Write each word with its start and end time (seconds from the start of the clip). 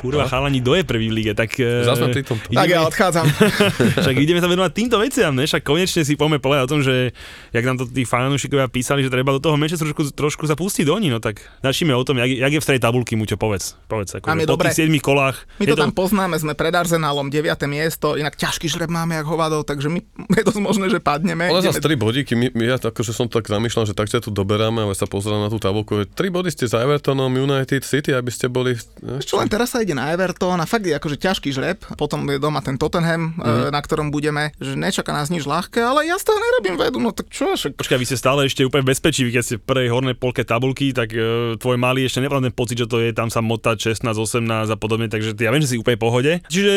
Kurva, 0.00 0.24
chalani, 0.24 0.58
kto 0.58 0.72
je 0.72 0.82
prvý 0.82 1.06
v 1.06 1.14
lige, 1.14 1.32
tak... 1.32 1.52
eh, 1.54 1.84
Zas 1.84 2.00
pri 2.00 2.24
tom. 2.24 2.40
ideme- 2.42 2.56
Tak 2.56 2.68
ja 2.68 2.80
odchádzam. 2.82 3.26
Však 4.02 4.16
ideme 4.16 4.40
sa 4.40 4.48
venovať 4.48 4.72
týmto 4.72 4.96
veciam, 4.96 5.30
ne? 5.30 5.44
Však 5.44 5.60
konečne 5.60 6.00
si 6.00 6.16
poďme 6.16 6.38
povedať 6.38 6.62
o 6.64 6.70
tom, 6.70 6.80
že 6.80 7.12
jak 7.52 7.60
nám 7.62 7.76
to 7.76 7.84
tí 7.84 8.02
fanúšikovia 8.02 8.66
písali, 8.66 9.00
že 9.00 9.08
treba 9.08 9.30
do 9.30 9.38
toho 9.38 9.54
Manchesteru 9.54 9.92
trošku, 9.92 10.08
trošku 10.10 10.44
sa 10.44 10.54
pustiť 10.54 10.82
do 10.82 10.96
ní, 10.96 11.08
no 11.08 11.18
tak 11.18 11.44
začneme 11.60 11.92
o 11.92 12.00
tom, 12.00 12.16
jak, 12.16 12.32
jak 12.32 12.48
je 12.50 12.56
v 12.56 12.64
strej 12.64 12.80
tabulky, 12.80 13.12
Muťo, 13.14 13.36
povedz. 13.36 13.76
povedz 13.84 14.16
ako, 14.16 14.24
po 14.24 14.48
dobre. 14.48 14.72
tých 14.72 14.88
7 14.88 14.96
kolách. 14.98 15.36
My 15.56 15.64
je 15.64 15.70
to 15.70 15.78
tam 15.78 15.92
poznáme, 15.92 16.34
sme 16.34 16.56
pred 16.56 16.72
Arsenálom 16.72 17.28
9. 17.28 17.44
miesto, 17.66 18.16
inak 18.16 18.34
ťažký 18.34 18.66
žreb 18.66 18.88
máme 18.88 19.14
jak 19.14 19.26
hovadov, 19.26 19.62
takže 19.62 19.86
my 19.86 20.00
je 20.38 20.42
dosť 20.42 20.60
možné, 20.60 20.88
že 20.88 20.98
padneme. 20.98 21.44
Ale 21.46 21.60
za 21.60 21.70
Ideme- 21.70 21.92
3 21.92 22.00
bodíky, 22.00 22.32
my, 22.32 22.46
my 22.50 22.62
ja 22.66 22.76
akože 22.78 23.12
som 23.12 23.26
tak 23.26 23.44
zamýšľal, 23.44 23.84
že 23.84 23.92
tak 23.92 24.08
ťa 24.08 24.22
tu 24.22 24.30
doberáme, 24.30 24.80
ale 24.80 24.94
sa 24.94 25.04
pozerám 25.04 25.44
na 25.44 25.50
tú 25.50 25.58
tabulku. 25.58 26.08
3 26.08 26.16
body 26.30 26.48
ste 26.48 26.64
za 26.64 26.80
Evertonom, 26.80 27.28
United 27.28 27.82
City, 27.82 28.10
aby 28.10 28.30
ste 28.30 28.48
boli... 28.48 28.80
Čo 29.20 29.36
len 29.36 29.46
teraz 29.46 29.70
sa 29.70 29.80
ide 29.80 29.89
na 29.92 30.10
Everton 30.10 30.54
a 30.54 30.64
fakt 30.64 30.82
je 30.82 30.92
akože 30.92 31.16
ťažký 31.16 31.50
žreb, 31.50 31.78
potom 31.94 32.22
je 32.24 32.36
doma 32.36 32.58
ten 32.58 32.74
Tottenham, 32.74 33.30
Mhm. 33.30 33.40
mm-hmm. 33.40 33.70
na 33.70 33.80
ktorom 33.80 34.08
budeme, 34.08 34.50
že 34.56 34.74
nečaká 34.74 35.10
nás 35.10 35.28
nič 35.28 35.44
ľahké, 35.44 35.78
ale 35.78 36.04
ja 36.04 36.16
z 36.16 36.24
toho 36.24 36.38
nerobím 36.38 36.76
vedu, 36.76 36.98
no 36.98 37.10
tak 37.10 37.28
čo, 37.28 37.52
však 37.52 37.76
Počkaj, 37.76 37.96
vy 37.96 38.06
ste 38.06 38.16
stále 38.16 38.44
ešte 38.44 38.62
úplne 38.62 38.82
bezpečí, 38.82 39.24
keď 39.24 39.42
ste 39.42 39.56
v 39.56 39.64
prvej 39.64 39.88
hornej 39.88 40.14
polke 40.14 40.42
tabulky, 40.42 40.90
tak 40.90 41.10
e, 41.10 41.20
tvoj 41.56 41.76
malý 41.76 42.04
ešte 42.04 42.18
nemá 42.18 42.38
ten 42.38 42.50
pocit, 42.50 42.76
že 42.76 42.86
to 42.86 42.98
je 42.98 43.10
tam 43.10 43.28
sa 43.28 43.40
motať 43.40 43.94
16, 43.94 44.06
18 44.10 44.42
a 44.66 44.76
podobne, 44.76 45.06
takže 45.06 45.32
ja 45.34 45.48
viem, 45.48 45.60
že 45.60 45.70
si 45.70 45.76
úplne 45.76 45.96
pohode. 45.96 46.40
Čiže 46.46 46.72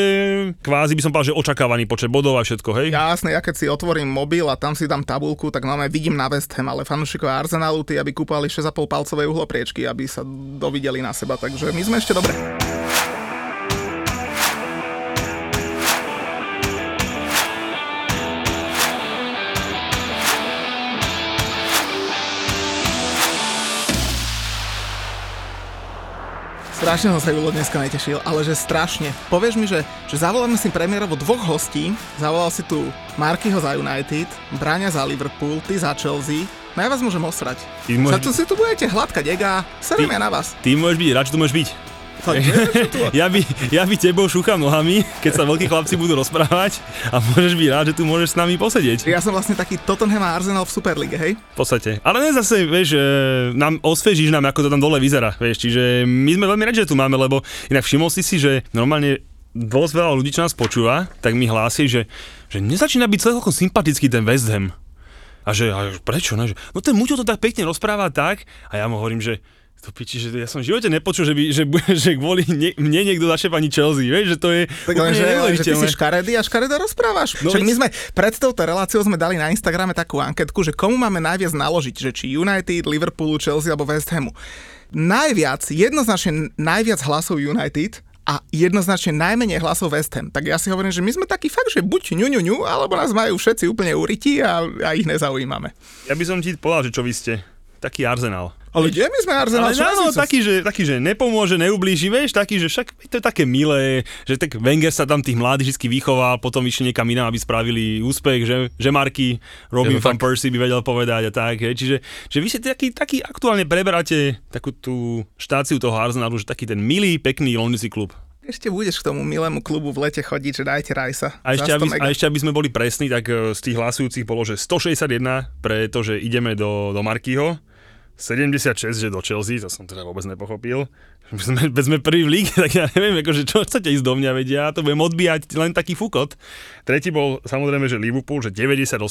kvázi 0.60 0.94
by 0.94 1.02
som 1.02 1.12
povedal, 1.12 1.30
že 1.30 1.40
očakávaný 1.40 1.86
počet 1.86 2.08
bodov 2.08 2.36
a 2.36 2.44
všetko, 2.44 2.70
hej? 2.76 2.88
Jasné, 2.90 3.32
ja 3.32 3.42
keď 3.42 3.56
si 3.56 3.66
otvorím 3.66 4.08
mobil 4.08 4.46
a 4.46 4.56
tam 4.56 4.74
si 4.74 4.86
dám 4.86 5.02
tabulku, 5.02 5.50
tak 5.50 5.64
máme 5.64 5.88
vidím 5.88 6.14
na 6.14 6.28
West 6.28 6.54
Ham, 6.54 6.68
ale 6.68 6.84
fanúšikovia 6.84 7.40
Arsenalu, 7.40 7.84
tí, 7.84 7.96
aby 7.96 8.12
kúpali 8.12 8.48
6,5 8.48 8.70
palcové 8.86 9.24
uhlopriečky, 9.24 9.84
aby 9.84 10.06
sa 10.06 10.22
dovideli 10.58 11.00
na 11.00 11.12
seba, 11.12 11.36
takže 11.36 11.70
my 11.70 11.82
sme 11.82 11.98
ešte 11.98 12.14
dobre. 12.14 12.83
Strašne 26.84 27.16
som 27.16 27.24
sa 27.24 27.32
Julo 27.32 27.48
dneska 27.48 27.80
netešil, 27.80 28.20
ale 28.22 28.44
že 28.44 28.52
strašne. 28.54 29.16
Povieš 29.32 29.56
mi, 29.56 29.64
že, 29.64 29.82
že 30.04 30.20
zavoláme 30.20 30.60
si 30.60 30.68
premiérovo 30.68 31.16
dvoch 31.16 31.40
hostí. 31.40 31.96
Zavolal 32.20 32.52
si 32.52 32.60
tu 32.62 32.84
Markyho 33.16 33.56
za 33.56 33.72
United, 33.74 34.28
Braňa 34.60 34.92
za 34.92 35.00
Liverpool, 35.02 35.64
ty 35.64 35.80
za 35.80 35.96
Chelsea. 35.96 36.44
No 36.76 36.84
ja 36.84 36.92
vás 36.92 37.00
môžem 37.00 37.24
osrať. 37.24 37.56
Ty 37.88 37.96
môžeš- 37.96 38.14
Za 38.14 38.20
to 38.20 38.32
si 38.34 38.44
tu 38.44 38.54
budete 38.54 38.84
hladkať 38.84 39.26
ega, 39.26 39.64
serem 39.80 40.12
ja 40.12 40.20
na 40.20 40.28
vás. 40.28 40.60
Ty 40.60 40.76
môžeš 40.76 41.00
byť, 41.00 41.10
rád, 41.16 41.24
že 41.24 41.32
tu 41.32 41.40
môžeš 41.40 41.56
byť. 41.56 41.68
Tak, 42.22 42.40
Ja 43.20 43.28
by, 43.28 43.42
ja 43.74 43.84
by 43.84 43.96
tebou 43.98 44.30
šúcham 44.30 44.62
nohami, 44.62 45.02
keď 45.20 45.42
sa 45.42 45.44
veľkí 45.44 45.66
chlapci 45.68 45.98
budú 45.98 46.16
rozprávať 46.16 46.80
a 47.10 47.18
môžeš 47.20 47.58
byť 47.58 47.68
rád, 47.74 47.86
že 47.92 47.98
tu 47.98 48.04
môžeš 48.06 48.34
s 48.34 48.40
nami 48.40 48.56
posedieť. 48.56 49.10
ja 49.10 49.20
som 49.20 49.34
vlastne 49.34 49.58
taký 49.58 49.82
Tottenham 49.82 50.24
a 50.24 50.38
Arsenal 50.38 50.64
v 50.64 50.72
Superlige, 50.72 51.18
hej? 51.20 51.34
V 51.36 51.58
podstate. 51.58 52.00
Ale 52.06 52.24
ne 52.24 52.32
zase, 52.32 52.64
vieš, 52.70 52.96
e, 52.96 53.02
nám 53.58 53.82
osvežíš 53.84 54.30
nám, 54.30 54.46
ako 54.48 54.68
to 54.68 54.70
tam 54.72 54.80
dole 54.80 55.02
vyzerá, 55.02 55.36
vieš, 55.42 55.68
čiže 55.68 56.08
my 56.08 56.32
sme 56.38 56.46
veľmi 56.48 56.64
radi, 56.64 56.86
že 56.86 56.90
tu 56.90 56.96
máme, 56.96 57.18
lebo 57.20 57.44
inak 57.68 57.84
všimol 57.84 58.08
si 58.08 58.22
si, 58.24 58.40
že 58.40 58.64
normálne 58.72 59.20
dosť 59.54 59.94
veľa 59.94 60.12
ľudí, 60.18 60.34
čo 60.34 60.42
nás 60.46 60.58
počúva, 60.58 61.12
tak 61.22 61.38
mi 61.38 61.46
hlási, 61.46 61.86
že, 61.86 62.02
že 62.50 62.58
nezačína 62.58 63.06
byť 63.06 63.20
celkom 63.22 63.54
sympatický 63.54 64.10
ten 64.10 64.26
West 64.26 64.50
Ham. 64.50 64.74
A 65.44 65.52
že, 65.52 65.70
a 65.70 65.92
prečo? 66.02 66.40
Ne? 66.40 66.50
Že, 66.50 66.56
no 66.72 66.80
ten 66.80 66.96
Muťo 66.96 67.20
to 67.20 67.28
tak 67.28 67.44
pekne 67.44 67.68
rozpráva 67.68 68.08
tak 68.10 68.48
a 68.72 68.80
ja 68.80 68.88
mu 68.88 68.98
hovorím, 68.98 69.20
že 69.20 69.44
to 69.84 69.92
piči, 69.92 70.16
že 70.16 70.32
ja 70.32 70.48
som 70.48 70.64
v 70.64 70.72
živote 70.72 70.88
nepočul, 70.88 71.28
že, 71.28 71.36
by, 71.36 71.44
že, 71.52 71.64
že 72.08 72.10
kvôli 72.16 72.48
ne, 72.48 72.72
mne 72.80 73.02
niekto 73.04 73.28
začne 73.28 73.52
pani 73.52 73.68
Chelsea, 73.68 74.08
vieš, 74.08 74.36
že 74.36 74.38
to 74.40 74.50
je 74.56 74.62
Tak 74.88 74.96
len, 74.96 75.12
že, 75.12 75.26
že 75.60 75.64
ty 75.68 75.76
si 75.76 75.88
škaredý 75.92 76.40
a 76.40 76.42
škaredo 76.42 76.80
rozprávaš. 76.80 77.44
No 77.44 77.52
Však 77.52 77.68
my 77.68 77.74
sme 77.76 77.88
pred 78.16 78.34
touto 78.40 78.64
reláciou 78.64 79.04
sme 79.04 79.20
dali 79.20 79.36
na 79.36 79.52
Instagrame 79.52 79.92
takú 79.92 80.24
anketku, 80.24 80.64
že 80.64 80.72
komu 80.72 80.96
máme 80.96 81.20
najviac 81.20 81.52
naložiť, 81.52 81.96
že 82.00 82.10
či 82.16 82.26
United, 82.32 82.88
Liverpoolu, 82.88 83.36
Chelsea 83.44 83.68
alebo 83.68 83.84
West 83.84 84.08
Hamu. 84.16 84.32
Najviac, 84.96 85.68
jednoznačne 85.68 86.56
najviac 86.56 87.04
hlasov 87.04 87.44
United 87.44 88.00
a 88.24 88.40
jednoznačne 88.56 89.12
najmenej 89.20 89.60
hlasov 89.60 89.92
West 89.92 90.16
Ham. 90.16 90.32
Tak 90.32 90.48
ja 90.48 90.56
si 90.56 90.72
hovorím, 90.72 90.96
že 90.96 91.04
my 91.04 91.12
sme 91.12 91.26
takí 91.28 91.52
fakt, 91.52 91.76
že 91.76 91.84
buď 91.84 92.16
ňu, 92.24 92.28
ňu, 92.32 92.42
ňu, 92.46 92.58
alebo 92.64 92.96
nás 92.96 93.12
majú 93.12 93.36
všetci 93.36 93.68
úplne 93.68 93.92
urytí 94.00 94.40
a, 94.40 94.64
a 94.64 94.96
ich 94.96 95.04
nezaujímame. 95.04 95.76
Ja 96.08 96.16
by 96.16 96.24
som 96.24 96.40
ti 96.40 96.56
povedal, 96.56 96.88
že 96.88 96.96
čo 96.96 97.04
vy 97.04 97.12
ste. 97.12 97.34
Taký 97.84 98.08
Arsenal. 98.08 98.56
Ale 98.74 98.90
kde 98.90 99.06
my 99.06 99.20
sme 99.22 99.34
Arsenal? 99.38 99.70
Ale 99.70 99.78
Čo 99.78 99.86
áno, 99.86 100.04
taký 100.10 100.42
že, 100.42 100.66
taký, 100.66 100.82
že 100.82 100.98
nepomôže, 100.98 101.62
neublíži, 101.62 102.10
vieš, 102.10 102.34
taký, 102.34 102.58
že 102.58 102.68
však 102.74 102.88
to 103.06 103.22
je 103.22 103.24
také 103.24 103.46
milé, 103.46 104.02
že 104.26 104.34
tak 104.36 104.58
Wenger 104.58 104.90
sa 104.90 105.06
tam 105.06 105.22
tých 105.22 105.38
mladých 105.38 105.78
vždy 105.78 105.88
vychoval, 106.02 106.42
potom 106.42 106.66
vyšli 106.66 106.90
niekam 106.90 107.06
inám, 107.06 107.30
aby 107.30 107.38
spravili 107.38 108.02
úspech, 108.02 108.50
že, 108.50 108.58
že 108.74 108.90
Marky, 108.90 109.38
Robin 109.70 109.98
Je 109.98 110.02
van. 110.02 110.18
Persie 110.18 110.50
by 110.50 110.58
vedel 110.58 110.82
povedať 110.82 111.30
a 111.30 111.32
tak, 111.32 111.62
hej. 111.62 111.78
čiže 111.78 111.96
že 112.02 112.38
vy 112.42 112.48
ste 112.50 112.60
taký, 112.66 112.90
taký 112.90 113.22
aktuálne 113.22 113.70
preberáte 113.70 114.42
takú 114.50 114.74
tú 114.74 115.22
štáciu 115.38 115.78
toho 115.78 115.94
Arsenalu, 115.94 116.42
že 116.42 116.50
taký 116.50 116.66
ten 116.66 116.82
milý, 116.82 117.22
pekný 117.22 117.54
londýnsky 117.54 117.94
klub. 117.94 118.10
Ešte 118.44 118.68
budeš 118.68 119.00
k 119.00 119.08
tomu 119.08 119.24
milému 119.24 119.64
klubu 119.64 119.96
v 119.96 120.04
lete 120.04 120.20
chodiť, 120.20 120.52
že 120.52 120.64
dajte 120.68 120.92
Rajsa. 120.92 121.30
A 121.48 121.56
ešte, 121.56 121.72
Za 121.72 121.80
100 121.80 121.80
aby, 121.80 121.88
a 121.96 122.06
ešte 122.12 122.28
aby 122.28 122.40
sme 122.44 122.52
boli 122.52 122.68
presní, 122.68 123.08
tak 123.08 123.32
e, 123.32 123.56
z 123.56 123.60
tých 123.64 123.80
hlasujúcich 123.80 124.28
bolo, 124.28 124.44
že 124.44 124.60
161, 124.60 125.64
pretože 125.64 126.20
ideme 126.20 126.52
do, 126.52 126.92
do 126.92 127.00
Markyho, 127.00 127.56
76, 128.14 128.94
že 128.94 129.10
do 129.10 129.20
Chelsea, 129.26 129.58
to 129.58 129.74
som 129.74 129.90
teda 129.90 130.06
vôbec 130.06 130.22
nepochopil. 130.30 130.86
Sme, 131.34 131.66
sme 131.74 131.98
prvý 131.98 132.28
v 132.28 132.30
líge, 132.30 132.54
tak 132.64 132.70
ja 132.78 132.86
neviem, 132.94 133.18
akože 133.26 133.48
čo 133.50 133.66
chcete 133.66 133.90
ísť 133.90 134.06
do 134.06 134.14
mňa, 134.14 134.38
veď 134.38 134.48
ja 134.54 134.66
to 134.70 134.86
budem 134.86 135.02
odbíjať 135.02 135.50
len 135.58 135.74
taký 135.74 135.98
fukot. 135.98 136.38
Tretí 136.86 137.10
bol 137.10 137.42
samozrejme, 137.42 137.90
že 137.90 137.98
Liverpool, 137.98 138.46
že 138.46 138.54
98 138.54 139.02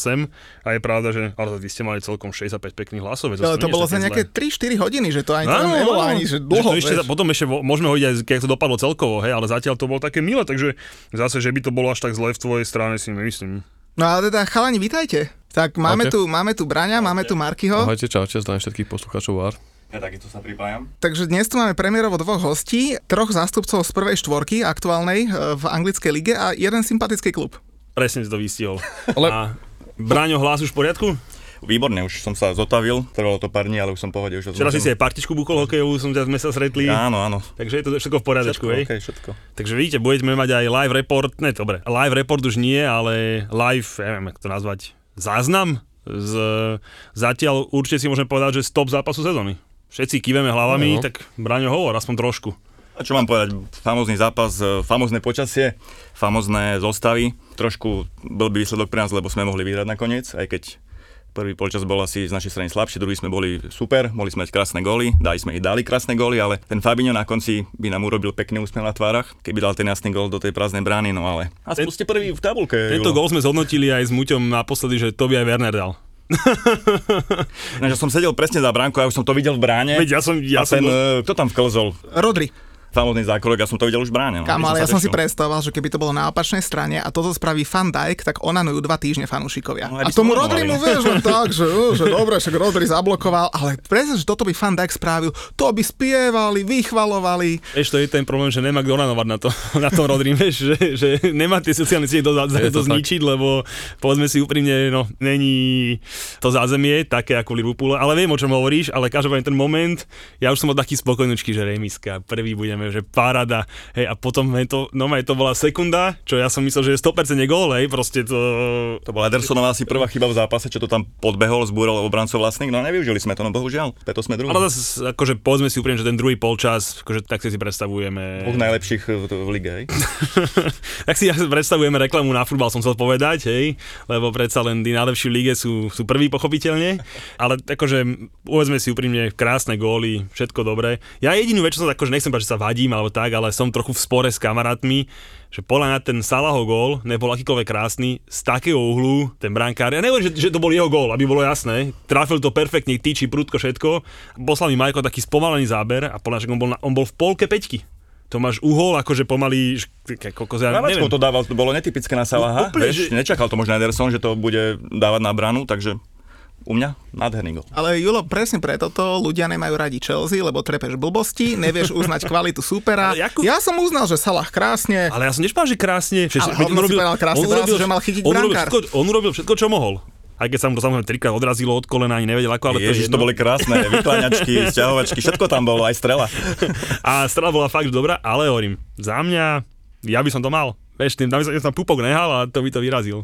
a 0.62 0.68
je 0.70 0.80
pravda, 0.80 1.08
že 1.10 1.22
ale 1.34 1.58
vy 1.58 1.68
ste 1.72 1.82
mali 1.82 1.98
celkom 1.98 2.30
65 2.30 2.78
pekných 2.78 3.02
hlasov. 3.02 3.34
veď 3.34 3.42
To, 3.42 3.58
to 3.58 3.72
bolo 3.72 3.90
za 3.90 3.98
nejaké 3.98 4.30
zlé. 4.30 4.78
3-4 4.78 4.82
hodiny, 4.86 5.08
že 5.10 5.26
to 5.26 5.34
ani 5.34 5.50
to 5.50 5.66
nebolo 5.66 5.98
ani, 5.98 6.22
že 6.22 6.38
dlho. 6.38 6.70
to 6.70 6.78
ešte, 6.78 6.94
potom 7.02 7.26
ešte 7.34 7.44
môžeme 7.48 7.90
hovoriť 7.90 8.04
aj, 8.06 8.14
keď 8.22 8.36
to 8.46 8.48
dopadlo 8.54 8.76
celkovo, 8.78 9.18
hej, 9.26 9.34
ale 9.34 9.50
zatiaľ 9.50 9.74
to 9.74 9.90
bolo 9.90 9.98
také 9.98 10.22
milé, 10.22 10.46
takže 10.46 10.78
zase, 11.10 11.42
že 11.42 11.50
by 11.50 11.60
to 11.64 11.74
bolo 11.74 11.90
až 11.90 12.06
tak 12.06 12.14
zle 12.14 12.30
v 12.30 12.38
tvojej 12.38 12.66
strane 12.68 13.02
si 13.02 13.10
nemyslím. 13.10 13.66
No 13.92 14.04
ale 14.06 14.32
teda, 14.32 14.48
chalani, 14.48 14.78
vitajte. 14.78 15.28
Tak 15.52 15.76
máme, 15.76 16.08
Ahojte. 16.08 16.16
tu, 16.16 16.20
máme 16.24 16.52
tu 16.56 16.64
Braňa, 16.64 17.04
máme 17.04 17.28
tu 17.28 17.36
Markyho, 17.36 17.84
Ahojte, 17.84 18.08
čaute, 18.08 18.40
zdravím 18.40 18.64
všetkých 18.64 18.88
poslucháčov 18.88 19.34
VAR. 19.36 19.54
Ja 19.92 20.00
takisto 20.00 20.24
sa 20.24 20.40
pripájam. 20.40 20.88
takže 20.96 21.28
dnes 21.28 21.44
tu 21.44 21.60
máme 21.60 21.76
premiérovo 21.76 22.16
dvoch 22.16 22.40
hostí, 22.40 22.96
troch 23.04 23.28
zástupcov 23.28 23.84
z 23.84 23.92
prvej 23.92 24.16
štvorky 24.16 24.64
aktuálnej 24.64 25.18
e, 25.22 25.30
v 25.52 25.64
anglickej 25.68 26.08
lige 26.10 26.32
a 26.32 26.56
jeden 26.56 26.80
sympatický 26.80 27.28
klub. 27.28 27.60
Presne 27.92 28.24
si 28.24 28.32
to 28.32 28.40
vystihol. 28.40 28.80
Ale- 29.12 29.28
A 29.28 29.40
Braňo, 30.00 30.40
hlas 30.40 30.64
už 30.64 30.72
v 30.72 30.76
poriadku? 30.80 31.08
Výborne, 31.62 32.02
už 32.02 32.20
som 32.20 32.34
sa 32.34 32.50
zotavil, 32.52 33.06
trvalo 33.14 33.38
to 33.38 33.46
pár 33.46 33.70
dní, 33.70 33.78
ale 33.78 33.94
už 33.94 34.02
som 34.02 34.10
pohode. 34.10 34.34
Už 34.34 34.50
Včera 34.50 34.74
si 34.74 34.82
si 34.82 34.90
aj 34.90 34.98
partičku 34.98 35.30
bukol 35.32 35.62
hokejovú, 35.62 35.94
som 35.96 36.10
ťa 36.10 36.26
sme 36.26 36.38
sa 36.42 36.50
stretli. 36.50 36.90
Áno, 36.90 37.22
áno. 37.22 37.38
Takže 37.54 37.78
je 37.78 37.84
to 37.86 37.90
všetko 37.94 38.18
v 38.18 38.24
poriadku, 38.26 38.50
Všetko, 38.50 38.66
hej? 38.74 38.84
okay, 38.84 38.98
všetko. 38.98 39.30
Takže 39.54 39.72
vidíte, 39.78 39.98
budeme 40.02 40.34
mať 40.34 40.58
aj 40.58 40.66
live 40.66 40.92
report, 40.92 41.32
ne, 41.38 41.54
dobre, 41.54 41.78
live 41.86 42.14
report 42.18 42.42
už 42.42 42.58
nie, 42.58 42.82
ale 42.82 43.46
live, 43.46 43.88
ja 44.02 44.18
neviem, 44.18 44.34
ako 44.34 44.40
to 44.42 44.48
nazvať, 44.50 44.80
záznam 45.14 45.78
z, 46.02 46.32
zatiaľ 47.14 47.70
určite 47.70 48.02
si 48.02 48.10
môžeme 48.10 48.26
povedať, 48.26 48.58
že 48.58 48.66
stop 48.66 48.90
zápasu 48.90 49.22
sezóny. 49.22 49.54
Všetci 49.92 50.18
kýveme 50.18 50.50
hlavami, 50.50 50.98
Áno. 50.98 51.04
tak 51.04 51.22
Braňo 51.38 51.70
hovor, 51.70 51.94
aspoň 51.94 52.14
trošku. 52.18 52.50
A 52.92 53.06
čo 53.06 53.16
mám 53.16 53.24
povedať, 53.24 53.56
famózny 53.80 54.20
zápas, 54.20 54.52
e, 54.60 54.84
famózne 54.84 55.20
počasie, 55.24 55.80
famózne 56.12 56.76
zostavy. 56.76 57.32
Trošku 57.56 58.04
blbý 58.20 58.64
výsledok 58.64 58.92
pre 58.92 59.00
nás, 59.00 59.12
lebo 59.12 59.32
sme 59.32 59.48
mohli 59.48 59.64
vyhrať 59.64 59.88
nakoniec, 59.88 60.28
aj 60.36 60.44
keď 60.48 60.62
prvý 61.32 61.56
polčas 61.56 61.82
bol 61.88 61.98
asi 62.04 62.28
z 62.28 62.32
našej 62.32 62.52
strany 62.52 62.68
slabší, 62.68 63.00
druhý 63.00 63.16
sme 63.16 63.32
boli 63.32 63.58
super, 63.72 64.12
mohli 64.12 64.28
sme 64.28 64.44
mať 64.44 64.52
krásne 64.52 64.80
góly, 64.84 65.16
dali 65.18 65.40
sme 65.40 65.56
ich 65.56 65.64
dali 65.64 65.80
krásne 65.80 66.12
góly, 66.12 66.38
ale 66.38 66.60
ten 66.68 66.84
Fabinho 66.84 67.16
na 67.16 67.24
konci 67.24 67.64
by 67.80 67.88
nám 67.88 68.04
urobil 68.04 68.36
pekný 68.36 68.60
úsmev 68.60 68.84
na 68.84 68.92
tvárach, 68.92 69.32
keby 69.40 69.64
dal 69.64 69.72
ten 69.72 69.88
jasný 69.88 70.12
gól 70.12 70.28
do 70.28 70.38
tej 70.38 70.52
prázdnej 70.52 70.84
brány, 70.84 71.10
no 71.16 71.24
ale... 71.24 71.48
A 71.64 71.72
Ten- 71.72 71.88
ste 71.88 72.04
prvý 72.04 72.32
v 72.32 72.40
tabulke. 72.40 72.76
Tento 72.76 73.12
gol 73.16 73.28
sme 73.32 73.40
zhodnotili 73.40 73.88
aj 73.92 74.08
s 74.08 74.12
Muťom 74.12 74.48
naposledy, 74.48 74.96
že 75.00 75.08
to 75.12 75.28
by 75.28 75.40
aj 75.40 75.46
Werner 75.48 75.74
dal. 75.74 75.92
Ináč, 77.80 77.90
ja 77.92 77.98
som 77.98 78.08
sedel 78.08 78.32
presne 78.32 78.64
za 78.64 78.72
bránku, 78.72 78.96
ja 78.96 79.08
už 79.08 79.16
som 79.16 79.26
to 79.26 79.36
videl 79.36 79.56
v 79.56 79.62
bráne. 79.64 80.00
Veď 80.00 80.16
ja 80.16 80.20
som, 80.24 80.40
ja 80.40 80.64
a 80.64 80.68
ten, 80.68 80.80
som, 80.80 80.88
e, 80.88 81.20
kto 81.24 81.32
tam 81.36 81.48
vklzol? 81.52 81.92
Rodri. 82.16 82.48
Famózny 82.92 83.24
zákrok, 83.24 83.56
ja 83.56 83.66
som 83.66 83.80
to 83.80 83.88
videl 83.88 84.04
už 84.04 84.12
v 84.12 84.20
bráne. 84.20 84.38
No. 84.40 84.46
Kamo, 84.46 84.68
ale 84.68 84.84
ja 84.84 84.88
som 84.88 85.00
si 85.00 85.08
predstavoval, 85.08 85.64
že 85.64 85.72
keby 85.72 85.88
to 85.88 85.98
bolo 85.98 86.12
na 86.12 86.28
opačnej 86.28 86.60
strane 86.60 87.00
a 87.00 87.08
toto 87.08 87.32
spraví 87.32 87.64
Van 87.64 87.88
Dijk, 87.88 88.22
tak 88.22 88.44
onanujú 88.44 88.78
dva 88.84 89.00
týždne 89.00 89.24
fanúšikovia. 89.24 89.88
No, 89.88 89.98
a 89.98 90.12
tomu 90.12 90.36
sme 90.36 90.44
Rodri 90.44 90.62
mu 90.68 90.76
onamovali. 90.76 90.92
vieš, 90.92 91.02
len 91.08 91.22
tak, 91.34 91.48
že, 91.50 91.66
že 91.96 92.04
dobre, 92.06 92.36
však 92.36 92.54
Rodri 92.54 92.84
zablokoval, 92.86 93.48
ale 93.56 93.80
predsa, 93.80 94.20
že 94.20 94.28
toto 94.28 94.44
by 94.44 94.52
Van 94.52 94.76
Dijk 94.76 94.92
spravil, 94.92 95.30
to 95.56 95.66
by 95.72 95.82
spievali, 95.82 96.60
vychvalovali. 96.62 97.50
Vieš, 97.72 97.88
to 97.90 97.98
je 97.98 98.08
ten 98.08 98.28
problém, 98.28 98.52
že 98.52 98.60
nemá 98.60 98.84
kto 98.84 98.94
nanovať 98.94 99.26
na 99.26 99.38
to, 99.40 99.48
na 99.84 99.90
tom 99.90 100.04
Rodri, 100.06 100.36
vieš, 100.36 100.72
že, 100.72 100.76
že 100.94 101.08
nemá 101.32 101.64
tie 101.64 101.72
sociálne 101.72 102.06
siete 102.06 102.28
to, 102.28 102.36
to, 102.36 102.60
to 102.68 102.82
tak. 102.84 102.88
zničiť, 102.92 103.20
lebo 103.24 103.64
povedzme 103.98 104.28
si 104.28 104.38
úprimne, 104.44 104.92
no, 104.92 105.08
není 105.18 105.98
to 106.38 106.52
zázemie 106.52 107.08
také 107.08 107.38
ako 107.38 107.54
v 107.54 107.58
Liverpoole, 107.64 107.96
ale 107.96 108.18
viem, 108.18 108.30
o 108.30 108.38
čom 108.38 108.52
hovoríš, 108.52 108.90
ale 108.90 109.12
každopádne 109.12 109.46
ten 109.46 109.56
moment, 109.56 109.98
ja 110.42 110.50
už 110.50 110.58
som 110.58 110.68
bol 110.70 110.78
taký 110.78 110.98
spokojnočky, 110.98 111.54
že 111.54 111.62
remiska, 111.62 112.20
prvý 112.24 112.58
budeme, 112.58 112.81
že 112.90 113.04
parada, 113.04 113.68
hej, 113.94 114.08
a 114.08 114.16
potom 114.16 114.50
je 114.56 114.66
to, 114.66 114.80
no 114.96 115.06
to 115.22 115.34
bola 115.36 115.52
sekunda, 115.52 116.16
čo 116.24 116.40
ja 116.40 116.48
som 116.48 116.64
myslel, 116.64 116.88
že 116.88 116.92
je 116.96 117.02
100% 117.04 117.38
gól, 117.46 117.76
hej, 117.76 117.86
proste 117.92 118.24
to, 118.26 118.38
To 119.04 119.10
bola 119.12 119.28
Edersonová 119.28 119.76
asi 119.76 119.84
prvá 119.84 120.08
chyba 120.08 120.26
v 120.26 120.34
zápase, 120.34 120.72
čo 120.72 120.80
to 120.80 120.88
tam 120.88 121.04
podbehol, 121.20 121.68
zbúral 121.68 122.00
obrancov 122.02 122.40
vlastných, 122.40 122.72
no 122.72 122.80
a 122.80 122.86
nevyužili 122.88 123.20
sme 123.20 123.36
to, 123.36 123.44
no 123.44 123.52
bohužiaľ, 123.52 123.94
preto 124.02 124.24
sme 124.24 124.40
druhí. 124.40 124.50
ale 124.50 124.66
zase, 124.66 125.12
akože 125.12 125.38
povedzme 125.38 125.68
si 125.68 125.78
úprimne, 125.78 126.00
že 126.00 126.08
ten 126.08 126.18
druhý 126.18 126.34
polčas, 126.34 127.04
akože 127.04 127.28
tak 127.28 127.44
si 127.44 127.60
predstavujeme. 127.60 128.48
Dvoch 128.48 128.58
najlepších 128.58 129.02
v, 129.06 129.22
v 129.28 129.50
lige, 129.52 129.70
hej. 129.70 129.84
tak 131.08 131.16
si 131.20 131.28
predstavujeme 131.28 132.00
reklamu 132.08 132.32
na 132.32 132.48
futbal, 132.48 132.72
som 132.72 132.80
chcel 132.80 132.96
povedať, 132.96 133.46
hej, 133.52 133.76
lebo 134.08 134.32
predsa 134.32 134.64
len 134.64 134.80
tí 134.80 134.96
najlepší 134.96 135.28
v 135.28 135.34
lige 135.34 135.52
sú, 135.58 135.92
sú 135.92 136.08
prví 136.08 136.32
pochopiteľne, 136.32 137.02
ale 137.36 137.54
akože 137.62 138.30
povedzme 138.46 138.78
si 138.78 138.90
úprimne, 138.94 139.34
krásne 139.34 139.76
góly, 139.76 140.24
všetko 140.32 140.62
dobré. 140.64 141.02
Ja 141.20 141.34
jedinú 141.36 141.66
vec, 141.66 141.74
čo 141.74 141.84
som 141.84 141.90
akože 141.90 142.14
nechcem 142.14 142.32
že 142.32 142.48
sa 142.48 142.56
vadím 142.72 142.96
alebo 142.96 143.12
tak, 143.12 143.28
ale 143.30 143.52
som 143.52 143.68
trochu 143.68 143.92
v 143.92 144.00
spore 144.00 144.28
s 144.32 144.40
kamarátmi, 144.40 145.04
že 145.52 145.60
podľa 145.60 145.86
mňa 145.92 145.98
ten 146.00 146.18
Salahov 146.24 146.64
gól 146.64 146.90
nebol 147.04 147.28
akýkoľvek 147.28 147.68
krásny, 147.68 148.24
z 148.24 148.38
takého 148.40 148.80
uhlu 148.80 149.28
ten 149.36 149.52
brankár, 149.52 149.92
ja 149.92 150.00
neviem, 150.00 150.24
že, 150.24 150.32
že 150.32 150.48
to 150.48 150.56
bol 150.56 150.72
jeho 150.72 150.88
gól, 150.88 151.12
aby 151.12 151.28
bolo 151.28 151.44
jasné, 151.44 151.92
trafil 152.08 152.40
to 152.40 152.48
perfektne, 152.48 152.96
tyčí, 152.96 153.28
prudko, 153.28 153.60
všetko, 153.60 154.00
poslal 154.40 154.72
mi 154.72 154.80
Majko 154.80 155.04
taký 155.04 155.20
spomalený 155.20 155.68
záber 155.68 156.08
a 156.08 156.16
podľa 156.16 156.48
mňa, 156.48 156.54
on 156.56 156.60
bol, 156.60 156.70
na, 156.72 156.78
on 156.80 156.96
bol 156.96 157.04
v 157.04 157.12
polke 157.12 157.44
peťky. 157.44 157.84
To 158.32 158.40
máš 158.40 158.64
uhol, 158.64 158.96
akože 158.96 159.28
pomaly, 159.28 159.76
kokos, 160.32 160.64
ja 160.64 160.72
neviem. 160.72 161.04
To 161.04 161.20
dával, 161.20 161.44
to 161.44 161.52
bolo 161.52 161.76
netypické 161.76 162.16
na 162.16 162.24
Salaha, 162.24 162.72
Úplne, 162.72 162.88
vieš, 162.88 162.96
že- 162.96 163.12
nečakal 163.12 163.52
to 163.52 163.60
možno 163.60 163.76
Ederson, 163.76 164.08
že 164.08 164.16
to 164.16 164.32
bude 164.32 164.80
dávať 164.88 165.20
na 165.20 165.36
branu, 165.36 165.68
takže 165.68 166.00
u 166.62 166.72
mňa 166.72 166.94
nádherný 167.10 167.50
gol. 167.54 167.66
Ale 167.70 167.96
Julo, 167.96 168.22
presne 168.22 168.56
preto 168.56 168.86
to 168.86 169.18
ľudia 169.18 169.46
nemajú 169.46 169.74
radi 169.74 169.98
Chelsea, 169.98 170.38
lebo 170.38 170.60
trepeš 170.60 170.94
blbosti, 170.94 171.54
nevieš 171.54 171.90
uznať 171.90 172.24
kvalitu 172.24 172.60
supera. 172.60 173.12
Jakú- 173.12 173.42
Ja 173.42 173.58
som 173.58 173.76
uznal, 173.76 174.04
že 174.04 174.14
Salah 174.14 174.46
krásne, 174.46 175.08
Ale 175.08 175.26
ja 175.26 175.32
som 175.32 175.40
nešpal, 175.40 175.64
že 175.64 175.74
krásne. 175.74 176.26
Že, 176.26 176.38
Ale 176.40 176.54
si 176.54 176.72
povedal 176.72 177.16
krásne, 177.16 177.44
povedal 177.44 177.66
si, 177.66 177.74
že 177.74 177.86
mal 177.86 177.98
chytiť 177.98 178.22
on 178.22 178.30
urobil, 178.30 178.50
brankár. 178.50 178.66
všetko, 178.68 178.78
on 178.92 179.04
urobil 179.04 179.30
všetko, 179.32 179.52
čo 179.54 179.66
mohol. 179.66 179.94
Aj 180.34 180.46
keď 180.46 180.58
sa 180.58 180.66
mu 180.66 180.74
to 180.74 180.82
samozrejme 180.82 181.06
trikrát 181.06 181.30
odrazilo 181.30 181.70
od 181.72 181.84
kolena, 181.84 182.16
ani 182.16 182.26
nevedel 182.26 182.50
ako, 182.50 182.66
ale 182.68 182.78
to 182.78 182.84
je 182.84 182.88
Ježiš, 182.90 183.06
jedno. 183.06 183.14
to 183.14 183.22
boli 183.22 183.32
krásne, 183.32 183.74
vykláňačky, 183.92 184.52
sťahovačky, 184.72 185.18
všetko 185.18 185.46
tam 185.46 185.62
bolo, 185.62 185.82
aj 185.82 185.94
strela. 185.94 186.26
A 187.00 187.26
strela 187.26 187.48
bola 187.48 187.66
fakt 187.66 187.86
dobrá, 187.88 188.18
ale 188.18 188.46
hovorím, 188.46 188.74
za 188.96 189.16
mňa, 189.16 189.62
ja 190.02 190.18
by 190.18 190.30
som 190.30 190.38
to 190.38 190.48
mal. 190.48 190.74
Vieš, 190.92 191.14
tým, 191.14 191.26
tam 191.26 191.38
by 191.38 191.46
som, 191.46 191.52
ja 191.52 191.60
som 191.60 191.70
tam 191.70 191.78
pupok 191.78 191.98
nehal 192.00 192.28
a 192.28 192.38
to 192.44 192.58
by 192.58 192.68
to 192.68 192.78
vyrazil. 192.78 193.22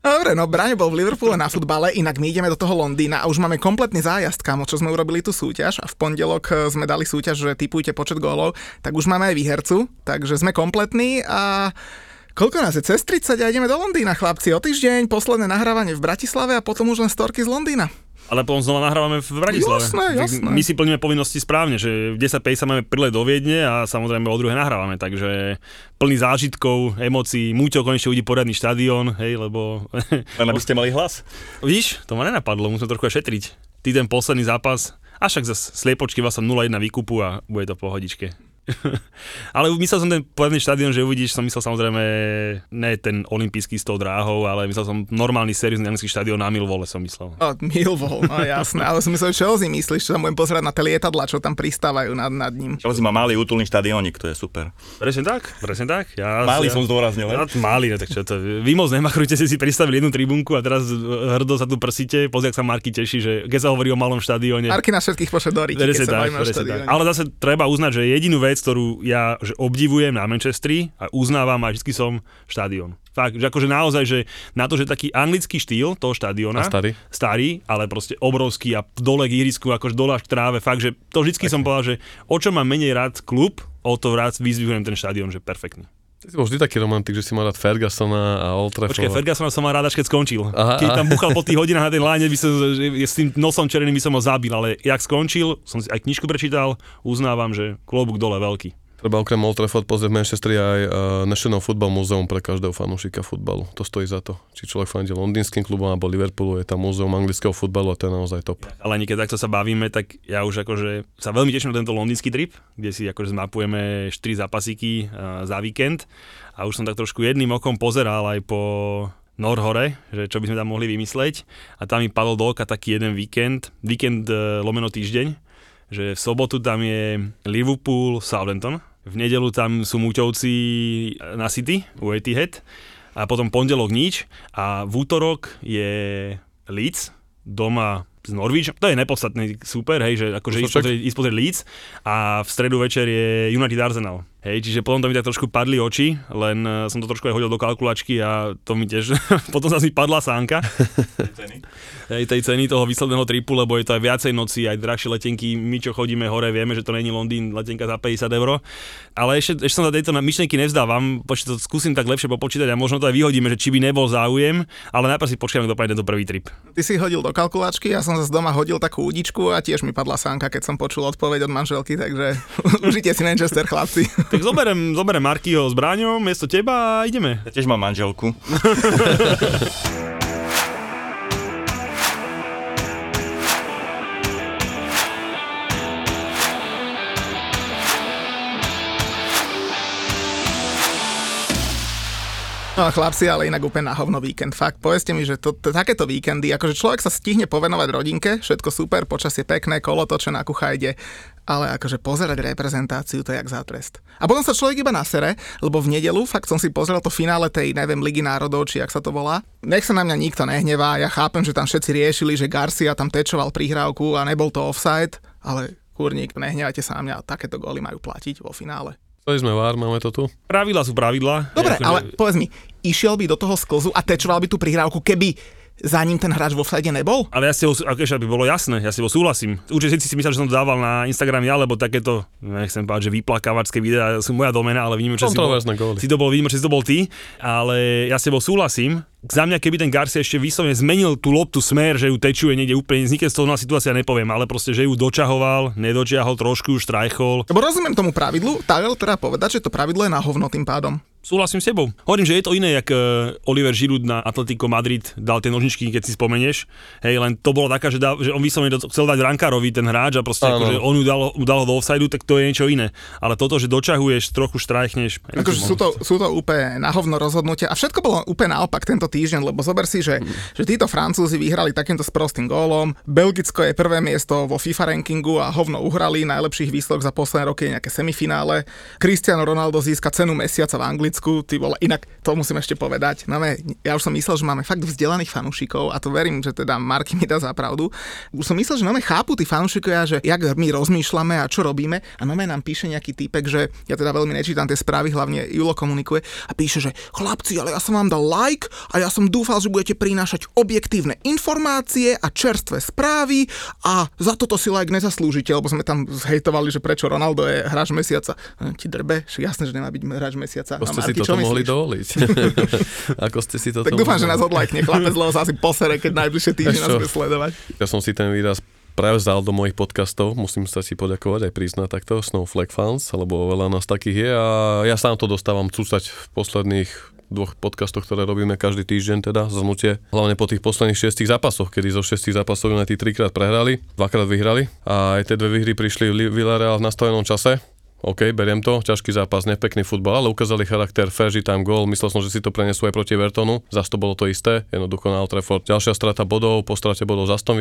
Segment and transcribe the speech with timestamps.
[0.00, 3.28] Dobre, no Braňo bol v Liverpoole na futbale, inak my ideme do toho Londýna a
[3.28, 6.88] už máme kompletný zájazd, kamo, čo sme urobili tú súťaž a v pondelok e, sme
[6.88, 11.76] dali súťaž, že typujte počet gólov, tak už máme aj výhercu, takže sme kompletní a
[12.32, 12.88] koľko nás je?
[12.88, 16.88] Cez 30 a ideme do Londýna, chlapci, o týždeň, posledné nahrávanie v Bratislave a potom
[16.88, 17.92] už len storky z Londýna.
[18.30, 19.82] Ale potom znova nahrávame v Bratislave.
[19.82, 20.46] Jasné, jasné.
[20.46, 24.38] My si plníme povinnosti správne, že v 10.50 máme prilet do Viedne a samozrejme o
[24.38, 25.58] druhé nahrávame, takže
[25.98, 31.26] plný zážitkov, emócií, Múťo konečne uvidí poriadny štadión, hej, lebo Len aby ste mali hlas.
[31.58, 33.42] Vidíš, to ma nenapadlo, musím trochu aj šetriť.
[33.82, 37.76] Ty ten posledný zápas, a však zase sliepočky vás som 0-1 výkupu a bude to
[37.76, 38.26] v pohodičke.
[39.56, 42.02] ale myslel som ten poriadny štadión, že uvidíš, som myslel samozrejme
[42.70, 46.86] ne ten olimpijský s tou dráhou, ale myslel som normálny seriózny anglický štadión na Milvole
[46.86, 47.34] som myslel.
[47.36, 50.72] O, Millwall, no jasné, ale som myslel, že Chelsea myslíš, čo sa budem pozerať na
[50.72, 52.78] tie lietadla, čo tam pristávajú nad, nad ním.
[52.78, 54.70] Chelsea má malý útulný štadiónik, to je super.
[55.02, 56.14] Presne tak, presne tak.
[56.14, 59.46] Ja, Malý ja, som zdôraznil, Ja, malý, no, tak čo to, vy moc nemachrujte si
[59.50, 60.86] si pristavili jednu tribunku a teraz
[61.36, 64.68] hrdo sa tu prsíte, pozri, sa Marky teší, že keď sa hovorí o malom štadióne.
[64.68, 66.86] Marky na všetkých pošle do Ríky, tak, tak.
[66.86, 71.60] Ale zase treba uznať, že jedinú vec, ktorú ja že obdivujem na Manchestri a uznávam
[71.64, 72.12] a vždy som
[72.46, 73.00] štadión.
[73.10, 74.18] Fakt, že akože naozaj, že
[74.54, 76.94] na to, že taký anglický štýl toho štadióna, A starý.
[77.10, 80.94] starý, ale proste obrovský a dole k ihrisku, akože dole až k tráve, fakt, že
[81.10, 84.86] to vždycky som povedal, že o čo mám menej rád klub, o to rád vyzvihujem
[84.86, 85.90] ten štadión, že perfektný.
[86.20, 88.92] Ty bol vždy taký romantik, že si mal rád Fergusona a Old Trafford.
[88.92, 90.52] Počkaj, Fergusona som mal rád, až keď skončil.
[90.52, 90.98] Aha, keď aha.
[91.00, 92.52] tam buchal po tých hodinách na tej láne, by som,
[92.92, 96.28] s tým nosom červeným by som ho zabil, ale jak skončil, som si aj knižku
[96.28, 96.76] prečítal,
[97.08, 98.76] uznávam, že klobúk dole veľký.
[99.00, 100.90] Treba okrem Old Trafford pozrieť v Manchestri aj uh,
[101.24, 103.64] National Football Museum pre každého fanúšika futbalu.
[103.72, 104.36] To stojí za to.
[104.52, 108.12] Či človek fandí londýnskym klubom alebo Liverpoolu, je tam múzeum anglického futbalu a to je
[108.12, 108.68] naozaj top.
[108.76, 112.28] Ale keď takto sa bavíme, tak ja už akože sa veľmi teším na tento londýnsky
[112.28, 116.04] trip, kde si akože zmapujeme 4 zápasíky uh, za víkend
[116.52, 118.60] a už som tak trošku jedným okom pozeral aj po
[119.40, 121.48] Norhore, že čo by sme tam mohli vymysleť
[121.80, 125.32] a tam mi padol do oka taký jeden víkend, víkend uh, lomeno týždeň,
[125.88, 130.52] že v sobotu tam je Liverpool, Southampton, v nedelu tam sú Múťovci
[131.36, 132.60] na City, u Etihad
[133.16, 136.36] a potom pondelok nič a v útorok je
[136.70, 137.10] Leeds
[137.42, 141.60] doma s Norwich, to je nepodstatný super, hej, že akože ísť pozrieť, ísť pozrieť Leeds
[142.04, 144.28] a v stredu večer je United Arsenal.
[144.40, 147.36] Hej, čiže potom to mi tak trošku padli oči, len eh, som to trošku aj
[147.36, 149.12] hodil do kalkulačky a to mi tiež,
[149.54, 150.64] potom zase mi padla sánka
[152.12, 155.60] hej, tej ceny toho výsledného tripu, lebo je to aj viacej noci, aj drahšie letenky.
[155.60, 158.64] My, čo chodíme hore, vieme, že to není Londýn, letenka za 50 eur.
[159.20, 162.72] Ale ešte, ešte som sa tejto na- myšlienky nevzdávam, počkaj, to skúsim tak lepšie popočítať
[162.72, 165.76] a možno to aj vyhodíme, že či by nebol záujem, ale najprv si počkajme, kto
[165.76, 166.48] dopadne tento prvý trip.
[166.72, 169.92] Ty si hodil do kalkulačky, ja som zase doma hodil takú údičku a tiež mi
[169.92, 172.40] padla sánka, keď som počul odpoveď od manželky, takže
[172.88, 174.08] užite si Manchester, chlapci.
[174.32, 177.44] Tak zoberem, zoberem Markyho s Bráňom, miesto teba a ideme.
[177.44, 178.32] Ja tiež mám manželku.
[192.78, 194.54] No chlapci, ale inak úplne na hovno víkend.
[194.54, 198.70] Fakt, povedzte mi, že to, to, takéto víkendy, akože človek sa stihne povenovať rodinke, všetko
[198.70, 200.94] super, počasie pekné, kolo toče na kucha ide,
[201.50, 203.98] ale akože pozerať reprezentáciu, to je jak za trest.
[204.22, 207.50] A potom sa človek iba nasere, lebo v nedelu, fakt som si pozrel to finále
[207.50, 209.42] tej, neviem, Ligy národov, či jak sa to volá.
[209.66, 213.10] Nech sa na mňa nikto nehnevá, ja chápem, že tam všetci riešili, že Garcia tam
[213.10, 217.98] tečoval prihrávku a nebol to offside, ale kurník, nehnevajte sa na mňa, takéto góly majú
[217.98, 218.94] platiť vo finále.
[219.20, 220.22] Chceli sme vár, máme to tu.
[220.48, 221.52] Pravidla sú pravidla.
[221.52, 222.48] Dobre, ale povedz mi,
[222.80, 225.36] išiel by do toho sklzu a tečoval by tú prihrávku, keby
[225.80, 227.26] za ním ten hráč vo vsade nebol?
[227.32, 229.60] Ale ja si ho, ako ešte aby bolo jasné, ja si ho súhlasím.
[229.72, 233.16] Určite si mysleli, že som to dával na Instagram ja, lebo takéto, nechcem povedať, že
[233.20, 235.56] vyplakávačské videá sú moja domena, ale vidíme, že si, bol,
[235.96, 237.08] si to bol, vidíme, že si to bol ty,
[237.40, 239.02] ale ja s tebou súhlasím.
[239.20, 242.72] Za mňa, keby ten Garcia ešte vyslovene zmenil tú loptu smer, že ju tečuje niekde
[242.72, 246.78] úplne, vznikne z toho na situácia, nepoviem, ale proste, že ju dočahoval, nedočiahol, trošku ju
[246.80, 247.44] štrajchol.
[247.44, 250.64] Lebo rozumiem tomu pravidlu, tak ale teda povedať, že to pravidlo je na hovno tým
[250.64, 250.96] pádom.
[251.20, 251.92] Súhlasím s tebou.
[252.08, 255.92] Hovorím, že je to iné, jak uh, Oliver Giroud na Atletico Madrid dal tie nožničky,
[255.92, 256.64] keď si spomenieš.
[257.04, 260.16] Hej, len to bolo taká, že, dal, že on vyslovene chcel dať Rankárovi ten hráč
[260.16, 260.64] a proste Áno.
[260.64, 262.88] akože on ju dal, ju dal do offsideu, tak to je niečo iné.
[263.20, 265.20] Ale toto, že dočahuješ, trochu štrajchneš.
[265.36, 269.04] Akože sú to, sú to úplne na hovno rozhodnutia a všetko bolo úplne naopak tento
[269.04, 270.24] týždeň, lebo zober si, že,
[270.56, 275.52] že títo Francúzi vyhrali takýmto sprostým gólom, Belgicko je prvé miesto vo FIFA rankingu a
[275.52, 278.64] hovno uhrali najlepších výsledok za posledné roky je nejaké semifinále.
[278.96, 283.26] Cristiano Ronaldo získa cenu mesiaca v Anglicku, ty vole, inak to musím ešte povedať.
[283.26, 286.78] Máme, ja už som myslel, že máme fakt vzdelaných fanúšikov a to verím, že teda
[286.78, 287.90] Marky mi dá za pravdu.
[288.30, 291.98] Už som myslel, že máme chápu tí fanúšikovia, že jak my rozmýšľame a čo robíme
[291.98, 295.74] a máme nám píše nejaký týpek, že ja teda veľmi nečítam tie správy, hlavne Julo
[295.74, 299.58] komunikuje a píše, že chlapci, ale ja som vám dal like a ja som dúfal,
[299.58, 303.50] že budete prinášať objektívne informácie a čerstvé správy
[303.82, 307.90] a za toto si like nezaslúžite, lebo sme tam zhejtovali, že prečo Ronaldo je hráč
[307.90, 308.38] mesiaca.
[308.62, 310.78] Hm, Ti drbe, jasné, že nemá byť hráč mesiaca.
[311.02, 311.70] Ste si toto mohli myslíš?
[311.72, 312.08] dovoliť?
[313.30, 314.78] Ako ste si toto Tak dúfam, že mohli nás odlajkne.
[314.84, 317.50] Chlapec, lebo sa asi posere, keď najbližšie týždne nás bude sledovať.
[317.80, 318.60] Ja som si ten výraz
[318.98, 323.72] prevzal do mojich podcastov, musím sa si poďakovať aj priznať takto, Snowflake Fans, lebo veľa
[323.72, 324.46] nás takých je a
[324.84, 326.90] ja sám to dostávam cúcať v posledných
[327.30, 330.02] dvoch podcastoch, ktoré robíme každý týždeň, teda zhrnutie.
[330.10, 334.66] Hlavne po tých posledných šiestich zápasoch, kedy zo šiestich zápasov United trikrát prehrali, dvakrát vyhrali
[334.82, 337.62] a aj tie dve výhry prišli v Villarreal v nastavenom čase.
[338.00, 342.24] OK, beriem to, ťažký zápas, nepekný futbal, ale ukázali charakter, fair time goal, myslel som,
[342.24, 345.28] že si to prenesú aj proti Evertonu, zase to bolo to isté, jednoducho na Old
[345.28, 345.68] Trafford.
[345.68, 347.60] Ďalšia strata bodov, po strate bodov za Aston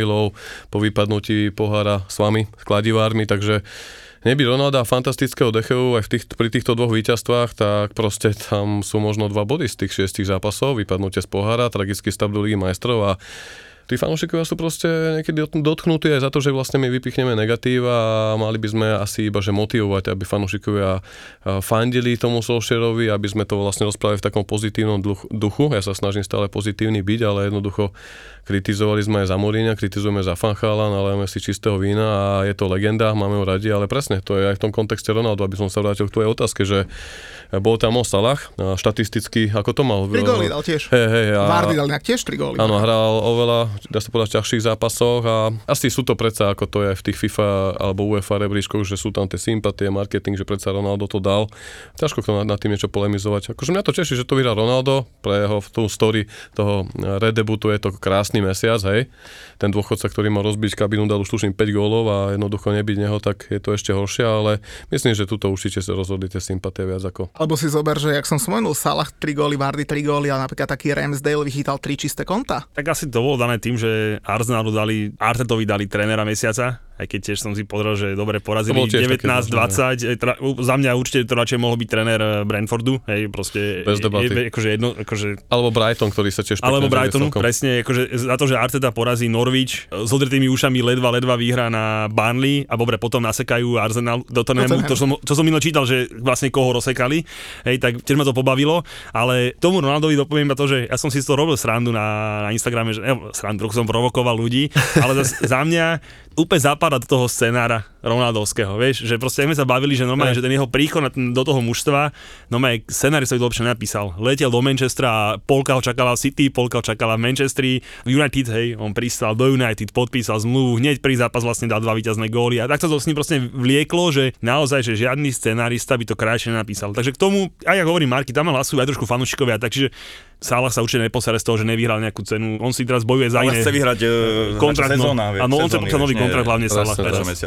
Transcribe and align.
po 0.71 0.77
vypadnutí 0.79 1.51
pohára 1.51 2.07
s 2.07 2.23
vami, 2.23 2.47
s 2.55 2.63
kladivármi, 2.63 3.27
takže 3.27 3.67
neby 4.23 4.47
Ronalda 4.47 4.87
fantastického 4.87 5.51
Decheu 5.51 5.99
aj 5.99 6.07
v 6.07 6.11
tých, 6.15 6.23
pri 6.31 6.47
týchto 6.47 6.71
dvoch 6.71 6.95
víťazstvách, 6.95 7.59
tak 7.59 7.87
proste 7.91 8.31
tam 8.31 8.79
sú 8.79 9.03
možno 9.03 9.27
dva 9.27 9.43
body 9.43 9.67
z 9.67 9.75
tých 9.85 9.91
šiestich 9.91 10.27
zápasov, 10.31 10.79
vypadnutie 10.79 11.19
z 11.19 11.27
pohára, 11.27 11.67
tragický 11.67 12.15
stav 12.15 12.31
do 12.31 12.47
Ligy 12.47 12.55
majstrov 12.55 12.99
a 13.03 13.11
tí 13.89 13.97
fanúšikovia 13.97 14.45
sú 14.45 14.53
proste 14.53 14.85
niekedy 15.17 15.41
dot- 15.41 15.57
dotknutí 15.57 16.07
aj 16.07 16.21
za 16.21 16.29
to, 16.29 16.37
že 16.37 16.53
vlastne 16.53 16.77
my 16.77 16.87
vypichneme 16.87 17.33
negatív 17.33 17.83
a 17.83 17.99
mali 18.35 18.55
by 18.55 18.67
sme 18.69 18.87
asi 18.95 19.27
iba 19.27 19.41
že 19.41 19.49
motivovať, 19.49 20.13
aby 20.13 20.23
fanúšikovia 20.23 20.89
a, 20.91 21.01
fandili 21.59 22.13
tomu 22.13 22.39
Solskjaerovi, 22.39 23.09
aby 23.09 23.27
sme 23.27 23.43
to 23.43 23.57
vlastne 23.57 23.83
rozprávali 23.83 24.21
v 24.21 24.25
takom 24.25 24.45
pozitívnom 24.45 25.01
duch- 25.01 25.25
duchu. 25.27 25.73
Ja 25.73 25.81
sa 25.81 25.91
snažím 25.91 26.21
stále 26.21 26.45
pozitívny 26.45 27.01
byť, 27.01 27.19
ale 27.25 27.49
jednoducho 27.49 27.89
kritizovali 28.45 29.01
sme 29.01 29.17
aj 29.21 29.29
za 29.29 29.37
Mourinha, 29.37 29.73
kritizujeme 29.73 30.21
za 30.21 30.33
Fanchalan, 30.33 30.89
nalejeme 30.89 31.25
si 31.25 31.37
čistého 31.37 31.77
vína 31.77 32.05
a 32.05 32.21
je 32.45 32.53
to 32.53 32.65
legenda, 32.65 33.13
máme 33.13 33.37
ho 33.37 33.45
radi, 33.45 33.69
ale 33.69 33.85
presne, 33.85 34.21
to 34.21 34.37
je 34.37 34.49
aj 34.49 34.57
v 34.57 34.63
tom 34.63 34.71
kontexte 34.73 35.09
Ronaldo, 35.09 35.45
aby 35.45 35.53
som 35.53 35.69
sa 35.69 35.81
vrátil 35.81 36.09
k 36.09 36.13
tvojej 36.13 36.29
otázke, 36.29 36.61
že 36.65 36.89
bol 37.51 37.77
tam 37.77 37.93
Mo 37.93 38.01
Salah, 38.01 38.41
a 38.57 38.73
štatisticky, 38.73 39.49
ako 39.49 39.69
to 39.73 39.81
mal? 39.85 40.05
Tri 40.05 40.21
góly 40.21 40.49
dal 40.49 40.61
tiež. 40.61 40.89
Hej, 40.89 41.07
hej, 41.07 41.27
a- 41.37 41.45
Vardy 41.45 41.77
dal 41.77 41.89
tiež 41.93 42.21
tri 42.21 42.37
góly. 42.37 42.57
Áno, 42.57 42.81
hral 42.81 43.21
oveľa, 43.21 43.69
dá 43.87 44.03
sa 44.03 44.11
povedať, 44.11 44.39
ťažších 44.39 44.67
zápasoch 44.67 45.23
a 45.23 45.37
asi 45.63 45.87
sú 45.87 46.03
to 46.03 46.19
predsa, 46.19 46.51
ako 46.51 46.67
to 46.67 46.79
je 46.83 46.91
v 46.99 47.05
tých 47.07 47.17
FIFA 47.17 47.79
alebo 47.79 48.11
UEFA 48.11 48.43
rebríčkoch, 48.43 48.83
že 48.83 48.99
sú 48.99 49.15
tam 49.15 49.31
tie 49.31 49.39
sympatie, 49.39 49.87
marketing, 49.87 50.35
že 50.35 50.43
predsa 50.43 50.75
Ronaldo 50.75 51.07
to 51.07 51.23
dal. 51.23 51.47
Ťažko 51.95 52.19
to 52.19 52.31
nad, 52.43 52.47
nad 52.49 52.59
tým 52.59 52.75
niečo 52.75 52.91
polemizovať. 52.91 53.55
Akože 53.55 53.71
mňa 53.71 53.85
to 53.85 53.95
teší, 53.95 54.19
že 54.19 54.27
to 54.27 54.35
vyhral 54.35 54.59
Ronaldo, 54.59 55.07
pre 55.23 55.47
jeho 55.47 55.63
v 55.63 55.69
tú 55.71 55.83
story 55.87 56.27
toho 56.51 56.89
redebutu 56.99 57.71
je 57.71 57.79
to 57.79 57.95
krásny 57.95 58.43
mesiac, 58.43 58.81
hej. 58.89 59.07
Ten 59.61 59.69
dôchodca, 59.69 60.07
ktorý 60.07 60.31
mal 60.31 60.43
rozbiť 60.43 60.75
kabinu, 60.75 61.05
dal 61.05 61.21
už 61.21 61.29
tuším 61.29 61.53
5 61.53 61.77
gólov 61.77 62.03
a 62.09 62.17
jednoducho 62.33 62.71
nebyť 62.73 62.97
neho, 62.99 63.17
tak 63.19 63.47
je 63.51 63.59
to 63.59 63.75
ešte 63.75 63.91
horšie, 63.93 64.25
ale 64.25 64.51
myslím, 64.89 65.13
že 65.13 65.27
tuto 65.29 65.51
určite 65.51 65.83
sa 65.83 65.93
rozhodli 65.93 66.31
tie 66.31 66.41
sympatie 66.41 66.87
viac 66.87 67.03
ako 67.03 67.29
Alebo 67.35 67.53
si 67.59 67.67
zober, 67.69 67.99
že 67.99 68.15
jak 68.15 68.25
som 68.25 68.39
spomenul, 68.41 68.73
Salah 68.73 69.11
3 69.11 69.35
góly, 69.35 69.59
Vardy 69.59 69.83
3 69.85 70.01
góly 70.01 70.31
a 70.31 70.39
napríklad 70.39 70.71
taký 70.71 70.95
Ramsdale 70.95 71.45
vychytal 71.45 71.77
3 71.77 71.99
čisté 71.99 72.21
konta. 72.23 72.65
Tak 72.73 72.95
asi 72.95 73.05
to 73.11 73.19
bolo 73.19 73.35
dané 73.35 73.59
tým, 73.59 73.68
že 73.77 74.17
Arsenalu 74.23 74.71
dali, 74.71 74.97
Artetovi 75.19 75.65
dali 75.65 75.85
trénera 75.85 76.25
mesiaca, 76.25 76.88
aj 76.99 77.07
keď 77.07 77.19
tiež 77.31 77.39
som 77.39 77.55
si 77.55 77.63
pozrel, 77.63 77.95
že 77.95 78.07
dobre 78.19 78.43
porazili 78.43 78.75
To 78.75 78.83
bolo 78.83 78.91
tiež 78.91 79.07
také 79.07 79.23
19-20, 79.23 80.03
e, 80.03 80.15
teda, 80.19 80.33
za 80.59 80.75
mňa 80.75 80.91
určite 80.99 81.23
to 81.23 81.33
radšej 81.39 81.59
mohol 81.63 81.79
byť 81.79 81.87
tréner 81.87 82.19
e, 82.19 82.29
Brentfordu, 82.43 82.99
hej, 83.07 83.31
proste 83.31 83.87
Bez 83.87 84.03
debaty. 84.03 84.27
Je, 84.27 84.51
akože 84.51 84.67
jedno, 84.75 84.91
akože 84.91 85.27
Alebo 85.47 85.71
Brighton, 85.71 86.11
ktorý 86.11 86.29
sa 86.35 86.43
tiež 86.43 86.59
alebo 86.59 86.91
Brightonu, 86.91 87.31
celkom. 87.31 87.39
presne, 87.39 87.87
akože 87.87 88.01
za 88.11 88.35
to, 88.35 88.45
že 88.51 88.59
Arteta 88.59 88.91
porazí 88.91 89.31
Norwich 89.31 89.87
e, 89.87 90.03
s 90.03 90.11
odretými 90.11 90.51
ušami 90.51 90.83
ledva, 90.83 91.15
ledva 91.15 91.39
výhra 91.39 91.71
na 91.71 92.11
Burnley 92.11 92.67
a 92.67 92.75
dobre, 92.75 92.99
potom 92.99 93.23
nasekajú 93.23 93.79
Arsenal 93.79 94.27
do 94.27 94.43
Tottenhamu, 94.43 94.83
Tottenham. 94.83 94.91
to 94.91 94.99
som, 94.99 95.09
čo 95.23 95.33
som 95.39 95.47
minulý 95.47 95.63
čítal, 95.71 95.87
že 95.87 96.11
vlastne 96.19 96.51
koho 96.51 96.75
rozsekali, 96.75 97.23
hej, 97.63 97.79
tak 97.79 98.03
tiež 98.03 98.19
ma 98.19 98.27
to 98.27 98.35
pobavilo, 98.35 98.83
ale 99.15 99.55
tomu 99.55 99.79
Ronaldovi 99.79 100.19
dopoviem 100.19 100.51
iba 100.51 100.59
to, 100.59 100.67
že 100.67 100.91
ja 100.91 100.99
som 100.99 101.07
si 101.07 101.23
z 101.23 101.31
toho 101.31 101.39
robil 101.39 101.55
srandu 101.55 101.95
na, 101.95 102.43
na 102.43 102.49
Instagrame, 102.51 102.91
že 102.91 102.99
ne, 102.99 103.31
srandu, 103.31 103.63
trochu 103.63 103.79
som 103.79 103.87
provokoval 103.87 104.35
ľudí, 104.35 104.67
ale 104.99 105.15
zas, 105.23 105.39
za 105.39 105.63
mňa 105.63 106.01
úplne 106.39 106.61
zapadá 106.89 107.05
do 107.05 107.05
toho 107.05 107.29
scenára 107.29 107.85
Ronaldovského, 108.01 108.73
vieš, 108.81 109.05
že 109.05 109.21
proste 109.21 109.45
sme 109.45 109.53
sa 109.53 109.61
bavili, 109.61 109.93
že 109.93 110.09
normálne, 110.09 110.33
že 110.33 110.41
ten 110.41 110.49
jeho 110.49 110.65
príchod 110.65 111.05
na 111.05 111.13
ten, 111.13 111.37
do 111.37 111.43
toho 111.45 111.61
mužstva, 111.61 112.09
normálne 112.49 112.81
scenár 112.89 113.21
sa 113.29 113.37
lepšie 113.37 113.61
napísal. 113.61 114.17
Letel 114.17 114.49
do 114.49 114.57
Manchestra 114.57 115.07
a 115.11 115.21
polka 115.37 115.77
ho 115.77 115.83
čakala 115.85 116.17
v 116.17 116.19
City, 116.25 116.49
polka 116.49 116.81
ho 116.81 116.83
čakala 116.83 117.13
v 117.13 117.29
Manchestri, 117.29 117.85
United, 118.09 118.49
hej, 118.49 118.67
on 118.81 118.97
pristal 118.97 119.37
do 119.37 119.53
United, 119.53 119.93
podpísal 119.93 120.41
zmluvu, 120.41 120.81
hneď 120.81 120.97
pri 120.97 121.21
zápas 121.21 121.45
vlastne 121.45 121.69
dal 121.69 121.83
dva 121.83 121.93
víťazné 121.93 122.31
góly 122.33 122.57
a 122.57 122.65
tak 122.65 122.81
sa 122.81 122.89
to 122.89 122.97
s 122.97 123.05
ním 123.05 123.19
proste 123.19 123.37
vlieklo, 123.37 124.09
že 124.09 124.33
naozaj, 124.41 124.81
že 124.81 124.97
žiadny 124.97 125.29
scenárista 125.29 125.93
by 125.93 126.09
to 126.09 126.17
krajšie 126.17 126.49
nenapísal. 126.55 126.95
Takže 126.95 127.13
k 127.13 127.21
tomu, 127.21 127.53
aj 127.69 127.83
ako 127.85 127.89
hovorím 127.93 128.15
Marky, 128.17 128.33
tam 128.33 128.49
hlasujú 128.49 128.81
aj 128.81 128.89
trošku 128.95 129.05
fanúšikovia, 129.05 129.61
takže 129.61 129.93
Salah 130.39 130.71
sa 130.71 130.79
určite 130.79 131.03
neposere 131.03 131.35
z 131.35 131.43
toho, 131.43 131.59
že 131.59 131.67
nevyhral 131.67 131.99
nejakú 131.99 132.23
cenu. 132.23 132.63
On 132.63 132.71
si 132.71 132.87
teraz 132.87 133.03
bojuje 133.03 133.27
za 133.27 133.43
Ale 133.43 133.51
iné. 133.51 133.59
chce 133.59 133.71
vyhrať 133.75 133.99
uh, 134.07 134.11
kontrakt, 134.55 134.95
no. 134.95 135.11
sezóna, 135.11 135.35
Áno, 135.35 135.59
on 135.59 135.67
chce 135.67 135.83
podpísať 135.83 135.99
nový 135.99 136.15
kontrakt, 136.15 136.47
hlavne 136.47 136.67
Salah. 136.71 136.95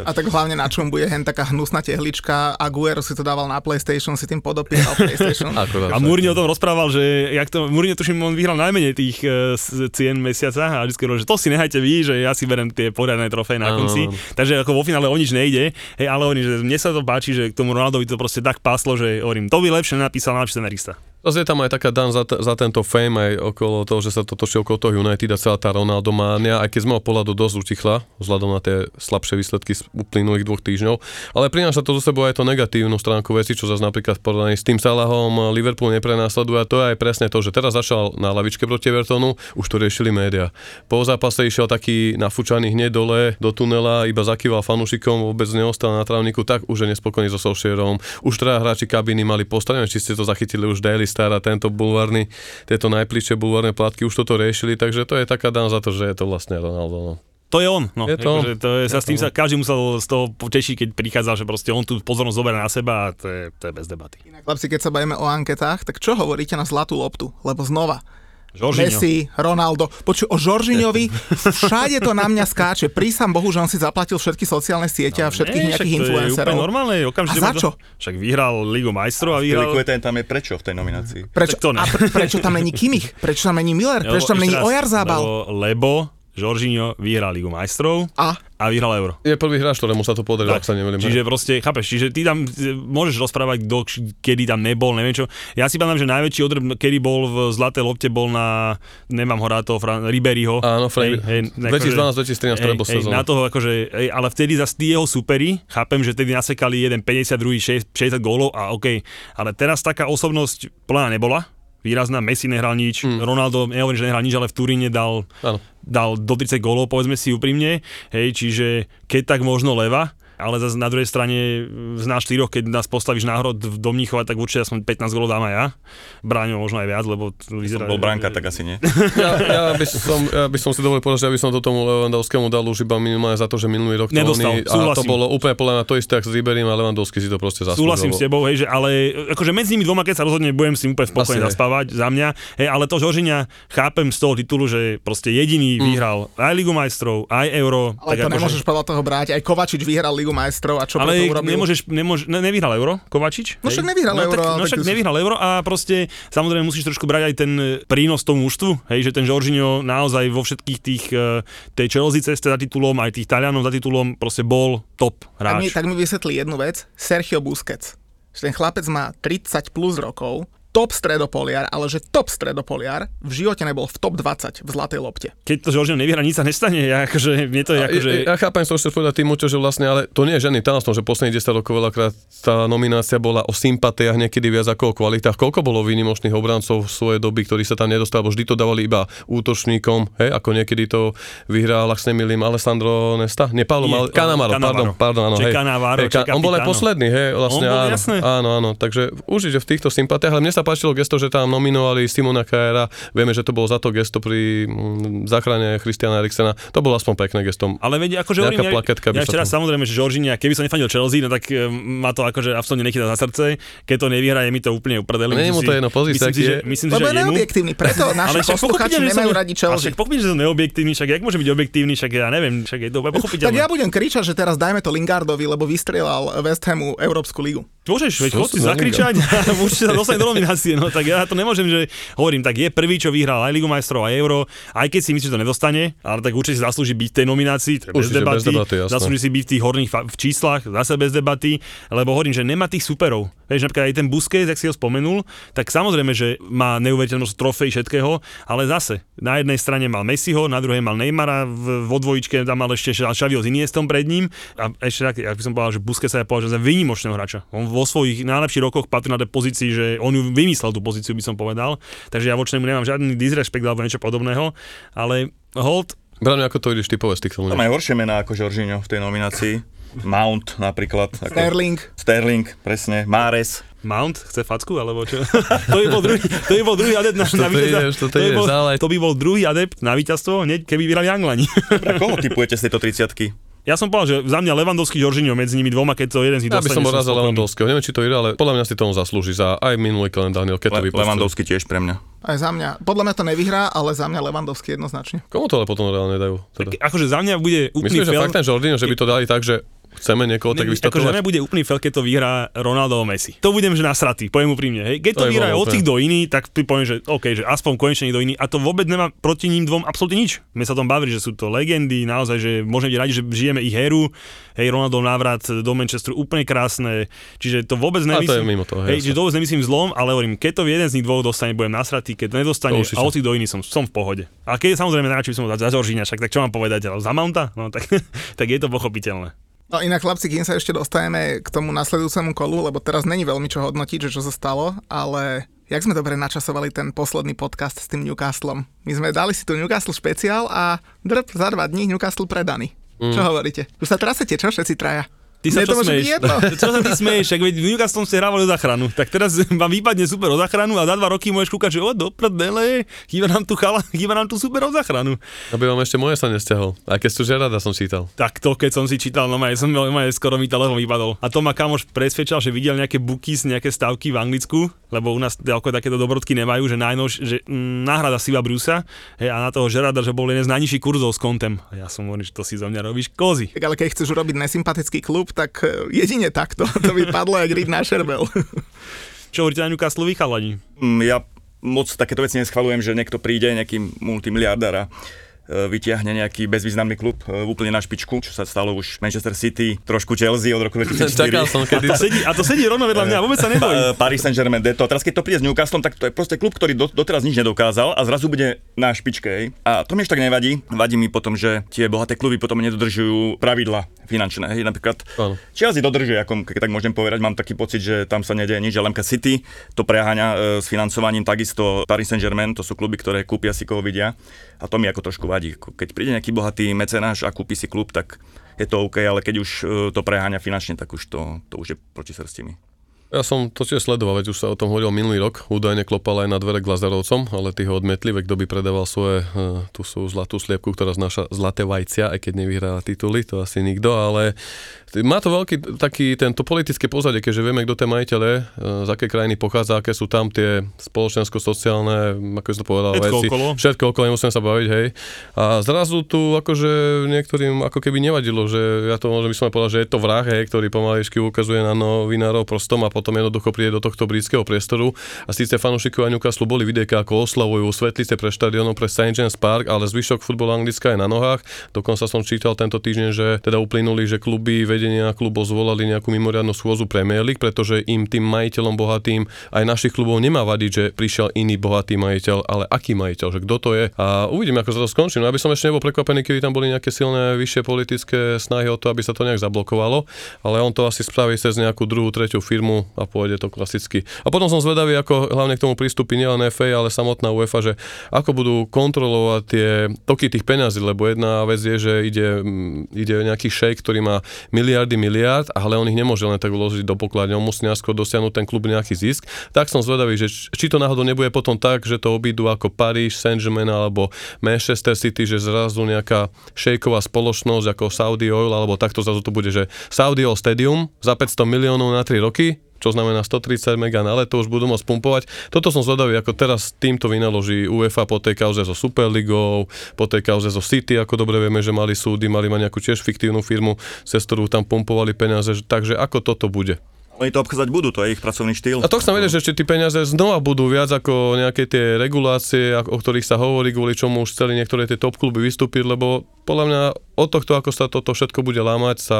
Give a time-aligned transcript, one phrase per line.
[0.05, 3.57] A tak hlavne na čom bude hen taká hnusná tehlička, Aguero si to dával na
[3.65, 5.49] PlayStation, si tým podopíral PlayStation.
[5.93, 9.57] A Mourinho o tom rozprával, že jak to, Mourinho tuším, on vyhral najmenej tých uh,
[9.89, 12.93] cien mesiaca a vždy hovoril, že to si nehajte vy, že ja si berem tie
[12.93, 14.05] poriadne trofej na konci.
[14.37, 17.33] Takže ako vo finále o nič nejde, hej, ale hovorím, že mne sa to páči,
[17.33, 20.61] že k tomu Ronaldovi to proste tak páslo, že hovorím, to by lepšie napísal najlepší
[20.61, 20.93] scenarista.
[21.23, 24.27] Zase je tam aj taká dan za, za tento fame aj okolo toho, že sa
[24.27, 27.31] to točí okolo toho United a celá tá Ronaldo mánia, aj keď z môjho pohľadu
[27.31, 30.99] dosť utichla, vzhľadom na tie slabšie výsledky z uplynulých dvoch týždňov.
[31.31, 34.59] Ale prináša to zo sebou aj to negatívnu stránku veci, čo zase napríklad v porovnaní
[34.59, 38.35] s tým Salahom Liverpool neprenásleduje a to je aj presne to, že teraz začal na
[38.35, 40.51] lavičke proti Evertonu, už to riešili média.
[40.91, 46.03] Po zápase išiel taký nafúčaný hneď dole do tunela, iba zakýval fanúšikom, vôbec neostal na
[46.03, 48.03] trávniku, tak už je nespokojný so Solskjaerom.
[48.27, 51.69] Už teda hráči kabiny mali postavené, či ste to zachytili už Daily Star a tento
[51.69, 52.25] bulvárny,
[52.65, 56.09] tieto najbližšie bulvárne plátky už toto riešili, takže to je taká dan za to, že
[56.09, 56.97] je to vlastne Ronaldo.
[56.97, 57.13] No.
[57.53, 57.85] To je on.
[57.93, 58.09] No.
[58.09, 58.41] Je to.
[58.41, 61.45] Akože to je, sa s tým sa každý musel z toho potešiť, keď prichádzal, že
[61.45, 64.17] proste on tú pozornosť zoberie na seba a to je, to je bez debaty.
[64.25, 67.29] Inak, chlapci, keď sa bavíme o anketách, tak čo hovoríte na zlatú loptu?
[67.45, 68.01] Lebo znova,
[68.53, 68.85] Žoržíňo.
[68.85, 69.89] Messi, Ronaldo.
[70.05, 71.09] Počuj, o Žoržiňovi
[71.65, 72.85] všade to na mňa skáče.
[72.93, 75.97] Prísam Bohu, že on si zaplatil všetky sociálne siete a všetkých Nie, nejakých to je
[76.05, 76.53] influencerov.
[76.53, 77.41] úplne normálne, okamžite.
[77.41, 77.69] A za to- čo?
[77.97, 79.73] Však vyhral Ligu majstrov a vyhral...
[79.73, 81.21] Klikuje tam je prečo v tej nominácii.
[81.33, 83.17] Prečo, to a pre, prečo tam není Kimich?
[83.25, 84.05] Prečo tam není Miller?
[84.05, 85.21] Prečo tam není ešte raz, Ojarzábal?
[85.21, 85.91] Lebo, lebo
[86.33, 88.33] Žoržíňo vyhral Ligu majstrov A?
[88.33, 89.13] a vyhral Euro.
[89.21, 90.97] Je prvý hráč, ktorému sa to podarilo, ak sa nemýlim.
[90.97, 95.13] čiže proste, chápeš, čiže ty tam e, môžeš rozprávať, kto, č- kedy tam nebol, neviem
[95.13, 95.25] čo.
[95.53, 99.47] Ja si pamätám, že najväčší odrb, kedy bol v Zlatej lopte, bol na, nemám ho
[99.47, 100.57] rád toho, Fran- Riberiho.
[100.59, 103.13] Áno, Fred, 2012-2013 hej, trebol hej, sezóna.
[103.13, 107.01] na toho akože, hej, ale vtedy zase tí jeho superi, chápem, že vtedy nasekali jeden
[107.01, 111.45] 50, druhý 6, 60 gólov a OK, ale teraz taká osobnosť plná nebola,
[111.83, 113.19] výrazná, Messi nehral nič, mm.
[113.21, 115.59] Ronaldo, nehovorím, že nehral nič, ale v Turíne dal, Áno.
[115.83, 120.75] dal do 30 gólov, povedzme si úprimne, hej, čiže keď tak možno leva, ale zase
[120.75, 124.67] na druhej strane z nás štyroch, keď nás postavíš na hrod do Mníchova, tak určite
[124.67, 125.65] aspoň 15 gólov dám aj ja.
[126.21, 127.87] Bráňo možno aj viac, lebo to vyzerá...
[127.87, 128.77] Bol bránka, tak asi nie.
[129.13, 131.61] Ja, ja, by som, ja by som si dovolil povedať, že ja by som to
[131.61, 134.97] tomu Lewandowskému dal už iba minimálne za to, že minulý rok to Nedostal, oni, a
[134.97, 137.63] to bolo úplne podľa mňa to isté, ako s Riberim a Lewandowski si to proste
[137.63, 137.87] zaslúžil.
[137.87, 140.89] Súhlasím s tebou, hej, že ale akože medzi nimi dvoma, keď sa rozhodne, budem si
[140.89, 142.27] úplne spokojne zaspávať za mňa,
[142.59, 145.83] hej, ale to Žoržina chápem z toho titulu, že proste jediný mm.
[145.93, 147.93] vyhral aj Ligu majstrov, aj Euro.
[148.01, 149.27] Ale to akože- nemôžeš podľa toho brať.
[149.37, 151.49] Aj Kovačič vyhral Ligu majstrov a čo ale preto urobil?
[151.53, 153.61] nemôžeš, nemôž, ne, nevyhral Euro, Kovačič?
[153.61, 156.89] No však nevyhral no, Euro, Tak, no tak- však nevyhral Euro a proste samozrejme musíš
[156.89, 160.79] trošku brať aj ten e, prínos tomu mužstvu, hej, že ten Žoržinho naozaj vo všetkých
[160.81, 165.23] tých, e, tej Chelsea ceste za titulom, aj tých Talianov za titulom, proste bol top
[165.37, 165.77] Tak mi, hráč.
[165.77, 166.89] tak mi vysvetlí jednu vec.
[166.97, 167.93] Sergio Busquets.
[168.33, 173.61] Že ten chlapec má 30 plus rokov, top stredopoliar, ale že top stredopoliar v živote
[173.61, 175.29] nebol v top 20 v zlatej lopte.
[175.45, 176.81] Keď to Žoržinho nevyhrá, nič sa nestane.
[176.81, 178.09] Ja, akože, mne to je akože...
[178.25, 180.97] ja, ja chápem, čo chceš povedať tým, že vlastne, ale to nie je žiadny tajomstvo,
[180.97, 185.37] že posledných 10 rokov veľakrát tá nominácia bola o sympatiách niekedy viac ako o kvalitách.
[185.37, 189.05] Koľko bolo výnimočných obrancov v svojej doby, ktorí sa tam nedostali, vždy to dávali iba
[189.29, 191.13] útočníkom, hej, ako niekedy to
[191.45, 194.57] vyhral, ak sa nemýlim, Alessandro Nesta, nie, Paolo Canavaro, Cannavaro.
[194.57, 195.53] pardon, pardon, áno, hej.
[195.53, 198.15] Cannavaro, hej, či on bol aj posledný, hej, vlastne, On bol, áno, jasné.
[198.19, 202.07] áno, áno, takže určite v týchto sympatiách, ale mne sa páčilo gesto, že tam nominovali
[202.07, 206.79] Simona Kajera, vieme, že to bolo za to gesto pri mm, záchrane Christiana Eriksena, to
[206.79, 207.75] bolo aspoň pekné gesto.
[207.79, 208.79] Ale veď akože Nejaká hovorím,
[209.13, 211.45] ja, ja raz tam- samozrejme, že Žoržínia, keby som nefandil Chelsea, no tak
[211.75, 213.59] ma to akože absolútne nechytá za srdce.
[213.83, 215.35] Keď to nevyhrá, je mi to úplne uprdeli.
[215.35, 216.65] Nie mu to jedno, pozri myslím si, že, je.
[216.65, 219.81] myslím si, Lebo že je jemu- neobjektívny, preto naši že nemajú radi Chelsea.
[219.89, 222.89] však pochopím, že som neobjektívny, však jak môže byť objektívny, však ja neviem, však je
[222.93, 223.49] to úplne pochopiteľné.
[223.51, 227.61] Tak ja budem kričať, že teraz dajme to Lingardovi, lebo vystrelal West Hamu Európsku ligu.
[227.83, 230.87] Môžeš, veď Čo chod sú si za zakričať a môžete sa dostať do nominácie, no
[230.87, 234.15] tak ja to nemôžem, že hovorím, tak je prvý, čo vyhral aj Ligu majstrov, aj
[234.15, 237.15] Euro, aj keď si myslíš, že to nedostane, ale tak určite si zaslúži byť v
[237.19, 239.89] tej nominácii, to je bez Určite, bez debaty, debaty, zaslúži si byť v tých horných
[239.91, 241.59] v číslach, zase bez debaty,
[241.91, 243.27] lebo hovorím, že nemá tých superov.
[243.53, 245.21] Vieš, napríklad aj ten Busquets, jak si ho spomenul,
[245.53, 250.57] tak samozrejme, že má neuveriteľnú trofej všetkého, ale zase na jednej strane mal Messiho, na
[250.59, 254.73] druhej mal Neymara, v, vo dvojičke tam mal ešte Xaviho s Iniestom pred ním a
[254.81, 257.45] ešte tak, ja by som povedal, že Busquets sa ja považujem za výnimočného hráča.
[257.53, 261.13] On vo svojich najlepších rokoch patrí na tej pozícii, že on ju vymyslel tú pozíciu,
[261.13, 261.77] by som povedal.
[262.09, 264.57] Takže ja voči nemu nemám žiadny disrespekt alebo niečo podobného,
[264.97, 267.51] ale hold, Brano, ako to ideš ty povedz, ty k tomu.
[267.51, 269.55] Tam aj horšie mená ako Žoržíňo v tej nominácii.
[270.01, 271.13] Mount napríklad.
[271.21, 271.77] Ako Sterling.
[271.93, 273.05] Sterling, presne.
[273.05, 273.61] Mares.
[273.83, 275.19] Mount chce facku, alebo čo?
[275.71, 278.05] to by bol druhý, to by bol druhý adept na, na to víťazstvo.
[278.09, 278.47] to to, by bol,
[278.79, 281.45] to by bol druhý adept na víťazstvo, hneď keby vyhrali Anglani.
[281.87, 285.59] A koho typujete z tejto 30 Ja som povedal, že za mňa Levandovský Žoržinho medzi
[285.59, 287.11] nimi dvoma, keď to jeden z nich Ja by som dostane, bol za.
[287.11, 287.67] Levandovského.
[287.67, 290.63] Neviem, či to ide, ale podľa mňa si tomu zaslúži za aj minulý kalendárny rok,
[290.63, 291.03] keď to Le- vypustil.
[291.03, 291.95] Levandovský tiež pre mňa.
[292.23, 292.87] Aj za mňa.
[292.87, 295.27] Podľa mňa to nevyhrá, ale za mňa Levandovský jednoznačne.
[295.27, 296.39] Komu to ale potom reálne dajú?
[296.55, 296.71] Teda?
[296.79, 299.43] Akože za mňa bude úplný Myslíš, že fakt ten Jordan, že by to dali tak,
[299.43, 301.11] že chceme niekoho tak akože vystatovať?
[301.13, 303.37] mňa bude úplný fail, keď to vyhrá Ronaldo Messi.
[303.39, 304.81] To budem, že nasratý, poviem úprimne.
[304.83, 304.97] Hej.
[305.01, 308.09] Keď to, To vyhrá od tých do iný, tak poviem, že OK, že aspoň konečne
[308.09, 308.33] niekto iný.
[308.37, 310.41] A to vôbec nemá proti ním dvom absolútne nič.
[310.53, 313.59] My sa tom bavili, že sú to legendy, naozaj, že môžeme byť radi, že žijeme
[313.61, 314.09] ich heru.
[314.53, 317.09] Hej, Ronaldo návrat do Manchesteru úplne krásne.
[317.41, 318.45] Čiže to vôbec A to nemyslím.
[318.45, 319.07] je mimo toho, Hej, jasne.
[319.09, 321.73] že to vôbec nemyslím zlom, ale hovorím, keď to jeden z nich dvoch dostane, budem
[321.73, 324.23] nasratý, keď to nedostane a od tých do iných som, som v pohode.
[324.45, 327.01] A keď samozrejme najradšej by som bol za Žoržíňa, však tak čo mám povedať, ale
[327.01, 327.49] za Mounta?
[327.57, 327.89] No tak,
[328.39, 329.33] tak je to pochopiteľné.
[329.73, 333.49] No inak chlapci, kým sa ešte dostajeme k tomu nasledujúcemu kolu, lebo teraz není veľmi
[333.49, 337.89] čo hodnotiť, že čo sa stalo, ale jak sme dobre načasovali ten posledný podcast s
[337.89, 338.69] tým Newcastlom.
[338.85, 342.77] My sme dali si tu Newcastle špeciál a drp, za dva dní Newcastle predaný.
[343.01, 343.65] Čo hovoríte?
[343.81, 345.09] Už sa trasete, čo všetci traja?
[345.43, 346.05] Ty sa Mne čo smeješ?
[346.55, 347.25] Čo sa ty smeješ?
[347.27, 348.87] Však veď v Newcastle ste hrávali o záchranu.
[348.87, 351.91] Tak teraz vám vypadne super o záchranu a za dva roky môžeš kúkať, že o
[351.91, 355.19] do prdele, chýba nám tu chala, chýba nám tu super o záchranu.
[355.51, 356.79] Aby vám ešte moje sa nestiahol.
[356.87, 358.07] Aj keď sú Žerada som čítal.
[358.15, 361.19] Tak to, keď som si čítal, no maj, som, maj, skoro mi telefón vypadol.
[361.19, 365.19] A to ma kamoš presvedčal, že videl nejaké bookies, nejaké stavky v Anglicku, lebo u
[365.19, 368.87] nás ako takéto dobrodky nemajú, že najnož, že mm, náhrada Siva Brusa
[369.19, 371.59] hej, a na toho Žerada, že bol jeden z najnižších kurzov s kontem.
[371.67, 373.51] A ja som hovoril, že to si zo mňa robíš kozy.
[373.51, 376.63] Tak ale keď chceš urobiť nesympatický klub, tak eh, jedine takto.
[376.85, 378.23] To by padlo jak riť na šerbel.
[379.33, 380.61] Čo hovoríte na Newcastle chalani?
[380.77, 381.17] Mm, Ja
[381.63, 384.83] moc takéto veci neschvalujem, že niekto príde, nejaký multimiliardár a
[385.47, 389.77] e, vytiahne nejaký bezvýznamný klub e, úplne na špičku, čo sa stalo už Manchester City,
[389.85, 391.13] trošku Chelsea od roku 2004.
[391.29, 391.87] Čakal som, A kedy...
[391.87, 393.95] to sedí, a to sedí rovno vedľa mňa, vôbec sa nebojím.
[393.95, 394.83] Pa- Paris Saint-Germain, to.
[394.89, 397.37] Teraz keď to príde s Newcastlom, tak to je proste klub, ktorý do, doteraz nič
[397.37, 399.53] nedokázal a zrazu bude na špičke.
[399.63, 400.65] A to mi ešte tak nevadí.
[400.67, 404.51] Vadí mi potom, že tie bohaté kluby potom nedodržujú pravidla finančné.
[404.57, 404.67] Hej.
[404.67, 405.35] Napríklad Áno.
[405.55, 408.75] Chelsea dodržuje, ako, keď tak môžem povedať, mám taký pocit, že tam sa nedieje nič,
[408.75, 409.43] ale City
[409.75, 413.83] to preháňa e, s financovaním, takisto Paris Saint-Germain, to sú kluby, ktoré kúpia si koho
[413.83, 414.15] vidia
[414.63, 415.57] a to mi ako trošku vadí.
[415.57, 418.21] Keď príde nejaký bohatý mecenáš a kúpi si klub, tak
[418.61, 421.67] je to OK, ale keď už e, to preháňa finančne, tak už to, to už
[421.73, 422.53] je proti srsti mi.
[423.13, 425.45] Ja som to tiež sledoval, veď už sa o tom hovoril minulý rok.
[425.45, 429.21] Údajne klopal aj na dvere Glazerovcom, ale tí ho odmietli, veď kto by predával svoje,
[429.21, 433.61] uh, tú sú zlatú sliepku, ktorá znáša zlaté vajcia, aj keď nevyhrá tituly, to asi
[433.61, 434.33] nikto, ale
[435.01, 438.43] má to veľký taký tento politické pozadie, keďže vieme, kto tie majiteľe, uh,
[438.85, 443.27] z aké krajiny pochádza, aké sú tam tie spoločensko-sociálne, ako si to povedal, Všetko veci.
[443.29, 443.47] okolo.
[443.57, 444.87] Všetko okolo, nemusíme sa baviť, hej.
[445.33, 449.71] A zrazu tu akože niektorým ako keby nevadilo, že ja to môžem by som povedal,
[449.73, 453.73] že je to vrah, hej, ktorý pomaličky ukazuje na novinárov prstom a potom jednoducho príde
[453.73, 454.93] do tohto britského priestoru.
[455.25, 459.15] A síce fanúšikovia Newcastle boli videjka, ako oslavujú svetlice pre štadiónom pre St.
[459.15, 461.41] James Park, ale zvyšok futbolu Anglicka je na nohách.
[461.71, 466.51] Dokonca som čítal tento týždeň, že teda uplynuli, že kluby, vedenia klubov zvolali nejakú mimoriadnu
[466.51, 469.23] schôzu Premier League, pretože im tým majiteľom bohatým
[469.55, 473.55] aj našich klubov nemá vadiť, že prišiel iný bohatý majiteľ, ale aký majiteľ, že kto
[473.63, 473.85] to je.
[473.95, 475.23] A uvidíme, ako sa to skončí.
[475.23, 478.75] No, aby som ešte nebol prekvapený, keby tam boli nejaké silné vyššie politické snahy o
[478.75, 480.03] to, aby sa to nejak zablokovalo,
[480.43, 484.03] ale on to asi spraví cez nejakú druhú, tretiu firmu a pôjde to klasicky.
[484.27, 487.73] A potom som zvedavý, ako hlavne k tomu prístupí nielen FA, ale samotná UEFA, že
[488.11, 489.69] ako budú kontrolovať tie
[490.03, 494.19] toky tých peňazí, lebo jedna vec je, že ide, mm, ide nejaký šejk, ktorý má
[494.73, 498.33] miliardy miliard, ale on ich nemôže len tak uložiť do pokladne, on musí najskôr dosiahnuť
[498.41, 499.29] ten klub nejaký zisk.
[499.53, 503.13] Tak som zvedavý, že či to náhodou nebude potom tak, že to obídu ako Paríž,
[503.13, 504.09] Saint-Germain alebo
[504.41, 509.53] Manchester City, že zrazu nejaká šejková spoločnosť ako Saudi Oil, alebo takto zrazu to bude,
[509.53, 514.19] že Saudi Oil Stadium za 500 miliónov na 3 roky, čo znamená 130 mega na
[514.19, 515.23] leto, už budú môcť pumpovať.
[515.47, 520.19] Toto som zvedavý, ako teraz týmto vynaloží UEFA po tej kauze so Superligou, po tej
[520.19, 523.79] kauze so City, ako dobre vieme, že mali súdy, mali mať nejakú tiež fiktívnu firmu,
[524.03, 526.83] cez ktorú tam pumpovali peniaze, že- takže ako toto bude.
[527.21, 528.81] Oni to obchádzať budú, to je ich pracovný štýl.
[528.81, 532.73] A to chcem vedieť, že ešte tie peniaze znova budú viac ako nejaké tie regulácie,
[532.73, 536.65] o ktorých sa hovorí, kvôli čomu už chceli niektoré tie top kluby vystúpiť, lebo podľa
[536.65, 536.81] mňa
[537.13, 539.19] od tohto, ako sa toto všetko bude lámať, sa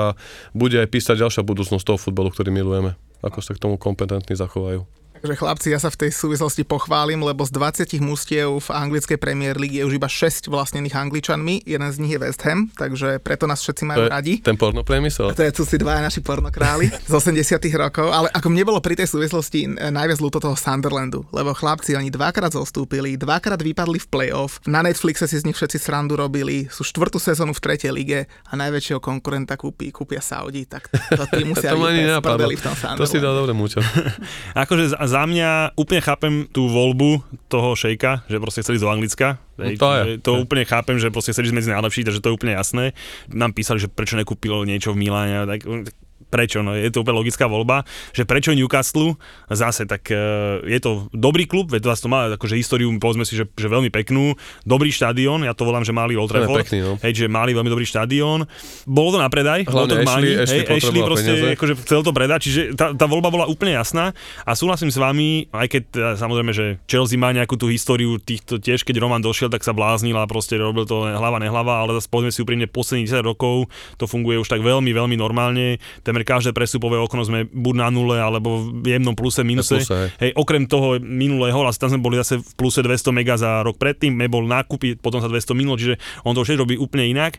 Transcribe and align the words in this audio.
bude 0.58 0.82
aj 0.82 0.89
písať 0.89 1.21
ďalšia 1.21 1.45
budúcnosť 1.45 1.86
toho 1.86 2.02
futbalu, 2.02 2.34
ktorý 2.34 2.49
milujeme. 2.49 2.97
Ako 3.23 3.39
sa 3.39 3.55
k 3.55 3.63
tomu 3.63 3.79
kompetentní 3.79 4.36
zachovajú. 4.36 4.83
Takže 5.23 5.39
chlapci, 5.39 5.71
ja 5.71 5.79
sa 5.79 5.88
v 5.88 6.03
tej 6.03 6.12
súvislosti 6.12 6.67
pochválim, 6.67 7.23
lebo 7.23 7.47
z 7.47 7.55
20 7.55 7.95
mustiev 8.03 8.59
v 8.59 8.69
anglickej 8.75 9.15
Premier 9.15 9.55
League 9.55 9.71
je 9.71 9.88
už 9.88 9.95
iba 9.95 10.12
6 10.12 10.51
vlastnených 10.51 10.99
Angličanmi, 10.99 11.63
jeden 11.63 11.88
z 11.95 11.97
nich 12.03 12.12
je 12.12 12.19
West 12.19 12.43
Ham, 12.43 12.67
takže 12.75 13.23
preto 13.23 13.47
nás 13.47 13.63
všetci 13.63 13.88
To 13.88 13.89
majú 13.95 14.03
je 14.03 14.12
radi. 14.12 14.33
ten 14.43 14.59
porno 14.59 14.83
priemysel. 14.83 15.31
To 15.31 15.39
je, 15.39 15.55
sú 15.55 15.63
si 15.63 15.79
dvaja 15.79 16.03
naši 16.03 16.19
pornokráli 16.19 16.91
z 17.07 17.13
80 17.15 17.39
rokov, 17.79 18.12
ale 18.12 18.36
ako 18.36 18.51
mne 18.51 18.67
bolo 18.67 18.83
pri 18.83 18.99
tej 18.99 19.15
súvislosti 19.15 19.79
najviac 19.95 20.19
ľúto 20.19 20.43
toho 20.43 20.59
Sunderlandu, 20.59 21.23
lebo 21.31 21.55
chlapci, 21.55 21.95
oni 21.95 22.12
dvakrát 22.12 22.51
zostúpili, 22.51 23.15
dvakrát 23.15 23.63
vypadli 23.63 24.03
v 24.03 24.07
play-off, 24.12 24.59
na 24.67 24.83
Netflixe 24.83 25.23
si 25.23 25.39
z 25.39 25.47
nich 25.47 25.55
všetci 25.55 25.79
srandu 25.79 26.19
robili, 26.19 26.67
sú 26.67 26.83
štvrtú 26.83 27.15
sezónu 27.15 27.55
v 27.55 27.63
tretej 27.63 27.95
lige 27.95 28.27
a 28.27 28.59
najväčšieho 28.59 28.99
konkurenta 28.99 29.55
kúpi, 29.55 29.88
kúpia 29.95 30.19
Saudi, 30.19 30.67
tak 30.67 30.91
to 30.91 31.23
tí 31.31 31.47
musia 31.47 31.71
to 31.71 31.79
sprdeli 32.19 32.59
v 32.59 32.63
tom 32.67 32.75
To 32.99 33.07
si 33.07 33.23
dal 33.23 33.39
dobre, 33.39 33.55
Múčo. 33.55 33.79
Akože 34.67 34.99
za 35.13 35.30
mňa 35.30 35.78
úplne 35.78 36.02
chápem 36.02 36.34
tú 36.49 36.65
voľbu 36.65 37.21
toho 37.45 37.78
šejka, 37.78 38.26
že 38.26 38.41
proste 38.41 38.65
chceli 38.65 38.82
do 38.82 38.89
Anglicka. 38.89 39.38
Hej, 39.62 39.78
to 39.78 39.89
je. 39.93 40.02
to 40.17 40.41
úplne 40.41 40.65
chápem, 40.65 40.97
že 40.97 41.13
proste 41.13 41.38
chceli 41.38 41.54
ísť 41.54 41.58
medzi 41.62 41.69
najlepší, 41.69 42.02
takže 42.02 42.21
to 42.26 42.34
je 42.34 42.38
úplne 42.41 42.58
jasné. 42.58 42.97
Nám 43.30 43.54
písali, 43.54 43.78
že 43.78 43.93
prečo 43.93 44.17
nekúpil 44.17 44.65
niečo 44.65 44.97
v 44.97 45.06
Miláne, 45.06 45.45
tak 45.45 45.69
prečo, 46.34 46.65
no 46.65 46.74
je 46.74 46.89
to 46.89 47.06
úplne 47.06 47.22
logická 47.22 47.46
voľba, 47.46 47.86
že 48.10 48.26
prečo 48.26 48.58
Newcastle, 48.58 49.13
zase 49.54 49.86
tak 49.86 50.10
e, 50.10 50.17
je 50.65 50.80
to 50.82 51.06
dobrý 51.13 51.46
klub, 51.46 51.69
veď 51.69 51.86
vás 51.86 52.02
to 52.02 52.10
má 52.10 52.34
akože 52.34 52.58
históriu, 52.58 52.89
povedzme 52.98 53.30
si, 53.30 53.38
že, 53.38 53.46
že 53.46 53.69
veľmi 53.69 53.93
peknú, 53.93 54.34
dobrý 54.65 54.89
štadión, 54.89 55.46
ja 55.46 55.54
to 55.54 55.69
volám, 55.69 55.86
že 55.86 55.93
mali 55.93 56.17
Old 56.17 56.34
Trafford, 56.34 56.65
pekný, 56.65 56.82
no. 56.82 56.98
hej, 56.98 57.13
že 57.13 57.30
mali 57.30 57.54
veľmi 57.54 57.69
dobrý 57.69 57.86
štadión, 57.86 58.50
bolo 58.89 59.10
to 59.13 59.19
na 59.22 59.30
predaj, 59.30 59.69
bolo 59.69 59.86
to 59.86 60.02
Mani, 60.02 60.34
Ashley- 60.34 60.41
Ashley 60.41 60.65
hej, 60.65 60.82
Ashley 60.82 61.02
proste 61.06 61.34
peniaze. 61.38 61.54
akože 61.54 61.74
chcel 61.86 62.02
to 62.02 62.12
predať, 62.12 62.39
čiže 62.50 62.62
tá, 62.74 62.98
tá 62.98 63.06
voľba 63.06 63.30
bola 63.30 63.46
úplne 63.46 63.78
jasná 63.78 64.17
a 64.41 64.58
súhlasím 64.58 64.89
s 64.89 64.98
vami, 64.98 65.46
aj 65.54 65.67
keď 65.69 65.84
teda, 65.93 66.10
samozrejme, 66.17 66.52
že 66.56 66.65
Chelsea 66.89 67.19
má 67.19 67.30
nejakú 67.30 67.60
tú 67.60 67.69
históriu 67.69 68.17
týchto 68.17 68.58
tiež, 68.58 68.82
keď 68.82 69.04
Roman 69.04 69.22
došiel, 69.22 69.52
tak 69.52 69.62
sa 69.62 69.76
bláznil 69.76 70.17
a 70.17 70.26
proste 70.26 70.58
robil 70.58 70.88
to 70.88 71.06
hlava 71.06 71.38
nehlava, 71.38 71.84
ale 71.84 72.00
zase 72.00 72.08
povedzme 72.10 72.32
si 72.32 72.39
úprimne, 72.41 72.65
posledných 72.65 73.12
10 73.12 73.22
rokov 73.22 73.67
to 74.00 74.08
funguje 74.08 74.39
už 74.39 74.48
tak 74.48 74.63
veľmi, 74.63 74.89
veľmi 74.96 75.15
normálne. 75.19 75.78
Temer 76.02 76.22
každé 76.23 76.51
prestupové 76.55 76.97
okno 76.99 77.23
sme 77.23 77.45
buď 77.45 77.75
na 77.75 77.88
nule, 77.93 78.17
alebo 78.17 78.71
v 78.71 78.95
jemnom 78.95 79.13
pluse, 79.13 79.43
minuse. 79.43 79.83
pluse, 79.83 79.93
hej. 79.93 80.09
Hej, 80.19 80.31
okrem 80.39 80.65
toho 80.65 80.97
minulého, 80.99 81.55
ale 81.59 81.75
tam 81.75 81.91
sme 81.91 82.01
boli 82.01 82.17
zase 82.19 82.39
v 82.39 82.51
pluse 82.57 82.81
200 82.81 83.12
mega 83.15 83.36
za 83.36 83.62
rok 83.62 83.75
predtým, 83.75 84.15
bol 84.31 84.47
nákupy, 84.47 84.97
potom 84.97 85.19
sa 85.19 85.29
200 85.29 85.53
minulo, 85.53 85.75
čiže 85.75 85.99
on 86.23 86.33
to 86.33 86.41
už 86.41 86.55
robí 86.55 86.79
úplne 86.79 87.05
inak. 87.07 87.38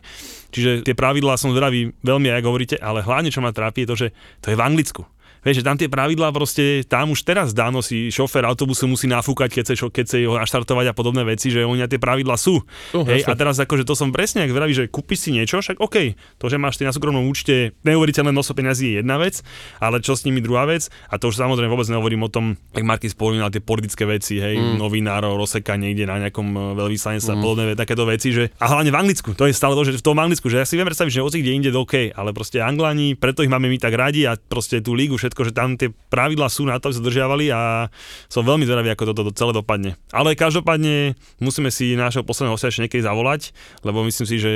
Čiže 0.53 0.87
tie 0.87 0.95
pravidlá 0.95 1.35
som 1.35 1.51
zdravý 1.51 1.91
veľmi, 2.05 2.31
ako 2.31 2.47
hovoríte, 2.47 2.77
ale 2.79 3.03
hlavne 3.03 3.33
čo 3.33 3.43
ma 3.43 3.51
trápi 3.51 3.83
je 3.83 3.89
to, 3.89 3.95
že 3.95 4.07
to 4.39 4.53
je 4.53 4.55
v 4.55 4.63
Anglicku. 4.63 5.03
Vieš, 5.45 5.61
že 5.61 5.65
tam 5.65 5.77
tie 5.77 5.85
pravidlá 5.85 6.33
proste, 6.33 6.81
tam 6.89 7.13
už 7.13 7.21
teraz 7.21 7.53
dáno 7.53 7.85
si 7.85 8.09
šofér 8.09 8.49
autobusu 8.49 8.89
musí 8.89 9.05
nafúkať, 9.05 9.61
keď 9.61 9.61
chce, 9.61 9.73
keď 9.93 10.03
chce 10.09 10.17
ho 10.25 10.33
naštartovať 10.41 10.89
a 10.89 10.93
podobné 10.97 11.21
veci, 11.21 11.53
že 11.53 11.61
oni 11.61 11.85
tie 11.85 12.01
pravidlá 12.01 12.33
sú. 12.33 12.65
Sú, 12.89 13.05
Hej, 13.05 13.29
a 13.29 13.37
teraz 13.37 13.61
akože 13.61 13.85
to 13.85 13.93
som 13.93 14.09
presne, 14.09 14.41
ak 14.41 14.49
vraví, 14.49 14.73
že 14.73 14.89
kúpiš 14.89 15.27
si 15.27 15.29
niečo, 15.29 15.61
však 15.61 15.77
OK, 15.77 16.17
to, 16.41 16.45
že 16.49 16.57
máš 16.57 16.81
ty 16.81 16.89
na 16.89 16.91
súkromnom 16.95 17.29
účte 17.29 17.77
neuveriteľné 17.85 18.33
množstvo 18.33 18.57
peniazí 18.57 18.89
je 18.89 19.05
jedna 19.05 19.21
vec, 19.21 19.45
ale 19.77 20.01
čo 20.01 20.17
s 20.17 20.25
nimi 20.25 20.41
druhá 20.41 20.65
vec, 20.65 20.89
a 21.11 21.21
to 21.21 21.29
už 21.29 21.37
samozrejme 21.37 21.69
vôbec 21.69 21.85
nehovorím 21.85 22.25
o 22.25 22.29
tom, 22.33 22.57
jak 22.73 22.81
Marky 22.81 23.05
spomínal, 23.05 23.53
tie 23.53 23.61
politické 23.61 24.09
veci, 24.09 24.41
hej, 24.41 24.57
mm. 24.57 24.81
novinárov, 24.81 25.37
rozseka 25.37 25.77
niekde 25.77 26.09
na 26.09 26.17
nejakom 26.25 26.47
e, 26.49 26.59
veľvyslanectve 26.73 27.31
a 27.31 27.37
podobné 27.37 27.63
ve- 27.69 27.77
takéto 27.77 28.07
veci, 28.09 28.33
že 28.33 28.49
a 28.57 28.65
hlavne 28.71 28.89
v 28.89 28.97
Anglicku, 28.97 29.37
to 29.37 29.45
je 29.45 29.53
stále 29.53 29.77
to, 29.77 29.85
že 29.85 30.01
v 30.01 30.05
tom 30.05 30.17
Anglicku, 30.17 30.47
že 30.49 30.63
ja 30.63 30.65
si 30.65 30.79
viem 30.79 30.87
predstaviť, 30.87 31.11
že 31.11 31.21
hoci 31.21 31.37
kde 31.43 31.51
inde 31.53 31.69
OK, 31.75 32.15
ale 32.15 32.31
proste 32.31 32.63
Anglani, 32.63 33.19
preto 33.19 33.43
ich 33.43 33.51
máme 33.51 33.67
my 33.67 33.77
tak 33.77 33.93
radi 33.93 34.23
a 34.25 34.39
proste 34.39 34.79
tú 34.79 34.95
lígu, 34.95 35.19
všetko, 35.19 35.34
že 35.43 35.51
tam 35.51 35.75
tie 35.75 35.91
pravidlá 35.91 36.47
sú 36.47 36.63
na 36.63 36.79
to, 36.79 36.87
aby 36.87 36.95
sa 36.95 37.03
držiavali 37.03 37.45
a 37.51 37.91
som 38.31 38.47
veľmi 38.47 38.63
zvedavý, 38.63 38.95
ako 38.95 39.11
toto 39.11 39.27
to 39.27 39.31
celé 39.35 39.51
dopadne. 39.51 39.99
Ale 40.15 40.37
každopádne 40.37 41.19
musíme 41.43 41.67
si 41.73 41.99
nášho 41.99 42.23
posledného 42.23 42.55
hostia 42.55 42.71
ešte 42.71 42.87
niekedy 42.87 43.03
zavolať, 43.03 43.51
lebo 43.83 44.05
myslím 44.07 44.29
si, 44.29 44.39
že 44.39 44.53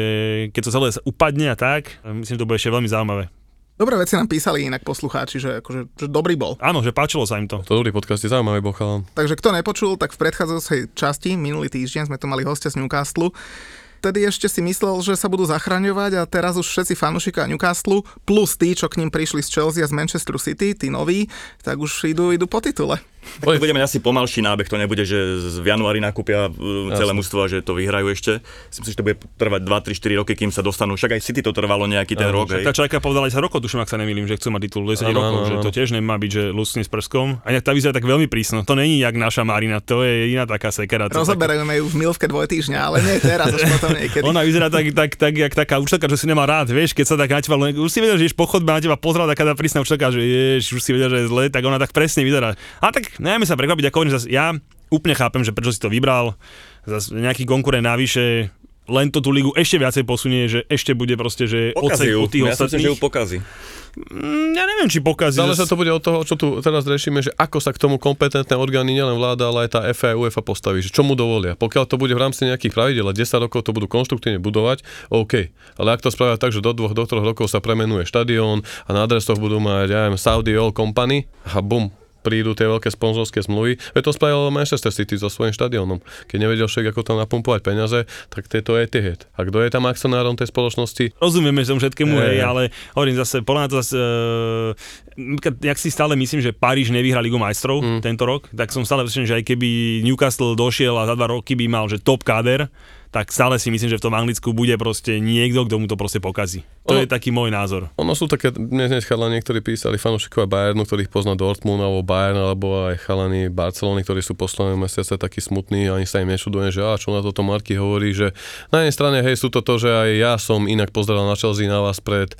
keď 0.55 0.61
to 0.63 0.71
celé 0.71 0.87
upadne 1.03 1.51
a 1.51 1.57
tak, 1.57 1.99
myslím, 2.05 2.37
že 2.37 2.41
to 2.41 2.47
bude 2.47 2.61
ešte 2.61 2.71
veľmi 2.71 2.87
zaujímavé. 2.87 3.27
Dobré 3.79 3.95
veci 3.95 4.19
nám 4.19 4.27
písali 4.27 4.67
inak 4.67 4.83
poslucháči, 4.83 5.39
že, 5.39 5.63
akože, 5.63 5.95
že 5.95 6.07
dobrý 6.11 6.35
bol. 6.35 6.59
Áno, 6.59 6.83
že 6.83 6.91
páčilo 6.91 7.23
sa 7.23 7.39
im 7.39 7.47
to. 7.47 7.63
To 7.63 7.79
dobrý 7.79 7.95
podcast, 7.95 8.19
je 8.19 8.27
zaujímavý 8.27 8.59
bol. 8.59 8.75
Takže 9.15 9.39
kto 9.39 9.55
nepočul, 9.55 9.95
tak 9.95 10.11
v 10.11 10.19
predchádzajúcej 10.19 10.91
časti, 10.99 11.39
minulý 11.39 11.71
týždeň 11.71 12.11
sme 12.11 12.19
tu 12.19 12.27
mali 12.27 12.43
hostia 12.43 12.67
z 12.67 12.75
Newcastle, 12.75 13.31
Vtedy 13.99 14.23
ešte 14.23 14.47
si 14.47 14.63
myslel, 14.63 15.03
že 15.03 15.19
sa 15.19 15.27
budú 15.27 15.43
zachraňovať 15.43 16.23
a 16.23 16.23
teraz 16.23 16.55
už 16.55 16.63
všetci 16.63 16.95
fanúšikovia 16.95 17.51
Newcastle, 17.51 18.07
plus 18.23 18.55
tí, 18.55 18.71
čo 18.71 18.87
k 18.87 19.03
ním 19.03 19.11
prišli 19.11 19.43
z 19.43 19.51
Chelsea 19.51 19.83
a 19.83 19.91
z 19.91 19.95
Manchester 19.95 20.39
City, 20.39 20.71
tí 20.71 20.87
noví, 20.87 21.27
tak 21.59 21.83
už 21.83 22.07
idú, 22.07 22.31
idú 22.31 22.47
po 22.47 22.63
titule. 22.63 23.03
Budeme 23.39 23.77
mať 23.77 23.85
asi 23.85 23.97
pomalší 23.99 24.39
nábeh, 24.39 24.65
to 24.65 24.75
nebude, 24.75 25.01
že 25.01 25.15
z- 25.15 25.59
v 25.59 25.67
januári 25.67 25.99
nakúpia 25.99 26.47
uh, 26.47 26.53
celé 26.91 27.11
mužstvo 27.11 27.39
a 27.39 27.47
že 27.47 27.59
to 27.59 27.71
vyhrajú 27.71 28.09
ešte. 28.09 28.39
Myslím 28.69 28.83
si, 28.83 28.91
že 28.91 28.97
to 28.97 29.03
bude 29.03 29.17
trvať 29.35 29.61
2, 29.63 29.87
3, 29.91 29.95
4 29.95 30.19
roky, 30.19 30.33
kým 30.33 30.49
sa 30.49 30.59
dostanú. 30.59 30.95
Však 30.95 31.15
aj 31.15 31.21
City 31.21 31.39
to 31.39 31.51
trvalo 31.51 31.85
nejaký 31.85 32.15
ten 32.15 32.27
rok. 32.27 32.47
Však 32.47 32.61
Hej. 32.61 32.67
tá 32.67 32.73
čajka 32.73 32.97
povedala 32.99 33.27
10 33.27 33.39
rokov, 33.39 33.59
tuším, 33.59 33.79
ak 33.79 33.89
sa 33.89 33.95
nemýlim, 33.95 34.23
že 34.23 34.35
chcú 34.35 34.49
mať 34.49 34.61
titul 34.65 34.83
10 34.83 35.03
Áno, 35.05 35.13
rokov, 35.13 35.37
áno, 35.37 35.47
že 35.47 35.55
to 35.59 35.69
tiež 35.69 35.89
nemá 35.91 36.15
byť, 36.15 36.31
že 36.31 36.43
lusne 36.49 36.81
s 36.81 36.89
prskom. 36.89 37.39
A 37.41 37.53
tá 37.59 37.71
vyzerá 37.71 37.91
tak 37.91 38.03
veľmi 38.03 38.25
prísno. 38.25 38.63
To 38.63 38.73
není 38.73 38.99
jak 38.99 39.13
naša 39.13 39.43
Marina, 39.43 39.79
to 39.79 40.01
je 40.01 40.31
iná 40.31 40.43
taká 40.43 40.71
sekera. 40.71 41.07
to 41.07 41.19
Rozoberajme 41.19 41.75
ju 41.75 41.85
v 41.85 41.95
Milvke 41.97 42.25
dvojtýždňa, 42.25 42.79
ale 42.79 42.97
nie 43.01 43.19
teraz, 43.19 43.51
až 43.51 43.67
potom 43.69 43.91
niekedy. 43.91 44.23
Ona 44.23 44.41
vyzerá 44.41 44.67
tak, 44.67 44.85
tak, 44.91 45.11
tak, 45.15 45.33
jak 45.33 45.53
taká 45.53 45.75
učiteľka, 45.77 46.07
že 46.07 46.17
si 46.17 46.25
nemá 46.25 46.45
rád, 46.45 46.71
vieš, 46.71 46.95
keď 46.95 47.05
sa 47.05 47.15
tak 47.17 47.29
na 47.29 47.41
teba, 47.41 47.55
už 47.59 47.89
si 47.89 47.99
vedel, 47.99 48.15
že 48.15 48.25
ješ 48.25 48.35
po 48.35 48.47
chodbe 48.47 48.69
na 48.69 48.79
teba 48.79 48.95
pozrela 48.95 49.27
taká 49.27 49.43
tá 49.43 49.53
prísna 49.53 49.81
učiteľka, 49.81 50.13
že 50.13 50.21
ješ, 50.21 50.63
už 50.71 50.81
si 50.81 50.91
vedel, 50.91 51.09
že 51.09 51.17
je 51.19 51.27
zle, 51.27 51.43
tak 51.47 51.61
ona 51.61 51.75
tak 51.75 51.91
presne 51.91 52.21
vyzerá. 52.21 52.53
A 52.79 52.87
tak 52.89 53.08
nejme 53.17 53.49
sa 53.49 53.57
prekvapiť, 53.57 53.89
ako 53.89 53.95
hovorím, 53.97 54.13
zase 54.13 54.29
ja 54.29 54.53
úplne 54.93 55.15
chápem, 55.17 55.41
že 55.41 55.53
prečo 55.53 55.73
si 55.73 55.81
to 55.81 55.89
vybral, 55.89 56.37
zase 56.85 57.13
nejaký 57.17 57.49
konkurent 57.49 57.85
navyše, 57.85 58.53
len 58.89 59.13
to 59.13 59.21
tú 59.21 59.29
ligu 59.29 59.53
ešte 59.53 59.77
viacej 59.77 60.03
posunie, 60.03 60.49
že 60.49 60.65
ešte 60.65 60.97
bude 60.97 61.13
proste, 61.13 61.45
že 61.45 61.71
ju. 61.77 62.25
od 62.25 62.29
tých 62.33 62.43
Ja 62.45 62.57
si 62.57 62.65
myslím, 62.65 62.81
že 62.81 62.89
ju 62.89 62.97
ostatných. 62.97 63.05
pokazí. 63.05 63.37
Mm, 63.97 64.53
ja 64.53 64.63
neviem, 64.69 64.89
či 64.89 65.01
pokazí. 65.01 65.41
Ale 65.41 65.57
sa 65.57 65.65
to 65.65 65.77
bude 65.77 65.89
od 65.89 66.01
toho, 66.01 66.21
čo 66.21 66.37
tu 66.37 66.61
teraz 66.61 66.85
riešime, 66.85 67.25
že 67.25 67.33
ako 67.37 67.57
sa 67.57 67.73
k 67.73 67.81
tomu 67.81 67.97
kompetentné 67.97 68.53
orgány, 68.53 68.93
nielen 68.93 69.17
vláda, 69.17 69.49
ale 69.49 69.65
aj 69.65 69.69
tá 69.73 69.79
FA 69.97 70.13
a 70.13 70.17
UEFA 70.17 70.41
postaví, 70.45 70.81
že 70.81 70.93
čo 70.93 71.01
mu 71.01 71.17
dovolia. 71.17 71.57
Pokiaľ 71.57 71.85
to 71.89 71.97
bude 71.97 72.13
v 72.13 72.21
rámci 72.21 72.45
nejakých 72.45 72.73
pravidel 72.73 73.05
a 73.09 73.13
10 73.13 73.45
rokov 73.45 73.65
to 73.65 73.73
budú 73.73 73.89
konštruktívne 73.89 74.41
budovať, 74.41 74.85
OK. 75.09 75.53
Ale 75.77 75.89
ak 75.93 76.01
to 76.05 76.13
spravia 76.13 76.37
tak, 76.37 76.53
že 76.53 76.61
do 76.61 76.73
dvoch, 76.73 76.93
do 76.93 77.05
troch 77.05 77.25
rokov 77.25 77.49
sa 77.49 77.61
premenuje 77.61 78.05
štadión 78.05 78.61
a 78.85 78.89
na 78.93 79.05
adresoch 79.05 79.37
budú 79.41 79.57
mať, 79.61 79.87
ja 79.89 79.99
neviem, 80.05 80.21
Saudi 80.21 80.53
Oil 80.53 80.73
Company 80.73 81.25
a 81.49 81.61
bum, 81.61 81.89
prídu 82.21 82.53
tie 82.53 82.67
veľké 82.67 82.91
sponzorské 82.91 83.39
zmluvy. 83.41 83.79
Veď 83.95 84.03
to 84.05 84.11
spravil 84.11 84.51
Manchester 84.51 84.91
City 84.91 85.15
so 85.15 85.31
svojím 85.31 85.55
štadiónom. 85.55 85.99
Keď 86.27 86.37
nevedel 86.37 86.67
však, 86.67 86.91
ako 86.91 87.01
tam 87.07 87.17
napumpovať 87.17 87.61
peniaze, 87.63 87.99
tak 88.29 88.51
to 88.51 88.59
je 88.59 88.83
Etihad. 88.83 89.25
A 89.39 89.47
kto 89.47 89.63
je 89.63 89.69
tam 89.71 89.87
akcionárom 89.87 90.35
tej 90.35 90.51
spoločnosti? 90.51 91.15
rozumieme 91.19 91.61
tomu 91.61 91.79
všetkému, 91.79 92.15
Hej, 92.17 92.25
hej, 92.25 92.39
ale 92.41 92.63
hovorím 92.97 93.15
zase, 93.21 93.45
podľa 93.45 93.69
to 93.69 93.75
zase, 93.85 93.95
uh, 93.95 94.71
jak 95.61 95.77
si 95.77 95.91
stále 95.91 96.15
myslím, 96.15 96.39
že 96.39 96.55
Paríž 96.55 96.89
nevyhrá 96.89 97.19
Ligu 97.19 97.35
majstrov 97.35 97.83
mm. 97.83 98.01
tento 98.01 98.23
rok, 98.23 98.47
tak 98.55 98.71
som 98.71 98.87
stále 98.87 99.03
presvedčený, 99.03 99.27
že 99.27 99.37
aj 99.41 99.45
keby 99.45 99.69
Newcastle 100.07 100.55
došiel 100.55 100.95
a 100.95 101.05
za 101.05 101.15
dva 101.19 101.27
roky 101.27 101.53
by 101.59 101.65
mal, 101.67 101.85
že 101.91 101.99
top 101.99 102.23
káder, 102.23 102.71
tak 103.09 103.33
stále 103.33 103.57
si 103.57 103.73
myslím, 103.73 103.89
že 103.89 103.97
v 103.97 104.05
tom 104.05 104.13
Anglicku 104.13 104.53
bude 104.53 104.77
proste 104.77 105.17
niekto, 105.17 105.65
kto 105.65 105.75
mu 105.81 105.89
to 105.89 105.97
proste 105.97 106.21
pokazí. 106.21 106.61
To 106.85 106.93
Ono- 106.93 107.01
je 107.01 107.09
taký 107.09 107.33
môj 107.33 107.49
názor. 107.49 107.89
Ono 107.97 108.13
sú 108.13 108.29
také, 108.29 108.53
dnes 108.53 108.93
chalani, 109.01 109.41
niektorí 109.41 109.65
písali 109.65 109.97
fanúšikovia 109.97 110.45
Bayernu, 110.45 110.85
ktorých 110.85 111.09
pozná 111.09 111.33
Dortmund 111.33 111.81
alebo 111.81 112.05
Bayern, 112.05 112.37
alebo 112.37 112.93
aj 112.93 113.01
chalani 113.01 113.49
Barcelony, 113.49 114.05
ktorí 114.05 114.21
sú 114.21 114.37
posledné 114.37 114.77
mesiace 114.77 115.17
takí 115.17 115.41
smutní 115.41 115.89
ani 115.89 116.05
sa 116.05 116.21
im 116.21 116.29
nečudujem, 116.29 116.69
že 116.69 116.85
a 116.85 117.01
čo 117.01 117.09
na 117.09 117.25
toto 117.25 117.41
Marky 117.41 117.81
hovorí, 117.81 118.13
že 118.13 118.37
na 118.69 118.85
jednej 118.85 118.93
strane 118.93 119.17
hej, 119.25 119.41
sú 119.41 119.49
to 119.49 119.65
to, 119.65 119.81
že 119.81 119.89
aj 119.89 120.09
ja 120.13 120.33
som 120.37 120.69
inak 120.69 120.93
pozeral 120.93 121.25
na 121.25 121.33
Chelsea 121.33 121.65
na 121.65 121.81
vás 121.81 121.97
pred 121.97 122.37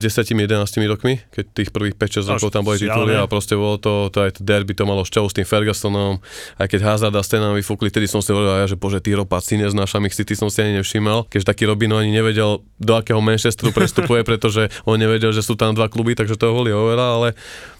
10-11 0.00 0.48
rokmi, 0.88 1.20
keď 1.32 1.44
tých 1.52 1.70
prvých 1.72 1.96
5-6 2.16 2.34
rokov 2.36 2.50
tam 2.52 2.64
boli 2.64 2.80
tituly 2.80 3.12
a 3.12 3.28
proste 3.28 3.52
bolo 3.52 3.76
to, 3.76 4.08
to 4.08 4.24
aj 4.24 4.40
to 4.40 4.40
derby 4.40 4.72
to 4.72 4.88
malo 4.88 5.04
šťavu 5.04 5.28
s 5.28 5.34
tým 5.36 5.46
Fergusonom, 5.46 6.24
aj 6.56 6.66
keď 6.72 6.80
Hazard 6.80 7.14
a 7.16 7.22
Stena 7.22 7.52
vyfúkli, 7.52 7.92
tedy 7.92 8.08
som 8.08 8.24
si 8.24 8.32
hovoril, 8.32 8.64
ja, 8.64 8.66
že 8.66 8.80
bože, 8.80 9.04
tí 9.04 9.12
ropáci 9.12 9.60
neznášam 9.60 10.04
ich 10.08 10.16
City 10.16 10.32
som 10.32 10.48
si 10.48 10.64
ani 10.64 10.80
nevšimal, 10.80 11.28
keďže 11.28 11.46
taký 11.46 11.68
Robino 11.68 12.00
ani 12.00 12.10
nevedel, 12.10 12.64
do 12.80 12.92
akého 12.96 13.20
Manchesteru 13.20 13.76
prestupuje, 13.76 14.24
pretože 14.28 14.72
on 14.88 14.96
nevedel, 14.96 15.30
že 15.36 15.44
sú 15.44 15.54
tam 15.54 15.76
dva 15.76 15.92
kluby, 15.92 16.16
takže 16.16 16.40
to 16.40 16.52
hovorí 16.52 16.72
oveľa, 16.72 17.06
ale 17.20 17.28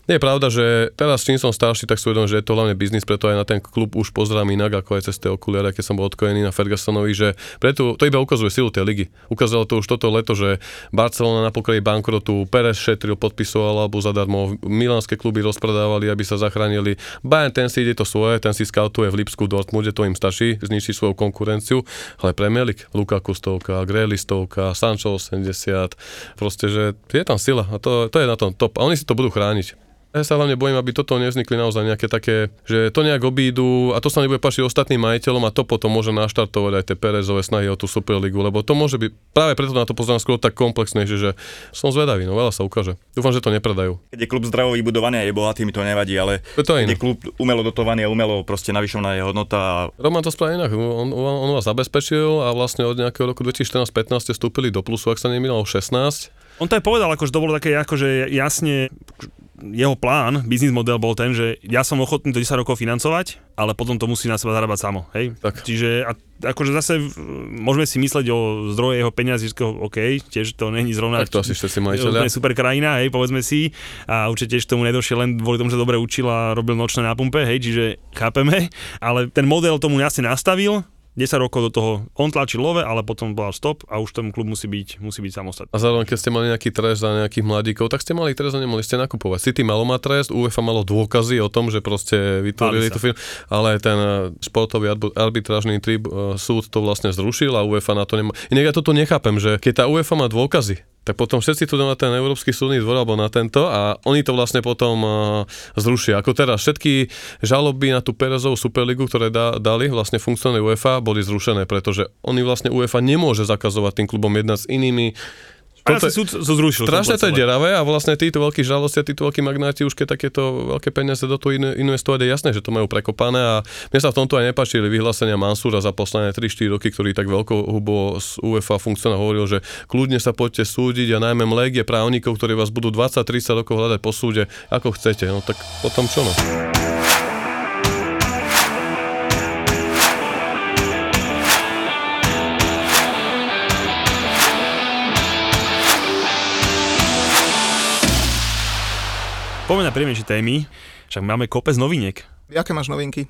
nie 0.07 0.17
je 0.17 0.23
pravda, 0.23 0.47
že 0.51 0.95
teraz 0.95 1.27
čím 1.27 1.35
som 1.35 1.51
starší, 1.51 1.91
tak 1.91 1.99
si 1.99 2.07
uvedomím, 2.07 2.31
že 2.31 2.39
je 2.39 2.47
to 2.47 2.55
hlavne 2.55 2.79
biznis, 2.79 3.03
preto 3.03 3.27
aj 3.27 3.37
na 3.43 3.47
ten 3.47 3.59
klub 3.59 3.99
už 3.99 4.15
pozerám 4.15 4.47
inak, 4.55 4.79
ako 4.79 4.99
aj 4.99 5.11
cez 5.11 5.19
tie 5.19 5.31
okuliare, 5.35 5.75
keď 5.75 5.83
som 5.83 5.99
bol 5.99 6.07
odkojený 6.07 6.47
na 6.47 6.55
Fergusonovi, 6.55 7.11
že 7.11 7.29
preto 7.59 7.99
to 7.99 8.07
iba 8.07 8.23
ukazuje 8.23 8.55
silu 8.55 8.71
tej 8.71 8.87
ligy. 8.87 9.05
Ukázalo 9.27 9.67
to 9.67 9.83
už 9.83 9.87
toto 9.91 10.07
leto, 10.15 10.39
že 10.39 10.63
Barcelona 10.95 11.43
na 11.43 11.51
pokraji 11.51 11.83
bankrotu, 11.83 12.47
Perez 12.47 12.79
šetril, 12.79 13.19
podpisoval 13.19 13.87
alebo 13.87 13.99
zadarmo, 13.99 14.55
milánske 14.63 15.19
kluby 15.19 15.43
rozpredávali, 15.43 16.07
aby 16.07 16.23
sa 16.23 16.39
zachránili. 16.39 16.95
Bayern 17.27 17.51
ten 17.51 17.67
si 17.67 17.83
ide 17.83 17.99
to 17.99 18.07
svoje, 18.07 18.39
ten 18.39 18.55
si 18.55 18.63
scoutuje 18.63 19.11
v 19.11 19.27
Lipsku, 19.27 19.51
Dortmunde, 19.51 19.91
to 19.91 20.07
im 20.07 20.15
stačí, 20.15 20.55
zničí 20.63 20.95
svoju 20.95 21.19
konkurenciu, 21.19 21.83
ale 22.23 22.31
Premier 22.31 22.63
League, 22.63 22.87
Lukaku 22.95 23.35
stovka, 23.35 23.83
Grealish 23.83 24.23
stovka, 24.23 24.71
Sancho 24.79 25.19
80, 25.19 25.99
proste, 26.39 26.71
že 26.71 26.95
je 27.11 27.25
tam 27.27 27.43
sila 27.43 27.67
a 27.67 27.83
to, 27.83 28.07
to 28.07 28.23
je 28.23 28.31
na 28.31 28.39
tom 28.39 28.55
top 28.55 28.79
a 28.79 28.87
oni 28.87 28.95
si 28.95 29.03
to 29.03 29.19
budú 29.19 29.35
chrániť. 29.35 29.87
Ja 30.17 30.25
sa 30.25 30.41
hlavne 30.41 30.57
bojím, 30.57 30.81
aby 30.81 30.97
toto 30.97 31.21
nevznikli 31.21 31.61
naozaj 31.61 31.93
nejaké 31.93 32.09
také, 32.09 32.49
že 32.65 32.89
to 32.89 33.05
nejak 33.05 33.21
obídu 33.21 33.93
a 33.93 34.01
to 34.01 34.09
sa 34.09 34.25
nebude 34.25 34.41
páčiť 34.41 34.65
ostatným 34.65 35.05
majiteľom 35.05 35.45
a 35.45 35.53
to 35.53 35.69
potom 35.69 35.93
môže 35.93 36.09
naštartovať 36.09 36.73
aj 36.73 36.85
tie 36.89 36.97
Perezové 36.97 37.45
snahy 37.45 37.69
o 37.69 37.77
tú 37.77 37.85
Superligu, 37.85 38.41
lebo 38.41 38.65
to 38.65 38.73
môže 38.73 38.97
byť, 38.97 39.13
práve 39.37 39.53
preto 39.53 39.77
na 39.77 39.85
to 39.85 39.93
pozerám 39.93 40.17
skôr 40.17 40.41
tak 40.41 40.57
komplexnejšie, 40.57 41.17
že 41.21 41.31
som 41.77 41.93
zvedavý, 41.93 42.25
no 42.25 42.33
veľa 42.33 42.49
sa 42.49 42.65
ukáže. 42.65 42.97
Dúfam, 43.13 43.37
že 43.37 43.45
to 43.45 43.53
nepredajú. 43.53 44.01
Keď 44.09 44.21
je 44.25 44.29
klub 44.33 44.49
zdravo 44.49 44.73
vybudovaný 44.73 45.21
a 45.21 45.25
je 45.29 45.37
bohatý, 45.37 45.69
mi 45.69 45.77
to 45.77 45.85
nevadí, 45.85 46.17
ale 46.17 46.41
To 46.57 46.65
je 46.65 46.67
to 46.67 46.73
keď 46.81 46.97
je 46.97 46.97
klub 46.97 47.21
umelo 47.37 47.61
dotovaný 47.61 48.09
a 48.09 48.13
umelo 48.13 48.41
proste 48.41 48.73
navyšovaná 48.73 49.21
je 49.21 49.23
hodnota 49.29 49.59
a 49.61 49.81
Roman 50.01 50.25
to 50.25 50.33
spravil 50.33 50.65
inak, 50.65 50.73
on, 50.73 51.13
on, 51.13 51.35
on 51.45 51.51
vás 51.53 51.69
zabezpečil 51.69 52.41
a 52.41 52.57
vlastne 52.57 52.89
od 52.89 52.97
nejakého 52.97 53.29
roku 53.29 53.45
2014-15 53.45 54.25
ste 54.25 54.33
vstúpili 54.33 54.73
do 54.73 54.81
plusu, 54.81 55.13
ak 55.13 55.21
sa 55.21 55.29
nemýlim, 55.29 55.61
o 55.61 55.69
16. 55.69 55.93
On 56.57 56.65
to 56.65 56.81
aj 56.81 56.85
povedal, 56.89 57.13
akože 57.13 57.37
to 57.37 57.43
bolo 57.45 57.53
také 57.53 57.77
akože 57.77 58.33
jasne 58.33 58.89
jeho 59.57 59.97
plán, 59.97 60.45
biznis 60.45 60.69
model 60.69 61.01
bol 61.01 61.17
ten, 61.17 61.33
že 61.33 61.57
ja 61.65 61.81
som 61.81 61.97
ochotný 62.05 62.33
to 62.33 62.41
10 62.45 62.61
rokov 62.61 62.77
financovať, 62.77 63.41
ale 63.57 63.73
potom 63.73 63.97
to 63.97 64.05
musí 64.05 64.29
na 64.29 64.37
seba 64.37 64.53
zarábať 64.53 64.79
samo. 64.85 65.09
Hej? 65.17 65.33
Tak. 65.41 65.65
Čiže 65.65 66.05
a, 66.05 66.13
akože 66.53 66.77
zase 66.77 67.01
môžeme 67.57 67.89
si 67.89 67.97
mysleť 67.97 68.27
o 68.29 68.39
zdroje 68.77 69.01
jeho 69.01 69.13
peniazí, 69.13 69.49
že 69.49 69.65
OK, 69.65 70.21
tiež 70.29 70.61
to 70.61 70.69
není 70.69 70.93
zrovna 70.93 71.25
Tak 71.25 71.33
to 71.33 71.41
asi 71.41 71.57
všetci 71.57 71.79
majiteľia. 71.81 72.29
super 72.29 72.53
krajina, 72.53 73.01
hej, 73.01 73.09
povedzme 73.09 73.41
si. 73.41 73.73
A 74.05 74.29
určite 74.29 74.61
tiež 74.61 74.69
tomu 74.69 74.85
nedošiel 74.85 75.25
len 75.25 75.31
kvôli 75.41 75.57
tomu, 75.57 75.73
že 75.73 75.81
dobre 75.81 75.97
učil 75.97 76.29
a 76.29 76.53
robil 76.53 76.77
nočné 76.77 77.09
na 77.09 77.17
pumpe, 77.17 77.41
hej, 77.49 77.65
čiže 77.65 77.85
chápeme. 78.13 78.69
Ale 79.01 79.33
ten 79.33 79.49
model 79.49 79.81
tomu 79.81 80.05
jasne 80.05 80.29
nastavil, 80.29 80.85
10 81.17 81.41
rokov 81.41 81.61
do 81.69 81.71
toho 81.73 81.91
on 82.13 82.29
tlačil 82.29 82.61
love, 82.61 82.85
ale 82.85 83.01
potom 83.01 83.33
bola 83.33 83.49
stop 83.51 83.89
a 83.89 83.97
už 83.97 84.13
ten 84.13 84.29
klub 84.29 84.45
musí 84.45 84.69
byť, 84.69 85.01
musí 85.01 85.25
byť 85.25 85.33
samostatný. 85.33 85.73
A 85.73 85.81
zároveň, 85.81 86.05
keď 86.05 86.19
ste 86.21 86.31
mali 86.31 86.53
nejaký 86.53 86.71
trest 86.71 87.01
za 87.01 87.25
nejakých 87.25 87.45
mladíkov, 87.49 87.89
tak 87.89 88.05
ste 88.05 88.13
mali 88.13 88.37
trest 88.37 88.53
a 88.53 88.61
nemohli 88.61 88.85
ste 88.85 89.01
nakupovať. 89.01 89.49
City 89.49 89.65
malo 89.65 89.89
má 89.89 89.97
trest, 89.97 90.29
UEFA 90.29 90.61
malo 90.61 90.85
dôkazy 90.85 91.41
o 91.41 91.49
tom, 91.49 91.73
že 91.73 91.81
proste 91.81 92.45
vytvorili 92.45 92.93
tú 92.93 93.01
film, 93.01 93.17
ale 93.49 93.81
ten 93.81 93.97
eh, 93.97 94.13
športový 94.45 94.93
arbitrážny 95.17 95.81
trib, 95.81 96.05
eh, 96.05 96.37
súd 96.37 96.69
to 96.69 96.85
vlastne 96.85 97.09
zrušil 97.11 97.57
a 97.57 97.65
UEFA 97.65 97.97
na 97.97 98.05
to 98.05 98.21
nemá. 98.21 98.37
Inak 98.53 98.71
ja 98.71 98.73
toto 98.77 98.93
nechápem, 98.93 99.41
že 99.41 99.57
keď 99.57 99.73
tá 99.73 99.85
UEFA 99.89 100.21
má 100.21 100.29
dôkazy, 100.29 100.85
tak 101.07 101.15
potom 101.15 101.39
všetci 101.39 101.71
tu 101.71 101.79
na 101.79 101.95
ten 101.95 102.11
Európsky 102.11 102.51
súdny 102.51 102.83
dvor 102.83 102.99
alebo 102.99 103.15
na 103.15 103.31
tento 103.31 103.71
a 103.71 103.95
oni 104.03 104.27
to 104.27 104.35
vlastne 104.35 104.59
potom 104.59 104.97
uh, 105.07 105.15
zrušia. 105.79 106.19
Ako 106.19 106.35
teraz 106.35 106.67
všetky 106.67 107.07
žaloby 107.47 107.95
na 107.95 108.03
tú 108.03 108.11
Perezovú 108.11 108.59
Superligu, 108.59 109.07
ktoré 109.07 109.31
da, 109.31 109.55
dali 109.63 109.87
vlastne 109.87 110.19
funkčné 110.19 110.59
UEFA, 110.59 110.99
boli 110.99 111.23
zrušené, 111.23 111.71
pretože 111.71 112.11
oni 112.27 112.43
vlastne 112.43 112.75
UEFA 112.75 112.99
nemôže 112.99 113.47
zakazovať 113.47 114.03
tým 114.03 114.11
klubom 114.11 114.35
jednať 114.35 114.67
s 114.67 114.67
inými 114.67 115.15
toto 115.87 116.07
ja 116.07 116.11
si 116.11 116.19
súd 116.19 116.27
to 116.27 116.43
zrušil. 116.43 116.85
Strašne 116.85 117.15
to 117.15 117.31
je 117.31 117.33
celé. 117.33 117.41
deravé 117.47 117.71
a 117.79 117.87
vlastne 117.87 118.19
títo 118.19 118.43
veľkí 118.43 118.67
žalosti 118.67 118.99
a 118.99 119.05
títo 119.07 119.31
veľkí 119.31 119.39
magnáti 119.39 119.87
už 119.87 119.95
keď 119.95 120.19
takéto 120.19 120.75
veľké 120.75 120.91
peniaze 120.91 121.23
do 121.23 121.39
toho 121.39 121.55
in- 121.55 121.79
investovať 121.79 122.27
je 122.27 122.29
jasné, 122.29 122.49
že 122.51 122.61
to 122.61 122.75
majú 122.75 122.91
prekopané 122.91 123.39
a 123.39 123.55
mne 123.95 124.01
sa 124.03 124.11
v 124.11 124.19
tomto 124.19 124.35
aj 124.37 124.51
nepáčili 124.51 124.91
vyhlásenia 124.91 125.39
Mansúra 125.39 125.79
za 125.79 125.95
posledné 125.95 126.35
3-4 126.35 126.75
roky, 126.75 126.91
ktorý 126.91 127.15
tak 127.15 127.31
veľkou 127.31 127.71
hubo 127.71 128.19
z 128.19 128.43
UEFA 128.43 128.83
funkcionálne 128.83 129.23
hovoril, 129.23 129.47
že 129.47 129.59
kľudne 129.87 130.19
sa 130.19 130.35
poďte 130.35 130.67
súdiť 130.67 131.15
a 131.15 131.23
najmä 131.23 131.47
legie 131.55 131.87
právnikov, 131.87 132.35
ktorí 132.35 132.59
vás 132.59 132.75
budú 132.75 132.91
20-30 132.91 133.63
rokov 133.63 133.79
hľadať 133.79 134.01
po 134.03 134.11
súde, 134.11 134.51
ako 134.75 134.91
chcete. 134.99 135.31
No 135.31 135.39
tak 135.39 135.55
potom 135.87 136.11
čo 136.11 136.27
no? 136.27 136.35
Poďme 149.67 149.83
na 149.83 149.95
príjemnejšie 149.95 150.27
témy, 150.27 150.63
však 151.11 151.23
máme 151.27 151.51
kopec 151.51 151.75
noviniek. 151.75 152.23
Jaké 152.47 152.71
máš 152.71 152.87
novinky? 152.87 153.27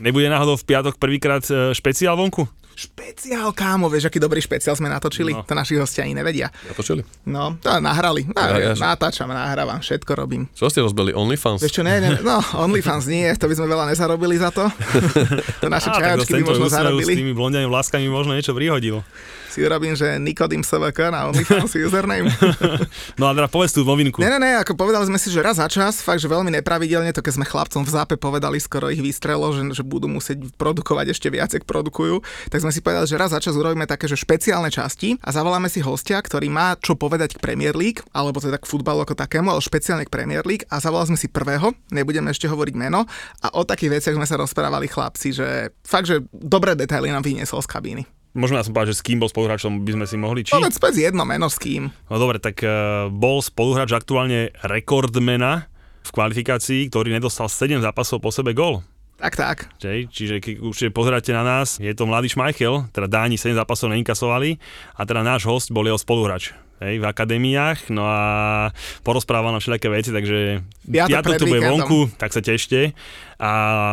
Nebude 0.00 0.32
náhodou 0.32 0.56
v 0.56 0.64
piatok 0.64 0.96
prvýkrát 0.96 1.44
e, 1.52 1.76
špeciál 1.76 2.16
vonku? 2.16 2.48
Špeciál, 2.72 3.52
kámo, 3.52 3.92
vieš, 3.92 4.08
aký 4.08 4.16
dobrý 4.16 4.40
špeciál 4.40 4.72
sme 4.72 4.88
natočili? 4.88 5.36
No. 5.36 5.44
To 5.44 5.52
naši 5.52 5.76
hostia 5.76 6.08
ani 6.08 6.16
nevedia. 6.16 6.48
Natočili? 6.64 7.04
No, 7.28 7.60
to 7.60 7.68
nahrali. 7.78 8.24
No, 8.24 8.40
Ja- 8.40 8.72
ja- 8.72 8.80
natáčam, 8.80 9.28
nahrávam, 9.28 9.78
všetko 9.78 10.12
robím. 10.16 10.48
Čo 10.56 10.72
ste 10.72 10.80
rozbili? 10.80 11.12
OnlyFans? 11.12 11.60
Vieš 11.60 11.76
čo, 11.76 11.84
ne, 11.84 12.00
ne, 12.00 12.16
no, 12.24 12.40
OnlyFans 12.56 13.04
nie, 13.04 13.28
to 13.36 13.44
by 13.44 13.54
sme 13.54 13.68
veľa 13.68 13.84
nezarobili 13.92 14.40
za 14.40 14.48
to. 14.48 14.64
to 15.62 15.68
naše 15.68 15.92
čajočky 15.92 16.40
by 16.40 16.48
možno 16.48 16.64
úsmev 16.64 16.72
s 16.72 16.80
zarobili. 16.80 17.12
tými 17.12 17.32
blondiami 17.36 17.68
vláskami 17.68 18.08
možno 18.08 18.32
niečo 18.32 18.56
prihodil. 18.56 19.04
Si 19.54 19.62
urobím, 19.62 19.94
že 19.94 20.18
Nikodým 20.18 20.66
SVK 20.66 21.14
na 21.14 21.30
OnlyFans 21.30 21.78
username. 21.78 22.26
No 23.14 23.30
a 23.30 23.36
teda 23.36 23.46
povedz 23.46 23.70
tú 23.70 23.86
novinku. 23.86 24.18
Ne, 24.18 24.26
ne, 24.26 24.42
ne, 24.42 24.58
ako 24.58 24.74
povedali 24.74 25.06
sme 25.06 25.14
si, 25.20 25.30
že 25.30 25.38
raz 25.38 25.62
za 25.62 25.70
čas, 25.70 26.02
fakt, 26.02 26.18
že 26.18 26.26
veľmi 26.26 26.50
nepravidelne, 26.58 27.14
to 27.14 27.22
keď 27.22 27.38
sme 27.38 27.46
chlapcom 27.46 27.86
v 27.86 27.90
zápe 27.94 28.14
povedali, 28.18 28.58
skoro 28.58 28.90
ich 28.90 28.98
vystrelo, 28.98 29.54
že, 29.54 29.62
že 29.70 29.86
budú 29.86 30.10
musieť 30.10 30.42
produkovať 30.58 31.14
ešte 31.14 31.30
viac, 31.30 31.54
ak 31.54 31.62
produkujú, 31.62 32.18
tak 32.50 32.66
sme 32.66 32.74
si 32.74 32.82
povedali, 32.82 33.06
že 33.06 33.14
raz 33.14 33.30
za 33.30 33.38
čas 33.38 33.54
urobíme 33.54 33.86
také, 33.86 34.10
že 34.10 34.18
špeciálne 34.18 34.74
časti 34.74 35.22
a 35.22 35.30
zavoláme 35.30 35.70
si 35.70 35.78
hostia, 35.78 36.18
ktorý 36.18 36.50
má 36.50 36.74
čo 36.82 36.98
povedať 36.98 37.38
k 37.38 37.42
Premier 37.42 37.78
League, 37.78 38.02
alebo 38.10 38.42
teda 38.42 38.58
k 38.58 38.66
futbalu 38.66 39.06
ako 39.06 39.14
takému, 39.14 39.54
ale 39.54 39.62
špeciálne 39.62 40.02
k 40.02 40.10
Premier 40.10 40.42
League 40.42 40.66
a 40.66 40.82
zavolali 40.82 41.14
sme 41.14 41.18
si 41.20 41.30
prvého, 41.30 41.70
nebudeme 41.94 42.34
ešte 42.34 42.50
hovoriť 42.50 42.74
meno 42.74 43.06
a 43.38 43.46
o 43.54 43.62
takých 43.62 44.02
veciach 44.02 44.18
sme 44.18 44.26
sa 44.26 44.34
rozprávali 44.34 44.90
chlapci, 44.90 45.30
že 45.30 45.70
fakt, 45.86 46.10
že 46.10 46.26
dobré 46.34 46.74
detaily 46.74 47.14
nám 47.14 47.22
vyniesol 47.22 47.62
z 47.62 47.70
kabíny. 47.70 48.23
Môžeme 48.34 48.58
ja 48.58 48.66
som 48.66 48.74
povedať, 48.74 48.98
že 48.98 48.98
s 48.98 49.06
kým 49.06 49.22
bol 49.22 49.30
spoluhráčom 49.30 49.86
by 49.86 49.94
sme 49.94 50.06
si 50.10 50.16
mohli, 50.18 50.42
či? 50.42 50.58
Povedz 50.58 50.82
späť 50.82 51.06
jedno 51.06 51.22
meno 51.22 51.46
s 51.46 51.54
kým. 51.54 51.94
No 52.10 52.16
dobre, 52.18 52.42
tak 52.42 52.58
uh, 52.66 53.06
bol 53.06 53.38
spoluhráč 53.38 53.94
aktuálne 53.94 54.50
rekordmena 54.66 55.70
v 56.02 56.10
kvalifikácii, 56.10 56.90
ktorý 56.90 57.14
nedostal 57.14 57.46
7 57.46 57.78
zápasov 57.78 58.18
po 58.18 58.34
sebe 58.34 58.50
gól. 58.50 58.82
Tak, 59.14 59.38
tak. 59.38 59.58
Čiže, 59.78 60.10
čiže 60.10 60.34
keď 60.42 60.54
už 60.58 60.76
pozeráte 60.90 61.30
na 61.30 61.46
nás, 61.46 61.78
je 61.78 61.94
to 61.94 62.10
mladý 62.10 62.26
Schmeichel, 62.26 62.90
teda 62.90 63.06
Dáni 63.06 63.38
7 63.38 63.54
zápasov 63.54 63.94
neinkasovali 63.94 64.58
a 64.98 65.06
teda 65.06 65.22
náš 65.22 65.46
host 65.46 65.70
bol 65.70 65.86
jeho 65.86 65.96
spoluhráč 65.96 66.50
hej, 66.82 66.98
v 66.98 67.06
akadémiách, 67.06 67.94
no 67.94 68.02
a 68.02 68.20
porozprával 69.06 69.54
nám 69.54 69.62
všelijaké 69.62 69.88
veci, 69.88 70.10
takže 70.10 70.38
pred 70.90 71.38
to 71.38 71.46
bude 71.46 71.62
víkendom. 71.62 71.86
vonku, 71.86 72.00
tak 72.18 72.34
sa 72.34 72.42
tešte. 72.42 72.90
A 73.38 73.50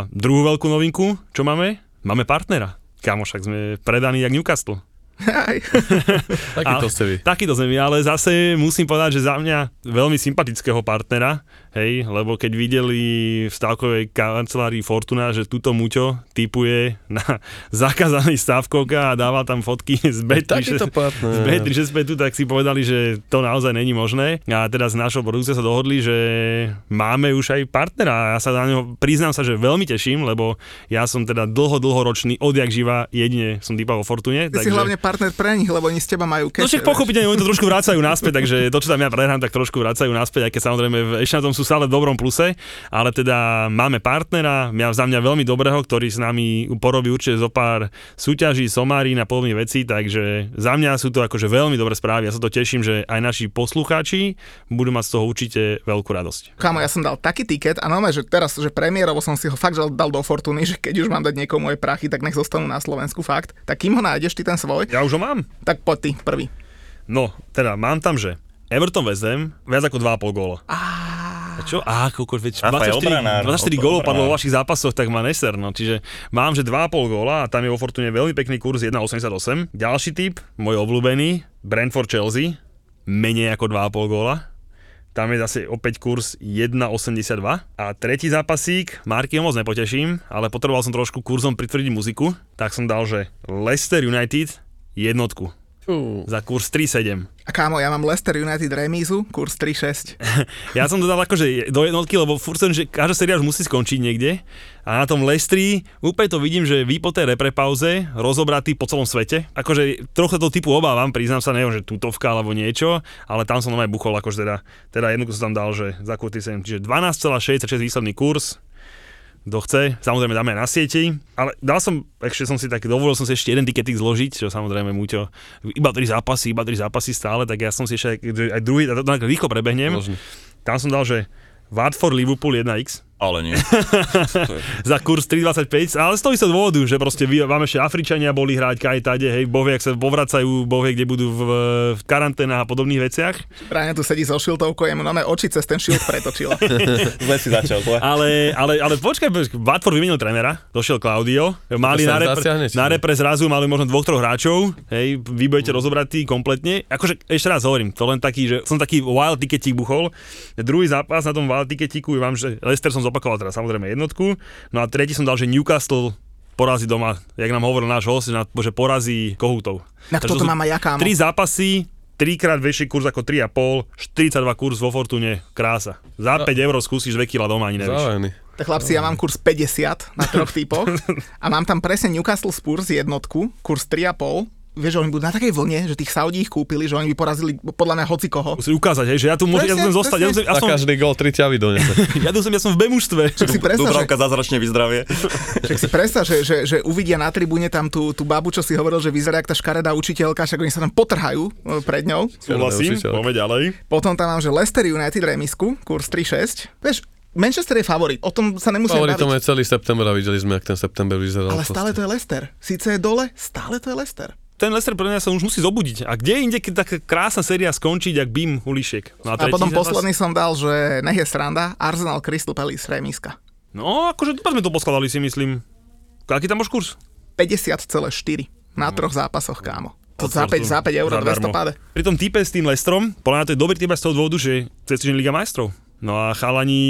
druhú 0.09 0.41
veľkú 0.49 0.65
novinku, 0.65 1.13
čo 1.31 1.45
máme? 1.45 1.77
Máme 2.01 2.25
partnera. 2.25 2.80
Kámo, 3.01 3.25
však 3.25 3.41
sme 3.49 3.59
predaní 3.81 4.21
jak 4.21 4.31
Newcastle. 4.31 4.79
Takýto 6.57 6.87
ste 6.89 7.03
vy. 7.05 7.15
Takýto 7.21 7.53
sme 7.53 7.69
my, 7.69 7.77
ale 7.77 7.97
zase 8.01 8.57
musím 8.57 8.89
povedať, 8.89 9.21
že 9.21 9.29
za 9.29 9.37
mňa 9.37 9.85
veľmi 9.85 10.17
sympatického 10.17 10.81
partnera, 10.81 11.45
hej, 11.71 12.03
lebo 12.03 12.35
keď 12.35 12.51
videli 12.53 13.01
v 13.47 13.53
stavkovej 13.53 14.11
kancelárii 14.11 14.83
Fortuna, 14.83 15.31
že 15.31 15.47
túto 15.47 15.71
Muťo 15.71 16.19
typuje 16.35 16.99
na 17.07 17.23
zakázaný 17.71 18.35
stavkovka 18.35 19.13
a 19.13 19.17
dáva 19.17 19.47
tam 19.47 19.63
fotky 19.63 19.99
z 19.99 20.23
Takýto 20.43 20.87
B3, 20.87 20.93
partner. 20.93 21.31
z 21.71 21.91
B3 21.91 22.09
tak 22.19 22.31
si 22.35 22.43
povedali, 22.43 22.83
že 22.83 23.23
to 23.31 23.39
naozaj 23.39 23.71
není 23.71 23.95
možné. 23.95 24.43
A 24.51 24.67
teda 24.67 24.91
s 24.91 24.95
našou 24.95 25.23
produkciou 25.23 25.55
sa 25.55 25.63
dohodli, 25.63 26.03
že 26.03 26.17
máme 26.91 27.31
už 27.31 27.55
aj 27.55 27.61
partnera 27.71 28.13
a 28.13 28.27
ja 28.35 28.39
sa 28.43 28.51
na 28.51 28.67
ňo 28.67 28.79
priznám 28.99 29.31
sa, 29.31 29.41
že 29.41 29.55
veľmi 29.55 29.87
teším, 29.87 30.27
lebo 30.27 30.59
ja 30.91 31.07
som 31.07 31.23
teda 31.23 31.47
dlho, 31.47 31.79
dlhoročný, 31.79 32.37
odjak 32.43 32.69
živa, 32.69 33.07
jedine 33.15 33.63
som 33.63 33.79
typa 33.79 33.95
vo 33.95 34.03
Fortune. 34.03 34.51
Ty 34.51 34.61
si 34.61 34.73
hlavne 34.73 34.99
partner 34.99 35.31
pre 35.31 35.55
nich, 35.55 35.71
lebo 35.71 35.87
oni 35.87 36.03
z 36.03 36.15
teba 36.15 36.27
majú 36.27 36.51
keše. 36.51 36.63
No 36.63 36.69
však 36.69 36.83
pochopiteľne, 36.83 37.31
oni 37.31 37.39
to 37.39 37.47
trošku 37.47 37.65
vracajú 37.65 37.99
naspäť, 38.03 38.43
takže 38.43 38.57
to, 38.67 38.79
čo 38.83 38.91
tam 38.91 39.01
ja 39.01 39.09
prehrám, 39.09 39.39
tak 39.39 39.55
trošku 39.55 39.79
vracajú 39.79 40.11
naspäť, 40.11 40.49
aj 40.49 40.51
keď 40.51 40.61
samozrejme 40.61 40.97
ešte 41.23 41.35
na 41.39 41.43
tom 41.47 41.53
sú 41.55 41.60
stále 41.61 41.85
v 41.85 41.93
dobrom 41.93 42.15
pluse, 42.15 42.53
ale 42.89 43.09
teda 43.09 43.67
máme 43.67 43.97
partnera, 43.97 44.69
mňa, 44.69 44.87
za 44.91 45.05
mňa 45.05 45.19
veľmi 45.19 45.43
dobrého, 45.43 45.81
ktorý 45.81 46.07
s 46.07 46.17
nami 46.17 46.47
porobí 46.77 47.07
určite 47.07 47.37
zo 47.37 47.47
pár 47.47 47.87
súťaží, 48.15 48.67
somári 48.67 49.13
a 49.13 49.25
podobných 49.25 49.57
vecí, 49.57 49.83
takže 49.83 50.53
za 50.55 50.73
mňa 50.73 50.95
sú 50.95 51.09
to 51.09 51.21
akože 51.21 51.45
veľmi 51.45 51.75
dobré 51.75 51.93
správy. 51.93 52.25
Ja 52.27 52.33
sa 52.33 52.39
to 52.39 52.47
teším, 52.47 52.81
že 52.81 53.03
aj 53.05 53.19
naši 53.19 53.45
poslucháči 53.47 54.35
budú 54.67 54.89
mať 54.89 55.03
z 55.05 55.11
toho 55.11 55.23
určite 55.25 55.61
veľkú 55.83 56.09
radosť. 56.09 56.57
Kámo, 56.57 56.79
ja 56.79 56.87
som 56.87 57.01
dal 57.01 57.15
taký 57.15 57.43
tiket 57.43 57.77
a 57.77 57.85
normálne, 57.85 58.13
že 58.13 58.23
teraz, 58.23 58.55
že 58.55 58.69
premiérovo 58.69 59.19
som 59.19 59.35
si 59.35 59.45
ho 59.45 59.55
fakt 59.55 59.75
dal 59.77 60.09
do 60.09 60.21
Fortuny, 60.21 60.63
že 60.63 60.75
keď 60.75 61.03
už 61.03 61.09
mám 61.09 61.21
dať 61.21 61.37
niekomu 61.37 61.69
moje 61.69 61.77
prachy, 61.77 62.09
tak 62.09 62.21
nech 62.21 62.33
zostanú 62.33 62.65
na 62.65 62.81
Slovensku 62.81 63.21
fakt. 63.21 63.53
Tak 63.63 63.85
kým 63.85 63.93
ho 63.93 64.01
nájdeš 64.01 64.33
ty 64.33 64.41
ten 64.41 64.57
svoj, 64.57 64.89
Ja 64.89 65.05
už 65.05 65.15
ho 65.15 65.21
mám. 65.21 65.45
tak 65.61 65.85
poď 65.85 65.97
ty 65.99 66.09
prvý. 66.17 66.45
No, 67.05 67.29
teda 67.51 67.75
mám 67.75 67.99
tam, 67.99 68.15
že 68.15 68.39
Everton 68.71 69.03
West 69.03 69.21
Ham, 69.27 69.51
viac 69.67 69.83
ako 69.83 69.99
2,5 69.99 70.31
góla. 70.31 70.57
A 71.51 71.61
čo? 71.67 71.83
Á, 71.83 72.07
koľko, 72.15 72.39
veď 72.39 72.55
Rafael 72.63 72.95
24, 72.95 73.03
Obranár, 73.03 73.41
24 73.43 73.75
Ob- 73.75 73.83
gólov 73.83 74.01
padlo 74.07 74.23
vo 74.27 74.33
vašich 74.33 74.55
zápasoch, 74.55 74.95
tak 74.95 75.11
má 75.11 75.19
neser, 75.19 75.59
no. 75.59 75.75
Čiže 75.75 75.99
mám, 76.31 76.55
že 76.55 76.63
2,5 76.63 77.11
góla 77.11 77.43
a 77.43 77.49
tam 77.51 77.67
je 77.67 77.69
vo 77.69 77.77
Fortune 77.77 78.07
veľmi 78.07 78.31
pekný 78.31 78.55
kurz 78.57 78.87
1,88. 78.87 79.69
Ďalší 79.75 80.11
typ, 80.15 80.39
môj 80.55 80.79
obľúbený, 80.79 81.43
Brentford 81.61 82.07
Chelsea, 82.07 82.55
menej 83.03 83.51
ako 83.53 83.67
2,5 83.67 84.13
góla. 84.13 84.35
Tam 85.11 85.27
je 85.27 85.43
zase 85.43 85.59
opäť 85.67 85.99
kurz 85.99 86.39
1,82. 86.39 86.79
A 87.75 87.85
tretí 87.99 88.31
zápasík, 88.31 89.03
Marky 89.03 89.35
ho 89.35 89.43
moc 89.43 89.59
nepoteším, 89.59 90.23
ale 90.31 90.47
potreboval 90.47 90.87
som 90.87 90.95
trošku 90.95 91.19
kurzom 91.19 91.59
pritvrdiť 91.59 91.91
muziku, 91.91 92.31
tak 92.55 92.71
som 92.71 92.87
dal, 92.87 93.03
že 93.03 93.27
Leicester 93.51 93.99
United 94.07 94.55
jednotku 94.95 95.51
Za 96.27 96.39
kurz 96.45 96.69
3,7. 96.69 97.29
A 97.41 97.49
kámo, 97.49 97.81
ja 97.81 97.89
mám 97.89 98.05
Leicester 98.05 98.37
United 98.37 98.69
remízu, 98.69 99.25
kurz 99.33 99.57
3-6. 99.57 100.15
Ja 100.77 100.87
som 100.87 101.01
to 101.01 101.09
dal 101.09 101.19
akože 101.19 101.73
do 101.73 101.83
jednotky, 101.83 102.15
lebo 102.15 102.37
furt 102.39 102.61
som, 102.61 102.71
že 102.71 102.87
každá 102.87 103.17
séria 103.17 103.35
už 103.35 103.43
musí 103.43 103.65
skončiť 103.65 103.99
niekde. 103.99 104.39
A 104.81 105.03
na 105.03 105.05
tom 105.05 105.21
Lestri 105.21 105.85
úplne 106.01 106.29
to 106.31 106.41
vidím, 106.41 106.65
že 106.65 106.87
vy 106.87 106.97
po 106.97 107.13
tej 107.13 107.29
repre 107.33 107.53
pauze 107.53 108.07
rozobratý 108.17 108.73
po 108.73 108.89
celom 108.89 109.05
svete. 109.05 109.45
Akože 109.53 110.09
trochu 110.15 110.41
to 110.41 110.49
typu 110.49 110.73
obávam, 110.73 111.13
priznám 111.13 111.43
sa, 111.43 111.53
neviem, 111.53 111.75
že 111.75 111.85
tutovka 111.85 112.33
alebo 112.33 112.55
niečo, 112.55 113.05
ale 113.29 113.45
tam 113.45 113.61
som 113.61 113.73
normálne 113.73 113.93
buchol, 113.93 114.17
akože 114.17 114.41
teda, 114.41 114.55
teda 114.89 115.13
jednotku 115.13 115.33
som 115.37 115.51
tam 115.51 115.55
dal, 115.57 115.69
že 115.75 115.93
za 116.01 116.15
kurty 116.17 116.41
sem. 116.41 116.65
Čiže 116.65 116.87
12,66 116.87 117.77
výsledný 117.77 118.13
kurz, 118.17 118.57
kto 119.41 119.57
chce, 119.65 119.81
samozrejme 120.05 120.37
dáme 120.37 120.53
aj 120.53 120.59
na 120.61 120.67
sieti, 120.69 121.17
ale 121.33 121.57
dal 121.65 121.81
som, 121.81 122.05
ešte 122.21 122.45
som 122.45 122.61
si 122.61 122.69
tak, 122.69 122.85
dovolil 122.85 123.17
som 123.17 123.25
si 123.25 123.33
ešte 123.33 123.49
jeden 123.49 123.65
tiketik 123.65 123.97
zložiť, 123.97 124.37
čo 124.37 124.53
samozrejme 124.53 124.93
Muťo, 124.93 125.33
iba 125.73 125.89
tri 125.89 126.05
zápasy, 126.05 126.53
iba 126.53 126.61
tri 126.61 126.77
zápasy 126.77 127.11
stále, 127.17 127.49
tak 127.49 127.57
ja 127.57 127.73
som 127.73 127.89
si 127.89 127.97
ešte 127.97 128.21
aj, 128.21 128.59
aj 128.59 128.61
druhý, 128.61 128.85
a 128.85 129.01
to 129.01 129.25
rýchlo 129.25 129.49
prebehnem, 129.49 129.97
Možno. 129.97 130.13
tam 130.61 130.77
som 130.77 130.93
dal, 130.93 131.09
že 131.09 131.25
Watford 131.71 132.13
Liverpool 132.13 132.59
1x. 132.59 133.01
Ale 133.21 133.45
nie. 133.45 133.53
za 134.89 134.97
kurz 134.97 135.29
3,25, 135.29 135.93
ale 135.93 136.17
z 136.17 136.21
toho 136.25 136.33
istého 136.33 136.49
dôvodu, 136.49 136.81
že 136.89 136.97
proste 136.97 137.29
vy, 137.29 137.45
vám 137.45 137.69
ešte 137.69 137.77
Afričania 137.77 138.33
boli 138.33 138.57
hrať 138.57 138.81
kaj 138.81 138.97
tade, 139.05 139.29
hej, 139.29 139.45
bohvie, 139.45 139.77
ak 139.77 139.85
sa 139.85 139.93
povracajú, 139.93 140.65
bohvie, 140.65 140.97
kde 140.97 141.05
budú 141.05 141.29
v, 141.29 141.41
v 141.93 142.01
karanténach 142.09 142.65
a 142.65 142.65
podobných 142.65 143.05
veciach. 143.05 143.37
Práne 143.69 143.93
tu 143.93 144.01
sedí 144.01 144.25
so 144.25 144.41
šiltovkou, 144.41 144.89
jemu 144.89 145.05
máme 145.05 145.21
oči 145.21 145.53
cez 145.53 145.69
ten 145.69 145.77
šilt 145.77 146.01
pretočila. 146.01 146.57
Zle 147.29 147.37
si 147.37 147.53
začal. 147.53 147.85
Ale, 148.01 148.57
ale, 148.57 148.81
ale 148.81 148.97
počkaj, 148.97 149.53
Watford 149.53 150.01
vymenil 150.01 150.17
trénera, 150.17 150.57
došiel 150.73 150.97
Claudio, 150.97 151.53
mali 151.77 152.09
na, 152.09 152.17
repre, 152.17 152.73
na 152.73 152.89
repre 152.89 153.13
zrazu 153.13 153.45
mali 153.45 153.69
možno 153.69 153.85
dvoch, 153.85 154.01
troch 154.01 154.17
hráčov, 154.17 154.73
hej, 154.89 155.21
vy 155.21 155.45
budete 155.45 155.69
rozobratí 155.69 156.25
kompletne. 156.25 156.89
Akože 156.89 157.21
ešte 157.29 157.53
raz 157.53 157.61
hovorím, 157.69 157.93
to 157.93 158.01
len 158.09 158.17
taký, 158.17 158.49
že 158.49 158.57
som 158.65 158.81
taký 158.81 159.05
wild 159.05 159.37
ticketík 159.37 159.77
buchol. 159.77 160.09
Druhý 160.57 160.89
zápas 160.89 161.21
na 161.29 161.37
tom 161.37 161.45
wild 161.45 161.69
ticketíku, 161.69 162.17
vám, 162.17 162.33
že 162.33 162.57
Leicester 162.65 162.89
som 162.89 163.10
zopakoval 163.11 163.35
teraz 163.35 163.59
samozrejme 163.59 163.91
jednotku, 163.91 164.39
no 164.71 164.77
a 164.79 164.87
tretí 164.87 165.11
som 165.11 165.27
dal, 165.27 165.35
že 165.35 165.51
Newcastle 165.51 166.15
porazí 166.55 166.87
doma, 166.87 167.19
jak 167.35 167.51
nám 167.51 167.67
hovoril 167.67 167.91
náš 167.91 168.07
host, 168.07 168.31
že 168.31 168.71
porazí 168.71 169.35
kohútov. 169.35 169.83
Na 170.07 170.23
toto 170.23 170.39
sú 170.39 170.47
mám 170.47 170.63
aj 170.63 170.69
ja, 170.71 170.77
kámo. 170.79 171.03
Tri 171.03 171.11
zápasy, 171.11 171.69
trikrát 172.15 172.61
väčší 172.61 172.87
kurz 172.87 173.09
ako 173.09 173.25
3,5, 173.25 173.91
42 173.97 174.61
kurz 174.61 174.77
vo 174.79 174.93
Fortune, 174.93 175.43
krása. 175.57 175.99
Za 176.15 176.45
5 176.45 176.47
eur 176.53 176.77
skúsiš 176.79 177.17
2 177.17 177.27
kg 177.27 177.51
doma, 177.51 177.67
ani 177.73 177.81
nevieš. 177.83 178.31
Tak 178.61 178.69
chlapci, 178.69 178.93
ja 178.93 179.01
mám 179.01 179.17
kurz 179.17 179.41
50 179.41 180.13
na 180.13 180.25
troch 180.29 180.53
typoch 180.53 180.85
a 181.43 181.45
mám 181.49 181.65
tam 181.65 181.81
presne 181.81 182.13
Newcastle 182.13 182.53
Spurs 182.53 182.93
jednotku, 182.93 183.49
kurz 183.65 183.89
3,5. 183.89 184.60
Vieš, 184.71 184.95
že 184.95 184.99
oni 185.03 185.11
budú 185.11 185.27
na 185.27 185.35
takej 185.35 185.51
vlne, 185.51 185.79
že 185.91 185.99
tých 185.99 186.15
Saudí 186.15 186.47
ich 186.47 186.51
kúpili, 186.51 186.87
že 186.87 186.95
oni 186.95 187.11
by 187.11 187.15
porazili 187.19 187.59
podľa 187.59 187.99
mňa 187.99 188.05
hoci 188.07 188.31
koho. 188.31 188.55
Musím 188.55 188.79
ukázať, 188.79 189.03
hej, 189.11 189.19
že 189.19 189.27
ja 189.27 189.35
tu 189.35 189.43
môžem, 189.43 189.75
ja 189.75 189.75
chcem 189.75 189.91
zostať, 189.91 190.19
ja 190.23 190.27
chcem- 190.31 190.47
ja 190.47 190.55
som, 190.55 190.67
každý 190.71 190.93
gol 190.95 191.11
tri 191.11 191.35
ťavy 191.35 191.59
donese. 191.59 191.91
ja 192.25 192.31
tu 192.31 192.39
som, 192.39 192.51
ja 192.55 192.61
som 192.63 192.71
v 192.71 192.77
B 192.79 192.83
mužstve. 192.87 193.35
Si 193.35 193.59
predstav, 193.59 193.91
že, 193.91 194.07
zázračne 194.07 194.63
vyzdravie. 194.63 195.03
však 195.67 195.75
si 195.75 195.87
predstav, 195.91 196.23
že, 196.23 196.47
že, 196.47 196.63
že 196.63 196.77
uvidia 196.87 197.19
na 197.19 197.27
tribúne 197.35 197.67
tam 197.67 197.91
tú, 197.91 198.15
tú 198.15 198.23
babu, 198.23 198.47
čo 198.55 198.63
si 198.63 198.71
hovoril, 198.79 199.03
že 199.03 199.11
vyzerá 199.11 199.43
jak 199.43 199.51
tá 199.51 199.55
škaredá 199.59 199.91
učiteľka, 199.91 200.47
však 200.47 200.63
oni 200.63 200.71
sa 200.71 200.79
tam 200.79 200.91
potrhajú 200.95 201.51
e, 201.51 201.83
pred 201.83 202.07
ňou. 202.07 202.31
Súhlasím, 202.39 202.95
poďme 202.95 203.35
ďalej. 203.35 203.61
Potom 203.91 204.15
tam 204.15 204.31
mám, 204.31 204.39
že 204.39 204.47
Leicester 204.47 204.87
United 204.87 205.19
remisku, 205.19 205.75
kurz 205.83 206.07
3,6. 206.07 206.71
Vieš, 206.79 207.03
Manchester 207.31 207.79
je 207.79 207.87
favorit, 207.87 208.19
o 208.23 208.31
tom 208.31 208.59
sa 208.59 208.75
nemusíme 208.75 208.99
Favoritom 208.99 209.31
baviť. 209.31 209.39
je 209.39 209.47
celý 209.47 209.63
september 209.63 210.03
a 210.03 210.11
videli 210.11 210.35
sme, 210.35 210.59
jak 210.59 210.67
ten 210.67 210.75
september 210.75 211.15
vyzeral. 211.15 211.55
Ale 211.55 211.63
stále 211.63 211.95
to 211.95 212.03
je 212.03 212.07
Leicester. 212.11 212.51
Síce 212.59 212.87
je 212.91 212.99
dole, 212.99 213.31
stále 213.39 213.79
to 213.79 213.87
je 213.87 213.95
Leicester. 213.95 214.35
Ten 214.61 214.69
Lester 214.69 214.93
pre 214.93 215.09
mňa 215.09 215.17
sa 215.17 215.33
už 215.33 215.41
musí 215.41 215.57
zobudiť. 215.57 216.05
A 216.05 216.13
kde 216.13 216.45
inde, 216.45 216.61
keď 216.61 216.85
taká 216.85 216.95
krásna 217.01 217.41
séria 217.41 217.73
skončiť, 217.73 218.21
jak 218.21 218.29
Bim 218.29 218.61
Ulišiek. 218.61 219.25
No 219.25 219.33
A 219.33 219.35
tretí 219.35 219.57
potom 219.57 219.73
zápas- 219.73 219.89
posledný 219.89 220.13
som 220.13 220.29
dal, 220.37 220.53
že 220.53 221.01
nech 221.01 221.17
je 221.17 221.25
sranda, 221.25 221.73
Arsenal 221.81 222.21
Crystal 222.21 222.53
Palace 222.53 222.85
remiska. 222.85 223.41
No, 223.73 224.13
akože 224.13 224.37
dobre 224.37 224.53
sme 224.53 224.61
to 224.61 224.69
poskladali, 224.69 225.09
si 225.09 225.17
myslím. 225.17 225.65
Aký 226.29 226.45
tam 226.45 226.61
máš 226.61 226.69
kurz? 226.69 226.93
50,4 227.41 228.45
na 228.77 228.93
troch 228.93 229.17
zápasoch, 229.17 229.65
kámo. 229.65 229.97
To 230.21 230.29
za 230.29 230.45
5, 230.45 230.61
za 230.61 230.85
5 230.85 230.93
eur, 230.93 231.09
200 231.09 231.41
Zadarmo. 231.41 231.49
páde. 231.49 231.71
Pri 231.97 232.03
tom 232.05 232.13
type 232.13 232.37
s 232.37 232.53
tým 232.53 232.69
Lestrom, 232.69 233.17
podľa 233.25 233.37
mňa 233.41 233.47
to 233.49 233.53
je 233.57 233.63
dobrý 233.65 233.75
typ 233.81 233.89
z 233.89 234.03
toho 234.05 234.13
dôvodu, 234.13 234.37
že 234.37 234.69
cez 234.85 235.01
týždeň 235.01 235.17
Liga 235.17 235.33
majstrov. 235.33 235.73
No 236.01 236.17
a 236.17 236.33
chalani 236.37 236.81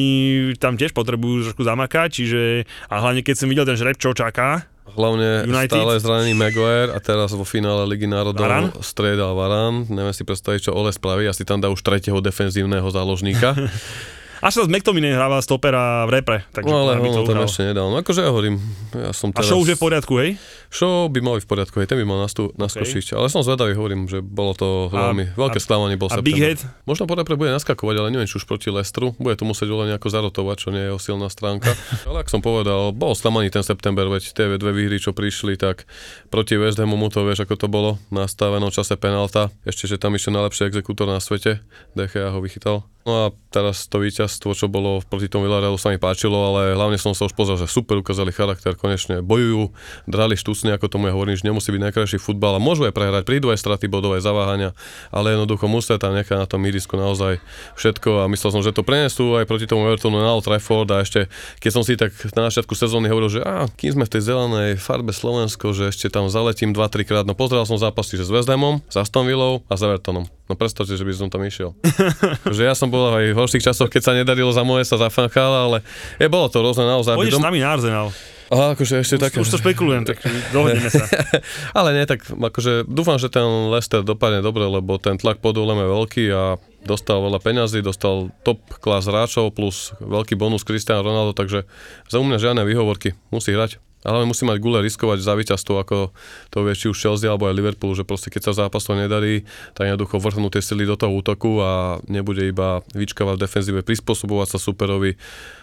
tam 0.59 0.75
tiež 0.75 0.91
potrebujú 0.91 1.47
trošku 1.47 1.63
zamakať, 1.63 2.07
čiže 2.11 2.41
a 2.87 2.95
hlavne 2.99 3.23
keď 3.23 3.35
som 3.39 3.47
videl 3.47 3.63
ten 3.63 3.75
žreb, 3.75 3.95
čo 3.95 4.15
čaká, 4.15 4.67
Hlavne 4.91 5.47
United. 5.47 5.71
stále 5.71 5.93
zranený 6.03 6.33
Maguire 6.35 6.91
a 6.91 6.99
teraz 6.99 7.31
vo 7.31 7.47
finále 7.47 7.87
Ligy 7.87 8.11
národov 8.11 8.43
Varane? 8.43 8.69
striedal 8.83 9.37
Varan. 9.37 9.87
Neviem 9.87 10.11
si 10.11 10.27
predstaviť, 10.27 10.67
čo 10.67 10.71
Ole 10.75 10.91
spraví. 10.91 11.23
Asi 11.29 11.47
tam 11.47 11.63
dá 11.63 11.71
už 11.71 11.79
tretieho 11.79 12.19
defenzívneho 12.19 12.85
záložníka. 12.91 13.55
až 14.41 14.51
sa 14.51 14.61
McTominay 14.65 15.13
hráva 15.13 15.37
stopera 15.39 16.03
v 16.09 16.17
repre. 16.17 16.37
Takže 16.49 16.65
No 16.65 16.89
ale 16.89 16.97
by 16.97 17.09
to 17.13 17.21
tam 17.23 17.45
ešte 17.45 17.61
nedal. 17.61 17.93
No 17.93 18.01
akože 18.01 18.25
ja 18.25 18.29
hovorím, 18.33 18.57
ja 18.97 19.13
som 19.13 19.29
A 19.29 19.39
teraz... 19.39 19.47
show 19.47 19.61
už 19.61 19.69
je 19.71 19.77
v 19.77 19.81
poriadku, 19.81 20.13
hej? 20.17 20.29
Show 20.73 21.07
by 21.13 21.19
mal 21.21 21.37
v 21.37 21.45
poriadku, 21.45 21.77
hej, 21.77 21.87
ten 21.87 21.99
by 22.01 22.05
mal 22.09 22.19
nastu, 22.25 22.49
naskočiť. 22.57 23.13
Ale 23.13 23.29
som 23.29 23.45
zvedavý, 23.45 23.77
hovorím, 23.77 24.09
že 24.09 24.23
bolo 24.23 24.57
to 24.57 24.89
A- 24.89 25.13
veľmi 25.13 25.37
veľké 25.37 25.59
a- 25.59 25.63
sklamanie 25.63 25.95
bol 25.99 26.09
a. 26.09 26.23
Big 26.25 26.41
Head? 26.41 26.63
Možno 26.89 27.05
po 27.05 27.13
repre 27.13 27.37
bude 27.37 27.53
naskakovať, 27.53 27.95
ale 28.01 28.07
neviem, 28.09 28.25
či 28.25 28.41
už 28.41 28.49
proti 28.49 28.73
Lestru. 28.73 29.13
Bude 29.21 29.37
to 29.37 29.45
musieť 29.45 29.69
len 29.69 29.93
nejako 29.93 30.07
zarotovať, 30.09 30.57
čo 30.57 30.69
nie 30.73 30.81
je 30.81 30.89
jeho 30.89 30.99
silná 30.99 31.29
stránka. 31.29 31.69
ale 32.09 32.25
ak 32.25 32.31
som 32.31 32.41
povedal, 32.41 32.95
bol 32.95 33.13
sklamaný 33.13 33.53
ten 33.53 33.61
september, 33.61 34.09
veď 34.09 34.33
tie 34.33 34.45
dve 34.57 34.73
výhry, 34.73 34.97
čo 34.97 35.13
prišli, 35.13 35.59
tak 35.59 35.85
proti 36.33 36.57
West 36.57 36.81
Hamu 36.81 36.97
mu 36.97 37.13
to 37.13 37.21
vieš, 37.21 37.45
ako 37.45 37.55
to 37.59 37.67
bolo, 37.69 38.01
na 38.09 38.25
stavenom 38.25 38.73
čase 38.73 38.95
penalta. 38.97 39.51
Ešte, 39.67 39.85
že 39.85 40.01
tam 40.01 40.15
išiel 40.15 40.33
najlepší 40.33 40.71
exekútor 40.71 41.05
na 41.05 41.19
svete, 41.21 41.59
DCA 41.93 42.31
ho 42.31 42.39
vychytal. 42.39 42.87
No 43.01 43.13
a 43.17 43.25
teraz 43.49 43.89
to 43.89 43.97
víťazstvo, 43.97 44.53
čo 44.53 44.69
bolo 44.69 45.01
proti 45.01 45.25
tomu 45.25 45.49
Villarealu, 45.49 45.75
sa 45.75 45.89
mi 45.89 45.97
páčilo, 45.97 46.37
ale 46.37 46.77
hlavne 46.77 47.01
som 47.01 47.17
sa 47.17 47.25
už 47.25 47.33
pozrel, 47.33 47.57
že 47.57 47.65
super 47.65 47.97
ukázali 47.97 48.29
charakter, 48.29 48.77
konečne 48.77 49.25
bojujú, 49.25 49.73
drali 50.05 50.37
štucne, 50.37 50.77
ako 50.77 50.85
tomu 50.87 51.09
ja 51.09 51.13
hovorím, 51.17 51.33
že 51.33 51.49
nemusí 51.49 51.73
byť 51.73 51.81
najkrajší 51.89 52.21
futbal 52.21 52.55
a 52.55 52.63
môžu 52.63 52.85
aj 52.85 52.93
prehrať, 52.93 53.25
prídu 53.25 53.49
aj 53.49 53.57
straty 53.57 53.89
bodov, 53.89 54.13
aj 54.13 54.23
zaváhania, 54.23 54.77
ale 55.09 55.33
jednoducho 55.33 55.65
musia 55.65 55.97
tam 55.97 56.13
nechať 56.13 56.37
na 56.37 56.47
tom 56.47 56.61
írisku 56.61 56.93
naozaj 56.93 57.41
všetko 57.73 58.21
a 58.21 58.29
myslel 58.29 58.49
som, 58.53 58.61
že 58.61 58.71
to 58.71 58.85
prenesú 58.85 59.33
aj 59.33 59.49
proti 59.49 59.65
tomu 59.65 59.89
Evertonu 59.89 60.21
na 60.21 60.37
Old 60.37 60.45
Trafford 60.45 60.93
a 60.93 61.01
ešte, 61.01 61.25
keď 61.57 61.71
som 61.73 61.81
si 61.81 61.97
tak 61.97 62.13
na 62.37 62.53
začiatku 62.53 62.77
sezóny 62.77 63.09
hovoril, 63.09 63.33
že 63.33 63.41
á, 63.41 63.65
kým 63.65 63.97
sme 63.97 64.05
v 64.05 64.13
tej 64.13 64.29
zelenej 64.29 64.69
farbe 64.77 65.09
Slovensko, 65.09 65.73
že 65.73 65.89
ešte 65.89 66.13
tam 66.13 66.29
zaletím 66.29 66.71
2-3 66.71 67.03
krát, 67.03 67.25
no 67.25 67.33
pozeral 67.33 67.65
som 67.65 67.81
zápasy, 67.81 68.21
že 68.21 68.29
s 68.29 68.31
West 68.31 68.47
Hamom, 68.47 68.79
s 68.85 68.95
Aston 68.95 69.25
Villou 69.25 69.65
a 69.65 69.73
s 69.73 69.81
Evertonom. 69.81 70.29
No 70.51 70.59
predstavte, 70.59 70.99
že 70.99 71.07
by 71.07 71.15
som 71.15 71.31
tam 71.31 71.47
išiel. 71.47 71.71
že 72.59 72.67
ja 72.67 72.75
som 72.75 72.90
bol 72.91 73.15
aj 73.15 73.31
v 73.31 73.39
horších 73.39 73.63
časoch, 73.63 73.87
keď 73.87 74.01
sa 74.03 74.11
nedarilo 74.11 74.51
za 74.51 74.67
moje, 74.67 74.83
sa 74.83 74.99
zafanchal, 74.99 75.71
ale 75.71 75.77
je, 76.19 76.27
bolo 76.27 76.51
to 76.51 76.59
rôzne 76.59 76.83
naozaj. 76.83 77.15
Pôjdeš 77.15 77.39
Dom- 77.39 77.43
s 77.43 77.47
nami 77.47 77.59
na 77.63 77.71
Arsenal. 77.71 78.11
Aha, 78.51 78.75
akože 78.75 78.99
ešte 78.99 79.15
Už, 79.15 79.21
také... 79.23 79.37
už 79.39 79.47
to 79.47 79.63
špekulujem, 79.63 80.03
tak 80.03 80.19
dohodneme 80.51 80.91
sa. 80.91 81.07
Ale 81.79 81.95
nie, 81.95 82.03
tak 82.03 82.27
akože 82.27 82.83
dúfam, 82.83 83.15
že 83.15 83.31
ten 83.31 83.47
Leicester 83.71 84.03
dopadne 84.03 84.43
dobre, 84.43 84.67
lebo 84.67 84.99
ten 84.99 85.15
tlak 85.15 85.39
pod 85.39 85.55
je 85.55 85.63
veľký 85.87 86.23
a 86.35 86.59
dostal 86.83 87.23
veľa 87.23 87.39
peňazí, 87.39 87.79
dostal 87.79 88.27
top 88.43 88.59
klas 88.83 89.07
hráčov 89.07 89.55
plus 89.55 89.95
veľký 90.03 90.35
bonus 90.35 90.67
Cristiano 90.67 90.99
Ronaldo, 90.99 91.31
takže 91.31 91.63
za 92.11 92.19
mňa 92.19 92.43
žiadne 92.43 92.67
výhovorky, 92.67 93.15
musí 93.31 93.55
hrať. 93.55 93.79
Ale 94.01 94.25
musí 94.25 94.45
mať 94.49 94.57
gule 94.57 94.81
riskovať 94.81 95.21
za 95.21 95.37
víťazstvo, 95.37 95.77
ako 95.77 96.09
to 96.49 96.57
vie 96.65 96.73
či 96.73 96.89
už 96.89 96.97
Chelsea 96.97 97.29
alebo 97.29 97.45
aj 97.45 97.57
Liverpool, 97.57 97.93
že 97.93 98.01
proste 98.01 98.33
keď 98.33 98.49
sa 98.49 98.65
zápas 98.65 98.81
to 98.81 98.97
nedarí, 98.97 99.45
tak 99.77 99.89
jednoducho 99.89 100.17
vrhnú 100.17 100.49
tie 100.49 100.61
sily 100.61 100.89
do 100.89 100.97
toho 100.97 101.13
útoku 101.13 101.61
a 101.61 102.01
nebude 102.09 102.45
iba 102.49 102.81
vyčkávať 102.97 103.35
v 103.37 103.43
defenzíve, 103.45 103.79
prispôsobovať 103.85 104.57
sa 104.57 104.59
superovi 104.61 105.21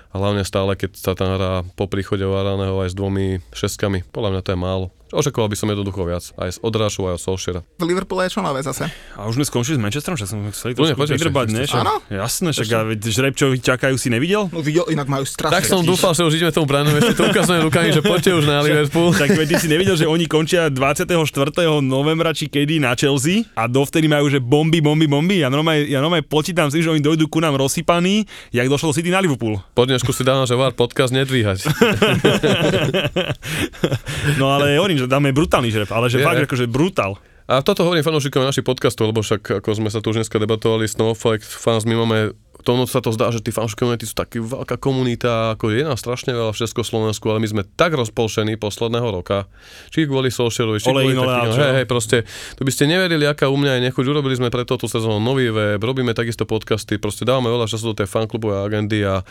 a 0.09 0.15
hlavne 0.17 0.47
stále, 0.47 0.73
keď 0.79 0.91
sa 0.97 1.13
tam 1.13 1.37
hrá 1.37 1.67
po 1.77 1.91
príchode 1.91 2.25
Varaného 2.25 2.81
aj 2.81 2.95
s 2.95 2.99
dvomi 2.99 3.45
šestkami, 3.53 4.07
podľa 4.09 4.39
mňa 4.39 4.43
to 4.47 4.53
je 4.55 4.59
málo. 4.59 4.98
Očakoval 5.09 5.49
by 5.49 5.57
som 5.57 5.73
jednoducho 5.73 6.05
viac, 6.05 6.25
aj 6.37 6.51
z 6.53 6.59
Odrášu, 6.61 7.09
aj 7.09 7.15
od 7.17 7.23
Solskjaera. 7.23 7.61
V 7.81 7.85
Liverpoole 7.89 8.29
je 8.29 8.37
čo 8.37 8.45
nové 8.45 8.61
zase. 8.61 8.93
A 9.17 9.25
už 9.25 9.41
sme 9.41 9.45
skončili 9.49 9.79
s 9.79 9.81
Manchesterom, 9.81 10.21
však 10.21 10.29
sme 10.29 10.53
chceli 10.53 10.73
trošku 10.77 10.99
poďte, 11.01 11.17
vydrbať, 11.17 11.47
ne? 11.55 11.63
Áno. 11.73 11.95
Jasné, 12.13 12.49
však 12.53 12.69
a 12.75 12.79
veď 12.93 13.01
žreb, 13.09 13.33
čo 13.33 13.47
čakajú, 13.57 13.95
si 13.97 14.13
nevidel? 14.13 14.53
No 14.53 14.61
videl, 14.61 14.85
inak 14.93 15.09
majú 15.09 15.25
strašne. 15.25 15.57
Tak 15.57 15.65
som 15.65 15.81
dúfal, 15.81 16.13
že 16.13 16.27
už 16.27 16.35
ideme 16.37 16.53
tomu 16.53 16.69
bránu, 16.69 16.93
ešte 16.93 17.15
to 17.17 17.25
ukazujeme 17.31 17.65
rukami, 17.65 17.89
že 17.95 18.03
poďte 18.05 18.37
už 18.37 18.45
na 18.45 18.61
Liverpool. 18.61 19.17
Tak 19.17 19.33
veď 19.33 19.47
ty 19.57 19.57
si 19.65 19.69
nevidel, 19.73 19.97
že 19.97 20.05
oni 20.05 20.29
končia 20.29 20.69
24. 20.69 21.09
novembra 21.81 22.37
či 22.37 22.51
kedy 22.51 22.83
na 22.83 22.93
Chelsea 22.99 23.49
a 23.57 23.65
dovtedy 23.65 24.11
majú, 24.11 24.29
že 24.29 24.43
bomby, 24.43 24.85
bomby, 24.85 25.09
bomby. 25.09 25.41
Ja 25.41 25.49
normálne, 25.49 25.89
ja 25.89 26.05
normálne 26.05 26.27
počítam 26.27 26.69
si, 26.69 26.85
že 26.85 26.93
oni 26.93 27.01
dojdú 27.01 27.31
ku 27.33 27.41
nám 27.41 27.57
rozsypaní, 27.57 28.29
jak 28.53 28.69
došlo 28.69 28.91
do 28.91 28.97
City 28.97 29.13
na 29.13 29.21
Liverpool. 29.21 29.61
Po 29.73 29.85
dnešku 29.85 30.13
si 30.13 30.25
dávam, 30.25 30.49
že 30.49 30.57
VAR 30.57 30.73
podcast 30.73 31.13
nedvíhať. 31.15 31.65
No 34.39 34.53
ale 34.55 34.77
hovorím, 34.79 34.98
že 34.99 35.07
dáme 35.07 35.31
brutálny 35.31 35.71
žreb, 35.71 35.91
ale 35.95 36.11
že 36.11 36.21
Je, 36.21 36.27
fakt, 36.27 36.43
akože 36.45 36.67
brutál. 36.67 37.17
A 37.49 37.65
toto 37.65 37.81
hovorím 37.81 38.05
fanúšikom 38.05 38.45
našich 38.45 38.67
podcastov, 38.67 39.09
lebo 39.09 39.25
však 39.25 39.65
ako 39.65 39.69
sme 39.73 39.89
sa 39.89 40.05
tu 40.05 40.13
už 40.13 40.21
dneska 40.21 40.37
debatovali 40.37 40.85
s 40.85 41.01
Snowflake 41.01 41.41
fans, 41.41 41.89
my 41.89 41.97
máme 41.97 42.37
to 42.67 42.75
ono 42.75 42.91
sa 42.91 42.99
to 42.99 43.15
zdá, 43.15 43.31
že 43.31 43.39
tí 43.39 43.55
komunity 43.55 44.05
sú 44.05 44.19
taký 44.19 44.43
veľká 44.43 44.83
komunita, 44.83 45.55
ako 45.55 45.71
je 45.71 45.87
nás 45.87 46.03
strašne 46.03 46.35
veľa 46.35 46.51
v 46.51 46.61
Československu, 46.67 47.25
ale 47.31 47.39
my 47.39 47.49
sme 47.49 47.63
tak 47.65 47.95
rozpolšení 47.95 48.59
posledného 48.59 49.09
roka, 49.09 49.47
či 49.95 50.11
kvôli 50.11 50.35
Solskjaerovi, 50.35 50.83
či 50.83 50.91
kvôli 50.91 51.15
takým, 51.15 51.55
hej, 51.55 51.73
hej, 51.83 51.87
proste, 51.87 52.27
tu 52.59 52.67
by 52.67 52.73
ste 52.75 52.91
neverili, 52.91 53.25
aká 53.31 53.47
u 53.47 53.57
mňa 53.57 53.79
je 53.79 53.81
nechuť, 53.89 54.05
urobili 54.11 54.35
sme 54.35 54.51
preto 54.51 54.75
tú 54.75 54.91
sezónu 54.91 55.23
nový 55.23 55.55
web, 55.55 55.79
robíme 55.79 56.13
takisto 56.13 56.51
podcasty, 56.51 56.99
proste 56.99 57.23
dávame 57.23 57.47
veľa 57.47 57.71
času 57.71 57.95
do 57.95 58.03
tej 58.03 58.11
fanklubovej 58.11 58.67
agendy 58.67 59.07
a 59.07 59.23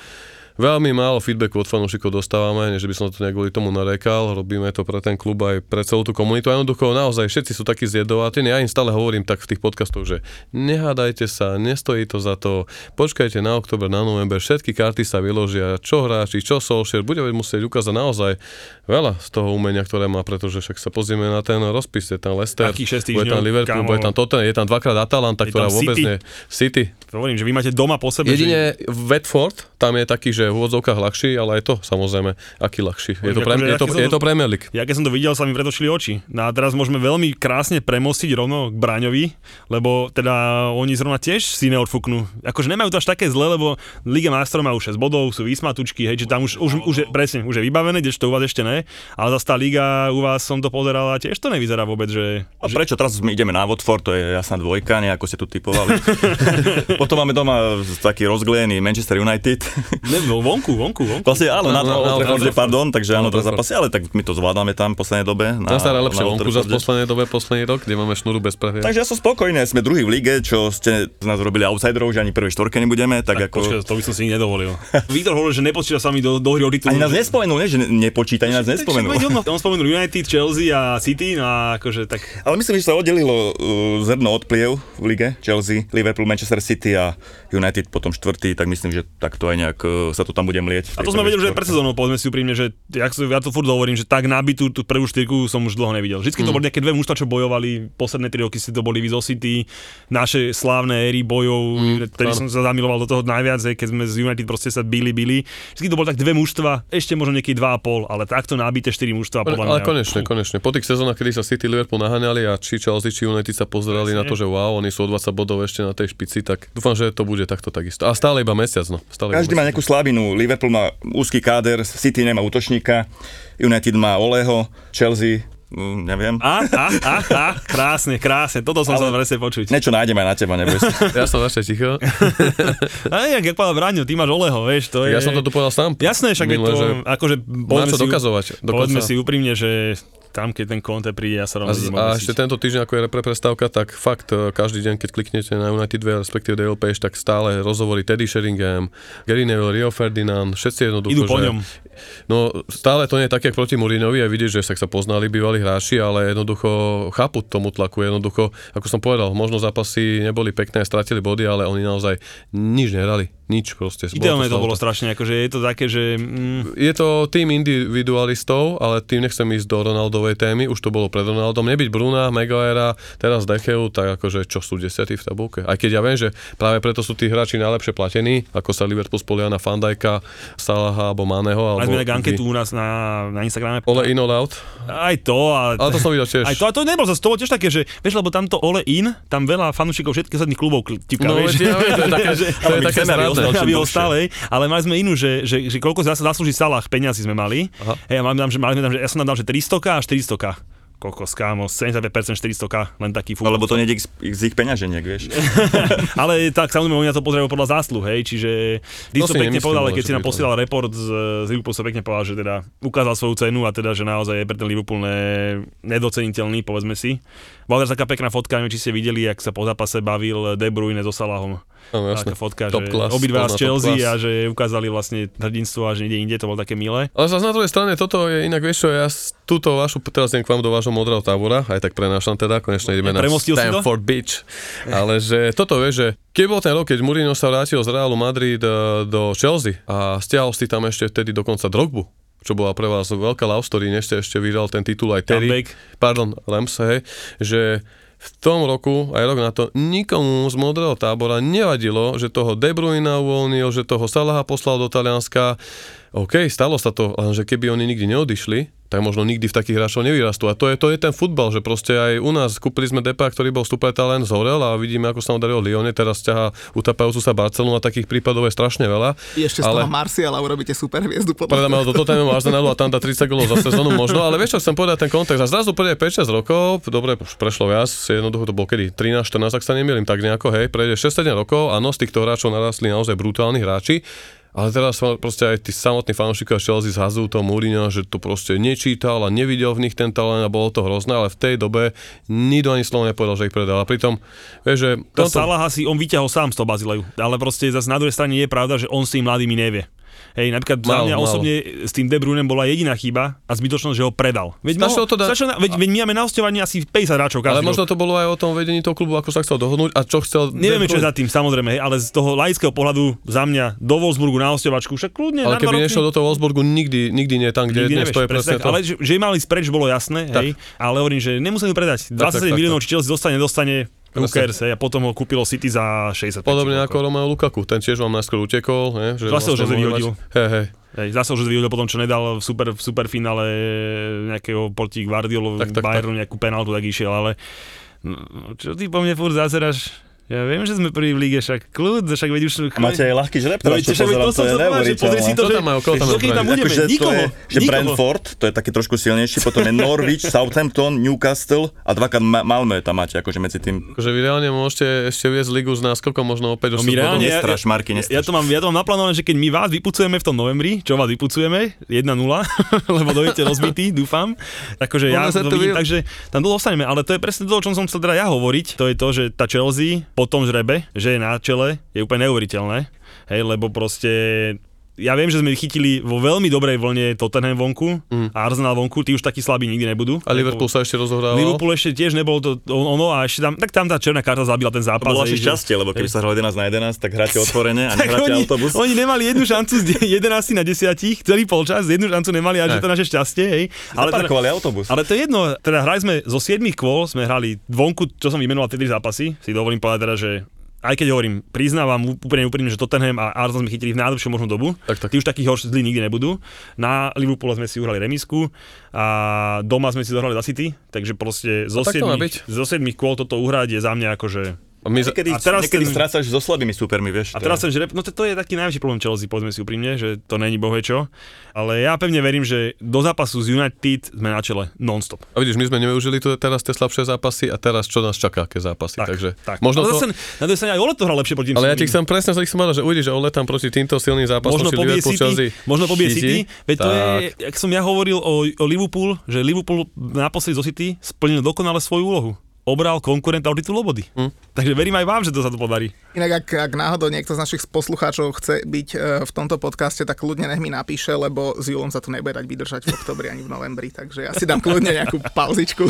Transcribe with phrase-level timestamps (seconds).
[0.57, 4.33] Veľmi málo feedbacku od fanúšikov dostávame, nie že by som to nejak kvôli tomu narekal,
[4.33, 6.49] robíme to pre ten klub aj pre celú tú komunitu.
[6.49, 10.09] A jednoducho naozaj všetci sú takí zjedovatí, ja im stále hovorím tak v tých podcastoch,
[10.09, 10.25] že
[10.57, 12.65] nehádajte sa, nestojí to za to,
[12.97, 17.61] počkajte na október, na november, všetky karty sa vyložia, čo hráči, čo Solskjaer, bude musieť
[17.61, 18.31] ukázať naozaj
[18.89, 22.33] veľa z toho umenia, ktoré má, pretože však sa pozrieme na ten rozpis, je tam
[22.33, 22.73] Leicester,
[23.13, 23.93] bude tam Liverpool, kámo.
[23.93, 26.09] bude tam Tottenham, je tam dvakrát Atalanta, Je ktorá vôbec City.
[26.09, 26.17] nie,
[26.49, 26.83] City,
[27.13, 28.33] hovorím, že vy máte doma po sebe.
[28.33, 33.19] Jedine Watford, tam je taký, že v úvodzovkách ľahší, ale je to samozrejme, aký ľahší.
[33.19, 34.67] Je to, pre, Akože, je to, je to Premier League.
[34.71, 36.25] Ja keď som to videl, sa mi pretočili oči.
[36.31, 39.25] No a teraz môžeme veľmi krásne premostiť rovno k Braňovi,
[39.71, 42.27] lebo teda oni zrovna tiež si neodfúknú.
[42.43, 43.75] Akože nemajú to až také zle, lebo
[44.07, 47.05] Liga majstrov má už 6 bodov, sú vysmatučky, hej, že tam už, už, už je,
[47.09, 48.87] presne, už je vybavené, kdežto u vás ešte ne.
[49.15, 52.47] Ale zase tá liga u vás som to pozeral a tiež to nevyzerá vôbec, že...
[52.59, 55.45] A prečo teraz my ideme na Watford, to je jasná dvojka, nie ako ste tu
[55.45, 55.99] typovali.
[57.01, 59.63] Potom máme doma taký rozglejený Manchester United.
[60.07, 61.25] Ne, vo- vonku, vonku, vonku.
[61.25, 64.21] Vlastne áno, na, Na- na, na- Trafforde, pardon, takže áno, na- zápasy, ale tak my
[64.21, 65.53] to zvládame tam v poslednej dobe.
[65.55, 68.79] Na, staré lepšie vonku za poslednej dobe, posledný rok, kde máme šnuru bez pravia.
[68.79, 72.19] Takže ja som spokojný, sme druhý v lige, čo ste z nás robili outsiderov, že
[72.19, 73.57] ani prvej štvorke nebudeme, tak, Tak, ako...
[73.59, 74.77] počkaj, to by som si nedovolil.
[75.09, 76.89] Viktor hovoril, že nepočíta sa mi do, do hry o titul.
[76.89, 77.67] Ani nás nespomenul, nie?
[77.67, 79.15] že ne- nepočíta, ani nás nespomenul.
[79.47, 82.19] On, spomenul United, Chelsea a City, no a akože tak...
[82.41, 83.53] Ale myslím, že sa oddelilo uh,
[84.03, 85.27] zrno od pliev v lige.
[85.39, 87.15] Chelsea, Liverpool, Manchester City a
[87.49, 90.91] United potom štvrtý, tak myslím, že takto aj nejak uh, sa to tam bude mlieť.
[90.91, 93.55] v A to sme vedeli, že pred sezónou, povedzme si úprimne, že ja, ja to
[93.55, 96.19] furt hovorím, že tak nabitú tú prvú štyrku som už dlho nevidel.
[96.19, 99.07] Vždycky to boli nejaké dve mužstva, čo bojovali, posledné tri roky si to boli vy
[99.07, 99.63] zo City,
[100.11, 101.79] naše slávne éry bojov,
[102.11, 102.39] ktorý áno.
[102.43, 105.47] som sa zamiloval do toho najviac, hej, keď sme z United proste sa bili, bili.
[105.73, 108.91] Vždycky to boli tak dve mužstva, ešte možno niekedy dva a pol, ale takto nabité
[108.91, 109.73] štyri mužstva, podľa mňa.
[109.79, 110.57] Ale konečne, konečne.
[110.59, 114.11] Po tých sezónach, kedy sa City Liverpool naháňali a či Chelsea, či United sa pozerali
[114.11, 116.97] na to, že wow, oni sú o 20 bodov ešte na tej špici, tak dúfam,
[116.97, 118.09] že to bude takto takisto.
[118.09, 118.99] A stále iba mesiac, no.
[119.11, 119.67] Stále iba Každý má mesiac.
[119.73, 120.16] nejakú slabinu.
[120.33, 123.05] Liverpool má úzky káder, City nemá útočníka,
[123.59, 125.39] United má Oleho, Chelsea,
[125.71, 126.35] mm, neviem.
[126.39, 129.65] A, a, a, a, krásne, krásne, toto som Ale- sa presne počuť.
[129.71, 130.79] Niečo nájdeme aj na teba, neboj.
[131.17, 131.97] Ja som radšej ticho.
[133.13, 135.15] A jak, jak povedal Braňo, ty máš Oleho, vieš, to je...
[135.15, 135.95] Ja som to tu povedal sám.
[135.97, 137.35] Jasné, však je Minule, to, že akože...
[137.43, 138.45] Povedzme čo si- dokazovať.
[138.61, 139.07] Povedzme Dokonca.
[139.07, 139.69] si úprimne, že
[140.37, 142.19] tam, keď ten Conte príde, ja sa A, rovno a obesiť.
[142.21, 145.73] ešte tento týždeň, ako je repre prestávka, tak fakt e, každý deň, keď kliknete na
[145.73, 148.93] United 2, respektíve Page, tak stále rozhovory Teddy Sheringham,
[149.25, 151.57] Gary Neville, Rio Ferdinand, všetci jednoducho, Idú po že, ňom.
[152.29, 155.25] No stále to nie je tak, jak proti Mourinhovi a vidíš, že sa poznali
[155.57, 158.05] bývalí hráči, ale jednoducho chápu tomu tlaku.
[158.05, 162.21] Jednoducho, ako som povedal, možno zápasy neboli pekné, stratili body, ale oni naozaj
[162.53, 163.36] nič nehrali.
[163.47, 164.07] Nič proste.
[164.09, 164.65] Ideálne to slabo.
[164.65, 166.15] bolo strašne, akože je to také, že...
[166.15, 171.07] Mm, Je to tým individualistov, ale tým nechcem ísť do Ronaldovej témy, už to bolo
[171.07, 171.63] pred Ronaldom.
[171.65, 175.59] Nebyť Bruna, Maguirea, teraz Decheu, tak akože čo sú desiatí v tabulke.
[175.61, 179.17] Aj keď ja viem, že práve preto sú tí hráči najlepšie platení, ako sa Liverpool
[179.17, 180.19] spolia na Fandajka,
[180.55, 181.79] Salaha alebo Maneho.
[181.79, 182.87] Alebo sme tak anketu u nás na,
[183.29, 183.79] na Instagrame.
[183.85, 184.59] Ole in, all out.
[184.85, 185.75] Aj to, ale...
[185.77, 186.43] Ale to som videl tiež.
[186.43, 188.83] Aj to, a to nebolo zase, to bolo tiež také, že, vieš, lebo tamto Ole
[188.85, 191.59] In, tam veľa fanúšikov všetkých ostatných klubov kl- tipka, No, vieš.
[191.59, 192.31] ja to je také,
[192.63, 193.01] to je také
[193.39, 193.73] chceme, aby
[194.17, 194.25] hej.
[194.49, 197.69] ale mali sme inú, že, že, že koľko zase zaslúži Salah, peňazí sme mali.
[197.83, 197.93] Aha.
[198.09, 200.01] Hej, a mali, tam, že, mali tam, že ja som tam dal, že 300 a
[200.01, 202.09] 400 Koľko, skámo, 75%
[202.41, 203.45] 400 len taký fúk.
[203.45, 205.29] No lebo to nejde z, z ich peňaženiek, vieš.
[206.21, 208.81] Ale tak samozrejme oni na to pozerajú podľa zásluh, hej, čiže
[209.13, 211.05] ty To to pekne povedal, ale keď si nám to- posielal report z,
[211.45, 214.45] z Liverpoolu, sa pekne povedal, že teda ukázal svoju cenu a teda, že naozaj je
[214.49, 215.21] pre ten Liverpool ne,
[215.85, 217.21] nedoceniteľný, povedzme si.
[217.67, 220.71] Bola teraz taká pekná fotka, neviem, či ste videli, jak sa po zápase bavil De
[220.71, 221.59] Bruyne so Salahom.
[221.91, 222.31] Áno, jasné.
[222.31, 226.07] Taká fotka, Top že class, obidva z Chelsea a že ukázali vlastne hrdinstvo a že
[226.07, 227.11] niekde inde, to bolo také milé.
[227.11, 229.07] Ale zase na druhej strane, toto je inak, vieš čo, ja
[229.47, 232.95] túto vašu, teraz idem k vám do vášho modrého tábora, aj tak prenášam teda, konečne
[232.95, 233.59] ideme na si to?
[233.59, 234.43] Stamford Beach.
[234.87, 238.19] Ale že toto, vieš, že keď bol ten rok, keď Mourinho sa vrátil z Realu
[238.19, 242.03] Madrid eh, do Chelsea a stiahol si tam ešte vtedy dokonca Drogbu,
[242.43, 245.49] čo bola pre vás veľká love story, než ste ešte vyhral ten titul aj Terry,
[245.49, 245.67] Comeback.
[246.01, 247.03] pardon, Rams, hej,
[247.41, 247.81] že
[248.17, 252.73] v tom roku, aj rok na to, nikomu z modrého tábora nevadilo, že toho De
[252.73, 255.61] Bruyna uvoľnil, že toho Salaha poslal do Talianska.
[256.17, 260.07] OK, stalo sa to, lenže keby oni nikdy neodišli, tak možno nikdy v takých hráčov
[260.07, 260.47] nevyrastú.
[260.47, 263.27] A to je, to je ten futbal, že proste aj u nás kúpili sme Depa,
[263.27, 267.19] ktorý bol super talent, zhorel a vidíme, ako sa mu darilo Lione, teraz ťaha utapajúcu
[267.19, 269.19] sa Barcelonu a takých prípadov je strašne veľa.
[269.35, 269.83] Ešte z ale...
[269.83, 271.35] toho Marciala urobíte super hviezdu.
[271.35, 274.57] Predáme ho do Tottenhamu Arsenalu a tam dá 30 golov za sezónu možno, ale vieš
[274.57, 275.43] čo, chcem povedať ten kontext.
[275.43, 279.63] A zrazu prejde 5-6 rokov, dobre, už prešlo viac, jednoducho to bol kedy, 13-14, ak
[279.63, 283.59] sa nemýlim, tak nejako, hej, prejde 6-7 rokov, áno, z týchto hráčov narastli naozaj brutálni
[283.59, 284.01] hráči,
[284.57, 288.57] ale teraz sa proste aj tí samotní fanúšikovia Chelsea zhazujú to Mourinho, že to proste
[288.57, 291.93] nečítal a nevidel v nich ten talent a bolo to hrozné, ale v tej dobe
[292.25, 293.77] nikto ani slovo nepovedal, že ich predal.
[293.77, 294.17] A pritom,
[294.65, 294.89] vieš, že...
[295.13, 298.17] To tomto- Salaha si on vyťahol sám z toho Bazileju, ale proste zase na druhej
[298.17, 299.85] strane je pravda, že on s tým mladými nevie.
[300.33, 301.25] Hej, napríklad za Málo, mňa málo.
[301.25, 304.53] osobne s tým De Bruynem bola jediná chyba a zbytočnosť, že ho predal.
[304.59, 307.55] Veď, Stačilo to dať- stačilo veď, veď my máme na hostovaní asi 50 hráčov každý
[307.55, 310.01] ale možno to bolo aj o tom vedení toho klubu, ako sa chcel dohodnúť a
[310.01, 310.49] čo chcel...
[310.51, 313.95] Nevieme, čo je za tým, samozrejme, hej, ale z toho laického pohľadu za mňa do
[313.97, 315.85] Wolfsburgu na hostovačku, však kľudne Ale keby roky.
[315.85, 318.61] nešiel do toho Wolfsburgu, nikdy, nikdy nie tam, kde Nikdy nevieš, to je presne tak.
[318.61, 318.67] to.
[318.67, 320.41] Ale že, že mali ísť preč, bolo jasné, Tak.
[320.41, 322.09] hej, ale hovorím, že nemuseli predať.
[322.09, 323.89] 27 tak, tak, miliónov, či Chelsea dostane, dostane,
[324.59, 326.41] hej, a potom ho kúpilo City za 65.
[326.41, 328.93] Podobne ako Romeo Lukaku, ten tiež vám najskôr utekol.
[328.93, 330.11] Ne, že Zase ho Jose vyhodil.
[330.11, 330.65] mať- Hej, hej.
[330.97, 333.45] Hej, zase už vyhodil potom, čo nedal v super, v super finále
[334.27, 337.37] nejakého proti Guardiolu Tak, tak, Bayernu nejakú penáltu, tak išiel, ale
[338.01, 338.17] no,
[338.57, 339.93] čo ty po mne furt zazeráš?
[340.27, 342.53] Ja viem, že sme prvý v líge, však kľud, však veď už...
[342.75, 344.55] Máte aj ľahký žreb, No, teraz, čo pozerám, to to som je
[344.99, 345.53] pozri si to, že...
[345.53, 346.07] tam majú, koho tam
[346.43, 347.69] budeme, Akože nikoho, je, že nikoho.
[347.71, 352.83] Brentford, to je taký trošku silnejší, potom je Norwich, Southampton, Newcastle a dvakrát Ma- Malmö
[352.83, 353.95] tam máte, akože medzi tým.
[353.95, 356.91] Akože vy reálne môžete ešte viesť ligu z náskokov možno opäť No o my 6
[356.91, 356.99] bodov.
[356.99, 358.11] reálne, ja, Nestraš, Marky, ja, nestraš.
[358.11, 360.83] ja, to mám, ja to mám naplánované, že keď my vás vypucujeme v tom novembri,
[360.83, 362.03] čo vás vypucujeme, 1-0,
[362.99, 364.35] lebo dojdete rozbitý, dúfam,
[364.75, 367.53] akože ja Ono sa to vidím, takže tam dlho ostaneme, ale to je presne to,
[367.53, 370.49] o čom som chcel teda ja hovoriť, to je to, že tá Chelsea po tom
[370.49, 372.89] žrebe, že je na čele, je úplne neuveriteľné,
[373.29, 374.09] hej, lebo proste
[374.99, 378.29] ja viem, že sme chytili vo veľmi dobrej vlne Tottenham vonku Mm.
[378.31, 380.17] a Arsenal vonku, tí už takí slabí nikdy nebudú.
[380.23, 381.37] A Liverpool sa ešte rozohrával.
[381.37, 384.67] Liverpool ešte tiež nebol to ono a ešte tam, tak tam tá černá karta zabila
[384.67, 385.05] ten To zápas.
[385.05, 387.83] bolo hej, vaše že- šťastie, lebo keby sa hral 11 na 11, tak hráte otvorene
[387.83, 388.73] a nehráte oni, autobus.
[388.73, 392.65] oni nemali jednu šancu z de- 11 na 10, celý polčas, jednu šancu nemali a
[392.65, 393.63] že to naše šťastie, hej.
[393.93, 394.85] Ale, teda, Zaparkovali autobus.
[394.87, 398.37] ale to je jedno, teda hrali sme zo 7 kôl, sme hrali vonku, čo som
[398.37, 400.31] vymenoval tie tri zápasy, si dovolím povedať teda, že
[400.77, 404.45] aj keď hovorím, priznávam úplne úprimne, že Tottenham a Arsenal sme chytili v najlepšiu možnú
[404.45, 405.09] dobu, Tak, tak.
[405.09, 406.37] tí už takých horší zlí nikdy nebudú.
[406.75, 408.53] Na Liverpoole sme si uhrali remisku
[408.91, 409.05] a
[409.61, 412.33] doma sme si zahrali za City, takže proste zo tak to má 7, byť.
[412.45, 414.43] zo 7 kôl toto uhrať je za mňa akože
[414.87, 417.31] my, Niekedy, A teraz niekedy ten- strácaš so slabými súpermi, vieš.
[417.31, 419.59] A to teraz je- žreb, no to, to je taký najväčší problém Chelsea, povedzme si
[419.59, 421.07] úprimne, že to není bohe čo.
[421.51, 425.25] Ale ja pevne verím, že do zápasu z United sme na čele non-stop.
[425.27, 428.45] a vidíš, my sme nevyužili tu teraz tie slabšie zápasy a teraz čo nás čaká,
[428.45, 428.99] aké zápasy.
[428.99, 429.59] Takže tak.
[429.59, 430.07] možno ale to, zase,
[430.37, 432.39] na druhej strane aj Ole to hral lepšie proti ale ja ti chcem presne sa
[432.39, 435.19] som povedal, že uvidíš, že Ole tam proti týmto silným zápasom Možno si Liverpool, City,
[435.19, 436.09] Chelsea možno pobije.
[436.09, 437.21] City, veď to je, Tak.
[437.43, 442.05] jak som ja hovoril o, o Liverpool, že Liverpool naposledy zo City splnil dokonale svoju
[442.05, 442.31] úlohu.
[442.67, 444.03] Obral konkurenta o titul obody.
[444.11, 444.27] Hm.
[444.51, 445.87] Takže verím aj vám, že to sa to podarí.
[446.19, 450.19] Inak ak, ak náhodou niekto z našich poslucháčov chce byť e, v tomto podcaste, tak
[450.19, 453.47] kľudne nech mi napíše, lebo s Julom sa tu nebude dať vydržať v oktobri ani
[453.47, 455.87] v novembri, takže ja si dám kľudne nejakú pauzičku.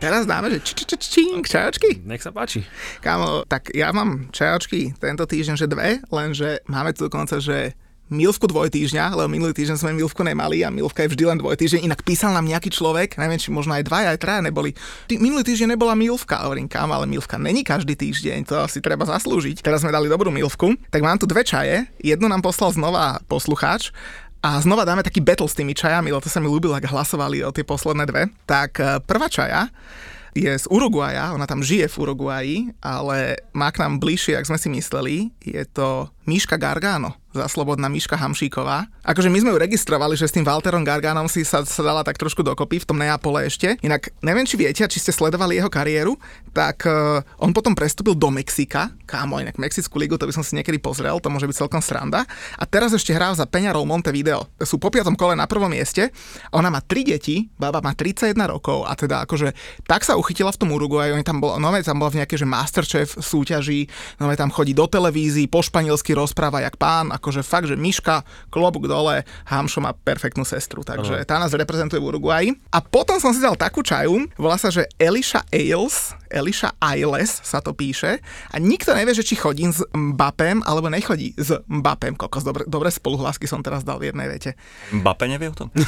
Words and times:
Teraz 0.00 0.24
dáme, 0.24 0.48
že 0.48 0.64
či, 0.64 0.72
či, 0.80 0.84
či, 0.96 0.96
čink, 0.96 1.44
čajočky. 1.44 2.08
Nech 2.08 2.24
sa 2.24 2.32
páči. 2.32 2.64
Kámo, 3.04 3.44
tak 3.44 3.68
ja 3.76 3.92
mám 3.92 4.32
čajočky 4.32 4.96
tento 4.96 5.28
týždeň, 5.28 5.56
že 5.60 5.68
dve, 5.68 6.00
lenže 6.08 6.64
máme 6.72 6.96
tu 6.96 7.04
dokonca, 7.04 7.36
že 7.36 7.76
Milvku 8.10 8.50
dvojtýždňa, 8.50 9.14
lebo 9.14 9.30
minulý 9.30 9.54
týždeň 9.54 9.78
sme 9.78 9.94
Milvku 9.94 10.26
nemali 10.26 10.66
a 10.66 10.68
Milvka 10.74 11.06
je 11.06 11.14
vždy 11.14 11.30
len 11.30 11.38
dvojtýždeň. 11.38 11.86
Inak 11.86 12.02
písal 12.02 12.34
nám 12.34 12.42
nejaký 12.42 12.74
človek, 12.74 13.14
neviem, 13.14 13.38
či 13.38 13.54
možno 13.54 13.78
aj 13.78 13.86
dvaja, 13.86 14.10
aj 14.10 14.18
traja 14.18 14.42
neboli. 14.42 14.74
Ty, 15.06 15.22
minulý 15.22 15.46
týždeň 15.46 15.78
nebola 15.78 15.94
Milvka, 15.94 16.42
hovorím 16.42 16.66
kam, 16.66 16.90
ale 16.90 17.06
Milvka 17.06 17.38
není 17.38 17.62
každý 17.62 17.94
týždeň, 17.94 18.50
to 18.50 18.58
si 18.66 18.82
treba 18.82 19.06
zaslúžiť. 19.06 19.62
Teraz 19.62 19.86
sme 19.86 19.94
dali 19.94 20.10
dobrú 20.10 20.34
Milvku. 20.34 20.74
Tak 20.90 21.06
mám 21.06 21.22
tu 21.22 21.30
dve 21.30 21.46
čaje, 21.46 21.86
jednu 22.02 22.26
nám 22.26 22.42
poslal 22.42 22.74
znova 22.74 23.22
poslucháč 23.30 23.94
a 24.42 24.58
znova 24.58 24.82
dáme 24.82 25.06
taký 25.06 25.22
battle 25.22 25.46
s 25.46 25.54
tými 25.54 25.76
čajami, 25.76 26.10
lebo 26.10 26.18
to 26.18 26.32
sa 26.32 26.42
mi 26.42 26.50
ľúbilo, 26.50 26.74
ak 26.74 26.90
hlasovali 26.90 27.46
o 27.46 27.54
tie 27.54 27.62
posledné 27.62 28.10
dve. 28.10 28.26
Tak 28.42 28.70
eh, 28.82 28.98
prvá 29.06 29.30
čaja 29.30 29.70
je 30.34 30.50
z 30.50 30.66
Uruguaja, 30.70 31.34
ona 31.34 31.46
tam 31.46 31.62
žije 31.62 31.90
v 31.90 31.98
Uruguaji, 31.98 32.56
ale 32.78 33.42
má 33.50 33.68
k 33.74 33.82
nám 33.82 33.98
bližšie, 33.98 34.38
ak 34.38 34.46
sme 34.46 34.58
si 34.58 34.68
mysleli. 34.70 35.16
Je 35.42 35.62
to 35.66 36.08
Míška 36.30 36.54
Gargano, 36.62 37.18
zaslobodná 37.34 37.90
Míška 37.90 38.14
Hamšíková. 38.14 38.86
Akože 39.02 39.30
my 39.30 39.38
sme 39.42 39.50
ju 39.54 39.58
registrovali, 39.58 40.14
že 40.14 40.30
s 40.30 40.34
tým 40.34 40.46
Walterom 40.46 40.86
Garganom 40.86 41.26
si 41.26 41.42
sa, 41.42 41.66
sa 41.66 41.82
dala 41.82 42.06
tak 42.06 42.18
trošku 42.18 42.46
dokopy 42.46 42.82
v 42.82 42.86
tom 42.86 42.98
Neapole 42.98 43.50
ešte. 43.50 43.78
Inak 43.82 44.14
neviem, 44.22 44.46
či 44.46 44.54
viete, 44.54 44.82
či 44.86 45.02
ste 45.02 45.10
sledovali 45.10 45.58
jeho 45.58 45.66
kariéru, 45.66 46.14
tak 46.54 46.86
uh, 46.86 47.22
on 47.42 47.50
potom 47.50 47.74
prestúpil 47.74 48.14
do 48.14 48.30
Mexika. 48.30 48.94
Kámo, 49.10 49.42
inak 49.42 49.58
Mexickú 49.58 49.98
ligu, 49.98 50.14
to 50.18 50.26
by 50.26 50.34
som 50.34 50.46
si 50.46 50.54
niekedy 50.54 50.78
pozrel, 50.78 51.18
to 51.18 51.30
môže 51.30 51.50
byť 51.50 51.56
celkom 51.66 51.82
sranda. 51.82 52.22
A 52.58 52.62
teraz 52.66 52.94
ešte 52.94 53.10
hrá 53.10 53.34
za 53.34 53.46
Peñarol 53.46 53.86
Montevideo. 53.86 54.46
Sú 54.62 54.78
po 54.78 54.90
piatom 54.90 55.18
kole 55.18 55.34
na 55.34 55.50
prvom 55.50 55.70
mieste. 55.70 56.14
Ona 56.54 56.70
má 56.70 56.78
tri 56.82 57.02
deti, 57.02 57.50
baba 57.58 57.82
má 57.82 57.94
31 57.94 58.38
rokov 58.46 58.86
a 58.86 58.94
teda 58.94 59.26
akože 59.26 59.54
tak 59.86 60.06
sa 60.06 60.14
uchytila 60.14 60.54
v 60.54 60.60
tom 60.62 60.70
Uruguaju, 60.74 61.14
oni 61.18 61.26
tam 61.26 61.42
bola, 61.42 61.58
no 61.58 61.70
tam 61.82 61.98
bola 61.98 62.10
v 62.14 62.22
nejakej, 62.22 62.42
že 62.42 62.46
Masterchef 62.46 63.08
súťaži, 63.18 63.86
no 64.18 64.30
tam 64.34 64.50
chodí 64.50 64.74
do 64.74 64.86
televízií, 64.86 65.46
po 65.46 65.62
španielsky 65.62 66.14
rozpráva 66.20 66.60
jak 66.60 66.76
pán, 66.76 67.08
akože 67.16 67.40
fakt, 67.40 67.72
že 67.72 67.80
Miška, 67.80 68.20
klobúk 68.52 68.84
dole, 68.84 69.24
Hamšo 69.48 69.80
má 69.80 69.96
perfektnú 69.96 70.44
sestru, 70.44 70.84
takže 70.84 71.24
tá 71.24 71.40
nás 71.40 71.56
reprezentuje 71.56 71.96
v 71.96 72.08
Uruguaji. 72.12 72.48
A 72.76 72.84
potom 72.84 73.16
som 73.16 73.32
si 73.32 73.40
dal 73.40 73.56
takú 73.56 73.80
čaju, 73.80 74.28
volá 74.36 74.60
sa, 74.60 74.68
že 74.68 74.84
Elisha 75.00 75.40
Ailes, 75.48 76.12
Elisha 76.30 76.70
Ailes 76.78 77.42
sa 77.42 77.58
to 77.58 77.74
píše 77.74 78.22
a 78.54 78.56
nikto 78.62 78.94
nevie, 78.94 79.16
že 79.16 79.26
či 79.26 79.34
chodím 79.34 79.74
s 79.74 79.82
Mbappem 79.90 80.62
alebo 80.62 80.86
nechodí 80.86 81.34
s 81.34 81.50
Mbappem. 81.66 82.14
Kokos, 82.14 82.46
dobre, 82.46 82.62
dobre 82.70 82.92
spoluhlásky 82.92 83.50
som 83.50 83.64
teraz 83.66 83.82
dal 83.82 83.98
v 83.98 84.14
jednej 84.14 84.30
vete. 84.30 84.54
Mbappé 84.94 85.26
nevie 85.26 85.50
o 85.50 85.56
tom? 85.56 85.68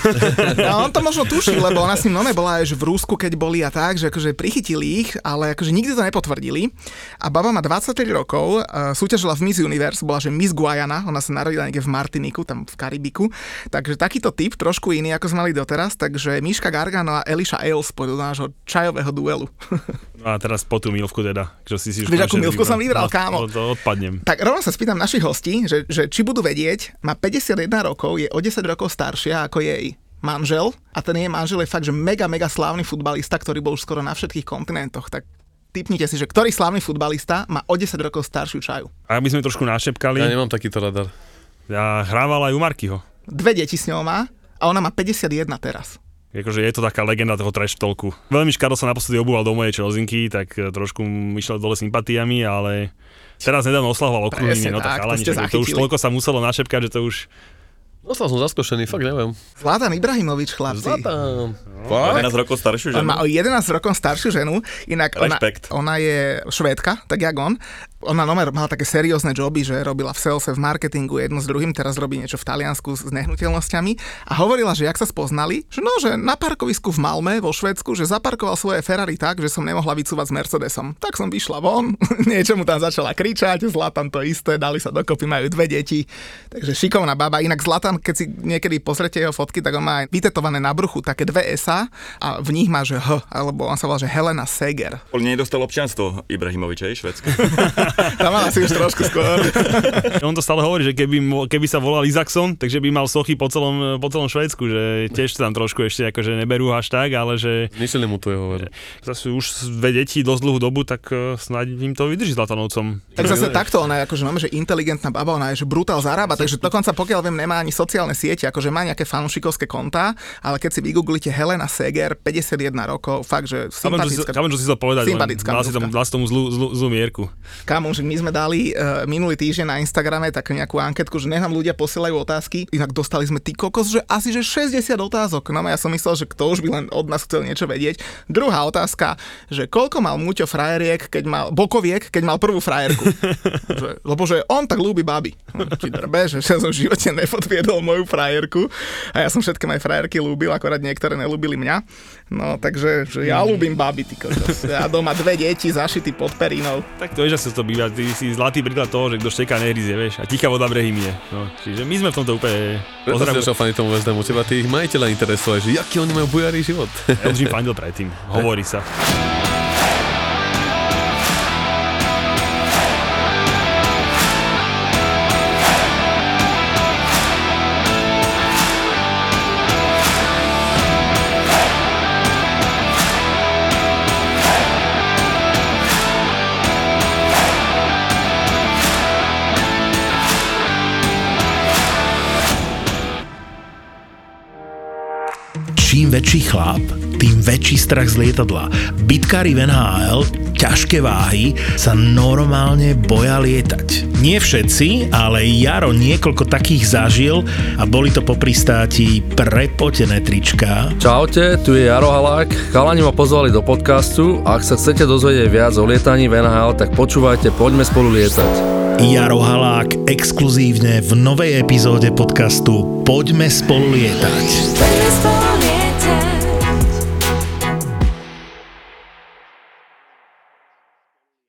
No, 0.62 0.86
on 0.86 0.92
to 0.94 1.02
možno 1.02 1.26
tuší, 1.26 1.58
lebo 1.58 1.82
ona 1.82 1.94
s 1.98 2.06
ním 2.06 2.18
nome 2.18 2.32
bola 2.34 2.62
aj 2.62 2.74
v 2.74 2.82
Rúsku, 2.86 3.14
keď 3.18 3.34
boli 3.34 3.62
a 3.62 3.70
tak, 3.70 3.98
že 3.98 4.08
akože 4.08 4.34
prichytili 4.36 5.04
ich, 5.04 5.10
ale 5.22 5.54
akože 5.54 5.74
nikdy 5.74 5.92
to 5.94 6.02
nepotvrdili. 6.02 6.70
A 7.18 7.26
baba 7.28 7.50
má 7.50 7.60
23 7.60 7.94
rokov, 8.14 8.62
uh, 8.62 8.92
súťažila 8.96 9.36
v 9.36 9.50
Miss 9.50 9.58
Universe, 9.58 10.02
bola 10.12 10.20
že 10.20 10.28
Miss 10.28 10.52
Guayana, 10.52 11.08
ona 11.08 11.24
sa 11.24 11.32
narodila 11.32 11.64
niekde 11.64 11.80
v 11.80 11.88
Martiniku, 11.88 12.44
tam 12.44 12.68
v 12.68 12.74
Karibiku. 12.76 13.32
Takže 13.72 13.96
takýto 13.96 14.28
typ, 14.28 14.60
trošku 14.60 14.92
iný, 14.92 15.16
ako 15.16 15.32
sme 15.32 15.48
mali 15.48 15.52
doteraz, 15.56 15.96
takže 15.96 16.44
Miška 16.44 16.68
Gargano 16.68 17.24
a 17.24 17.24
Elisha 17.24 17.56
Ailes 17.56 17.88
do 17.88 18.18
nášho 18.20 18.52
čajového 18.68 19.08
duelu. 19.08 19.48
No 20.22 20.30
a 20.30 20.38
teraz 20.38 20.62
po 20.62 20.78
tú 20.78 20.94
milvku 20.94 21.18
teda, 21.18 21.50
čo 21.66 21.74
si 21.74 21.90
si 21.90 22.06
Vieš, 22.06 22.30
akú 22.30 22.38
milvku 22.38 22.62
som 22.62 22.78
vybral, 22.78 23.10
kámo? 23.10 23.42
To, 23.42 23.50
to 23.50 23.62
odpadnem. 23.74 24.22
Tak 24.22 24.38
rovno 24.38 24.62
sa 24.62 24.70
spýtam 24.70 24.94
našich 24.94 25.18
hostí, 25.18 25.66
že, 25.66 25.82
že 25.90 26.06
či 26.06 26.22
budú 26.22 26.46
vedieť, 26.46 27.02
má 27.02 27.18
51 27.18 27.66
rokov, 27.90 28.22
je 28.22 28.30
o 28.30 28.38
10 28.38 28.62
rokov 28.62 28.94
staršia 28.94 29.50
ako 29.50 29.58
jej 29.66 29.98
manžel 30.22 30.70
a 30.94 31.02
ten 31.02 31.18
jej 31.18 31.26
manžel 31.26 31.66
je 31.66 31.68
fakt, 31.68 31.90
že 31.90 31.90
mega, 31.90 32.30
mega 32.30 32.46
slávny 32.46 32.86
futbalista, 32.86 33.34
ktorý 33.34 33.58
bol 33.58 33.74
už 33.74 33.82
skoro 33.82 33.98
na 34.00 34.14
všetkých 34.14 34.46
kontinentoch, 34.46 35.10
tak 35.10 35.26
typnite 35.72 36.04
si, 36.04 36.20
že 36.20 36.28
ktorý 36.28 36.52
slávny 36.52 36.84
futbalista 36.84 37.48
má 37.48 37.64
o 37.64 37.74
10 37.74 37.96
rokov 37.98 38.28
staršiu 38.28 38.60
čaju. 38.60 38.86
A 39.08 39.16
aby 39.18 39.32
sme 39.32 39.40
trošku 39.40 39.64
našepkali, 39.64 40.20
Ja 40.20 40.28
nemám 40.28 40.52
takýto 40.52 40.78
radar. 40.78 41.08
ja 41.66 42.04
hrával 42.06 42.48
aj 42.48 42.52
u 42.52 42.60
Markyho. 42.60 42.96
Dve 43.24 43.56
deti 43.56 43.80
s 43.80 43.88
ňou 43.88 44.04
má 44.04 44.28
a 44.60 44.64
ona 44.68 44.84
má 44.84 44.92
51 44.92 45.48
teraz. 45.58 45.96
Akože 46.32 46.64
je 46.64 46.72
to 46.72 46.80
taká 46.80 47.04
legenda 47.04 47.36
toho 47.36 47.52
trash 47.52 47.76
talku. 47.76 48.08
Veľmi 48.32 48.56
škado 48.56 48.72
sa 48.72 48.88
naposledy 48.88 49.20
obúval 49.20 49.44
do 49.44 49.52
mojej 49.52 49.84
Čelzinky, 49.84 50.32
tak 50.32 50.56
e, 50.56 50.72
trošku 50.72 51.04
išiel 51.36 51.60
dole 51.60 51.76
sympatiami, 51.76 52.40
ale 52.40 52.88
teraz 53.36 53.68
nedávno 53.68 53.92
oslavoval 53.92 54.32
Presne 54.32 54.72
no 54.72 54.80
tak, 54.80 54.96
tak, 54.96 54.96
to 54.96 55.00
chalani, 55.04 55.20
ste 55.20 55.32
však 55.36 55.52
to 55.52 55.60
už 55.60 55.70
toľko 55.76 55.96
sa 56.00 56.08
muselo 56.08 56.40
našepkať, 56.40 56.88
že 56.88 56.90
to 56.96 57.00
už... 57.04 57.28
Dostal 58.02 58.26
som 58.26 58.42
zaskošený, 58.42 58.90
fakt 58.90 59.06
neviem. 59.06 59.30
Zlatan 59.62 59.94
Ibrahimovič, 59.94 60.58
chlapci. 60.58 60.90
Zlatán. 60.90 61.54
O 61.86 61.86
Fakt? 61.86 62.18
11 62.26 62.34
rokov 62.34 62.56
staršiu 62.58 62.88
On 62.90 62.94
ženu? 62.98 63.06
má 63.06 63.14
o 63.22 63.26
11 63.30 63.74
rokov 63.78 63.92
staršiu 63.94 64.30
ženu, 64.34 64.58
inak 64.90 65.14
ona, 65.22 65.38
ona 65.70 65.94
je 66.02 66.42
švédka, 66.50 67.06
tak 67.06 67.22
jak 67.22 67.36
on. 67.38 67.54
Ona 68.02 68.26
Nomer 68.26 68.50
mala 68.50 68.66
také 68.66 68.82
seriózne 68.82 69.30
joby, 69.30 69.62
že 69.62 69.78
robila 69.78 70.10
v 70.10 70.18
salese, 70.18 70.50
v 70.50 70.58
marketingu 70.58 71.22
jedno 71.22 71.38
s 71.38 71.46
druhým, 71.46 71.70
teraz 71.70 71.94
robí 71.94 72.18
niečo 72.18 72.34
v 72.34 72.46
Taliansku 72.50 72.98
s 72.98 73.06
nehnuteľnosťami 73.14 73.92
a 74.26 74.32
hovorila, 74.42 74.74
že 74.74 74.90
jak 74.90 74.98
sa 74.98 75.06
spoznali, 75.06 75.62
že 75.70 75.78
no, 75.78 75.94
že 76.02 76.18
na 76.18 76.34
parkovisku 76.34 76.90
v 76.90 76.98
Malme 76.98 77.34
vo 77.38 77.54
Švedsku, 77.54 77.94
že 77.94 78.10
zaparkoval 78.10 78.58
svoje 78.58 78.82
Ferrari 78.82 79.14
tak, 79.14 79.38
že 79.38 79.46
som 79.46 79.62
nemohla 79.62 79.94
vycúvať 79.94 80.26
s 80.28 80.34
Mercedesom. 80.34 80.86
Tak 80.98 81.14
som 81.14 81.30
vyšla 81.30 81.62
von, 81.62 81.94
niečo 82.30 82.58
mu 82.58 82.66
tam 82.66 82.82
začala 82.82 83.14
kričať, 83.14 83.70
Zlatan 83.70 84.10
to 84.10 84.18
isté, 84.26 84.58
dali 84.58 84.82
sa 84.82 84.90
dokopy, 84.90 85.22
majú 85.30 85.46
dve 85.46 85.70
deti. 85.70 86.02
Takže 86.50 86.74
šikovná 86.74 87.14
baba. 87.14 87.38
Inak 87.38 87.62
Zlatan, 87.62 88.02
keď 88.02 88.14
si 88.18 88.26
niekedy 88.26 88.82
pozrete 88.82 89.22
jeho 89.22 89.30
fotky, 89.30 89.62
tak 89.62 89.78
on 89.78 89.86
má 89.86 90.02
aj 90.02 90.10
vytetované 90.10 90.58
na 90.58 90.74
bruchu 90.74 90.98
také 90.98 91.22
dve 91.22 91.46
SA 91.54 91.86
a 92.18 92.42
v 92.42 92.50
nich 92.50 92.66
má, 92.66 92.82
že 92.82 92.98
H, 92.98 93.30
alebo 93.30 93.70
on 93.70 93.78
sa 93.78 93.86
volá, 93.86 94.02
že 94.02 94.10
Helena 94.10 94.42
Seger. 94.42 94.98
On 95.14 95.22
nedostal 95.22 95.62
občianstvo 95.62 96.26
Ibrahimoviča, 96.26 96.90
je 96.90 96.96
švedské. 96.98 97.30
Tam 98.16 98.30
mal 98.30 98.46
asi 98.46 98.60
už 98.60 98.70
trošku 98.70 99.02
skôr. 99.04 99.38
On 100.28 100.32
to 100.32 100.40
stále 100.40 100.60
hovorí, 100.60 100.82
že 100.82 100.92
keby, 100.92 101.18
keby 101.46 101.66
sa 101.66 101.78
volal 101.78 102.04
Isaacson, 102.04 102.54
takže 102.54 102.78
by 102.78 102.90
mal 102.90 103.06
sochy 103.06 103.34
po 103.34 103.46
celom, 103.46 103.98
po 103.98 104.08
celom 104.08 104.26
Švédsku, 104.26 104.62
že 104.64 104.82
tiež 105.10 105.34
tam 105.34 105.52
trošku 105.52 105.82
ešte 105.82 106.08
akože 106.08 106.38
neberú 106.38 106.70
až 106.70 106.88
tak, 106.88 107.12
ale 107.12 107.36
že 107.36 107.68
Zničili 107.72 108.04
mu 108.04 108.16
tu 108.16 108.30
jeho 108.30 108.48
veru. 108.48 108.66
zase 109.00 109.28
už 109.28 109.44
dve 109.78 109.92
deti 109.94 110.20
dosť 110.20 110.40
dlhú 110.40 110.58
dobu, 110.58 110.82
tak 110.82 111.06
eh, 111.10 111.36
snáď 111.36 111.76
im 111.76 111.92
to 111.92 112.08
vydrží 112.08 112.32
Zlatanovcom. 112.32 113.00
Tak 113.12 113.26
zase 113.26 113.50
takto, 113.50 113.82
ona 113.82 114.02
je 114.02 114.06
akože 114.06 114.22
máme, 114.22 114.40
že 114.40 114.48
inteligentná 114.50 115.10
baba, 115.10 115.36
ona 115.36 115.52
je, 115.52 115.62
že 115.62 115.66
brutál 115.66 116.00
zarába, 116.00 116.34
takže 116.34 116.56
dokonca 116.56 116.92
pokiaľ 116.92 117.20
viem, 117.22 117.36
nemá 117.36 117.60
ani 117.60 117.70
sociálne 117.70 118.14
siete, 118.14 118.46
akože 118.46 118.68
má 118.68 118.82
nejaké 118.82 119.04
fanúšikovské 119.04 119.66
konta, 119.66 120.14
ale 120.40 120.56
keď 120.56 120.70
si 120.72 120.80
vygooglite 120.80 121.28
Helena 121.28 121.66
Seger, 121.66 122.14
51 122.16 122.72
rokov, 122.88 123.24
fakt, 123.26 123.48
že 123.48 123.68
Chápem, 123.68 123.98
čo 123.98 124.08
si, 124.08 124.16
sympatická. 124.16 124.30
chápem, 124.32 124.50
čo 124.50 124.58
si 124.58 124.64
chcel 124.64 124.78
povedať, 124.78 125.04
Sympatická 125.08 125.50
dal 125.52 125.64
si 125.64 125.72
tomu, 125.72 125.86
dal 125.90 126.04
si 126.06 126.12
tomu 126.12 126.24
zlú, 126.26 126.42
zlú, 126.48 126.66
zlú 126.72 126.88
mierku. 126.88 127.24
Kamu, 127.82 127.98
že 127.98 128.06
my 128.06 128.14
sme 128.14 128.30
dali 128.30 128.70
uh, 128.78 129.02
minulý 129.10 129.34
týždeň 129.34 129.66
na 129.66 129.82
Instagrame 129.82 130.30
takú 130.30 130.54
nejakú 130.54 130.78
anketku, 130.78 131.18
že 131.18 131.26
nech 131.26 131.42
nám 131.42 131.50
ľudia 131.50 131.74
posielajú 131.74 132.14
otázky. 132.14 132.70
Inak 132.70 132.94
dostali 132.94 133.26
sme 133.26 133.42
ty 133.42 133.58
kokos, 133.58 133.90
že 133.90 134.06
asi 134.06 134.30
že 134.30 134.46
60 134.46 134.86
otázok. 135.02 135.50
No 135.50 135.66
ja 135.66 135.74
som 135.74 135.90
myslel, 135.90 136.14
že 136.14 136.30
kto 136.30 136.54
už 136.54 136.62
by 136.62 136.68
len 136.78 136.84
od 136.94 137.10
nás 137.10 137.26
chcel 137.26 137.42
niečo 137.42 137.66
vedieť. 137.66 137.98
Druhá 138.30 138.70
otázka, 138.70 139.18
že 139.50 139.66
koľko 139.66 139.98
mal 139.98 140.14
Muťo 140.14 140.46
frajeriek, 140.46 141.10
keď 141.10 141.24
mal, 141.26 141.44
bokoviek, 141.50 142.06
keď 142.06 142.22
mal 142.22 142.38
prvú 142.38 142.62
frajerku. 142.62 143.02
že, 143.82 143.98
lebo 144.06 144.22
že 144.30 144.46
on 144.46 144.62
tak 144.62 144.78
ľúbi 144.78 145.02
baby. 145.02 145.34
Či 145.82 145.90
drbe, 145.90 146.30
že 146.30 146.38
ja 146.38 146.62
som 146.62 146.70
v 146.70 146.86
živote 146.86 147.10
nepodviedol 147.10 147.82
moju 147.82 148.06
frajerku 148.06 148.70
a 149.10 149.26
ja 149.26 149.28
som 149.28 149.42
všetky 149.42 149.66
moje 149.66 149.82
frajerky 149.82 150.22
ľúbil, 150.22 150.54
akorát 150.54 150.78
niektoré 150.78 151.18
nelúbili 151.18 151.58
mňa. 151.58 151.82
No 152.32 152.56
takže, 152.56 153.04
že 153.04 153.28
ja 153.28 153.44
ľúbim 153.44 153.76
baby, 153.76 154.08
ty 154.08 154.16
kokos. 154.16 154.64
Ja 154.64 154.88
doma 154.88 155.12
dve 155.12 155.36
deti 155.36 155.68
zašity 155.68 156.16
pod 156.16 156.32
perinou. 156.40 156.80
Tak 156.96 157.12
to 157.12 157.28
vieš, 157.28 157.36
ako 157.36 157.44
sa 157.44 157.52
to 157.52 157.62
býva, 157.62 157.86
ty 157.92 158.08
si 158.16 158.32
zlatý 158.32 158.64
príklad 158.64 158.88
toho, 158.88 159.12
že 159.12 159.20
kto 159.20 159.28
šteká 159.28 159.60
nehryzie, 159.60 159.92
vieš, 159.92 160.18
a 160.18 160.24
tichá 160.24 160.48
voda 160.48 160.64
brehy 160.64 160.96
mie. 160.96 161.12
No, 161.28 161.44
čiže 161.60 161.84
my 161.84 161.94
sme 162.00 162.08
v 162.08 162.16
tomto 162.16 162.32
úplne... 162.40 162.80
Preto 163.04 163.20
Pozdravujem, 163.20 163.44
začal 163.44 163.56
fani 163.56 163.72
tomu 163.76 163.92
Hamu, 163.92 164.24
teba 164.24 164.42
tých 164.48 164.64
majiteľa 164.64 165.12
interesuje, 165.12 165.56
že 165.60 165.68
aký 165.76 166.00
oni 166.00 166.12
majú 166.16 166.40
bujarý 166.40 166.64
život. 166.64 166.88
ja 167.04 167.28
už 167.28 167.44
im 167.44 167.52
fandil 167.52 167.76
predtým, 167.76 168.08
hovorí 168.32 168.64
sa. 168.64 168.80
Čím 196.02 196.18
väčší 196.18 196.50
chlap, 196.50 196.82
tým 197.22 197.38
väčší 197.46 197.78
strach 197.78 198.10
z 198.10 198.18
lietadla. 198.18 198.66
Bitkári 199.06 199.54
v 199.54 199.70
NHL, 199.70 200.26
ťažké 200.58 200.98
váhy, 200.98 201.54
sa 201.78 201.94
normálne 201.94 202.98
boja 202.98 203.38
lietať. 203.38 204.18
Nie 204.18 204.42
všetci, 204.42 205.14
ale 205.14 205.46
Jaro 205.46 205.94
niekoľko 205.94 206.50
takých 206.50 206.90
zažil 206.90 207.46
a 207.78 207.86
boli 207.86 208.10
to 208.10 208.18
po 208.18 208.34
pristáti 208.34 209.22
prepotené 209.22 210.18
trička, 210.26 210.90
Čaute, 210.98 211.62
tu 211.62 211.78
je 211.78 211.86
Jaro 211.86 212.10
Halák. 212.10 212.50
Chalani 212.74 213.06
ma 213.06 213.14
pozvali 213.14 213.54
do 213.54 213.62
podcastu 213.62 214.42
a 214.42 214.58
ak 214.58 214.66
sa 214.66 214.74
chcete 214.74 215.06
dozvedieť 215.06 215.46
viac 215.54 215.78
o 215.78 215.86
lietaní 215.86 216.26
v 216.26 216.42
NHL, 216.42 216.74
tak 216.74 216.98
počúvajte 216.98 217.54
Poďme 217.54 217.86
spolu 217.86 218.10
lietať. 218.10 218.52
Jaro 219.06 219.38
Halák 219.38 220.10
exkluzívne 220.10 220.98
v 220.98 221.14
novej 221.14 221.62
epizóde 221.62 222.10
podcastu 222.10 223.06
Poďme 223.06 223.46
spolu 223.46 223.94
lietať. 223.94 224.46
Let's 224.82 225.18
fall 225.22 225.61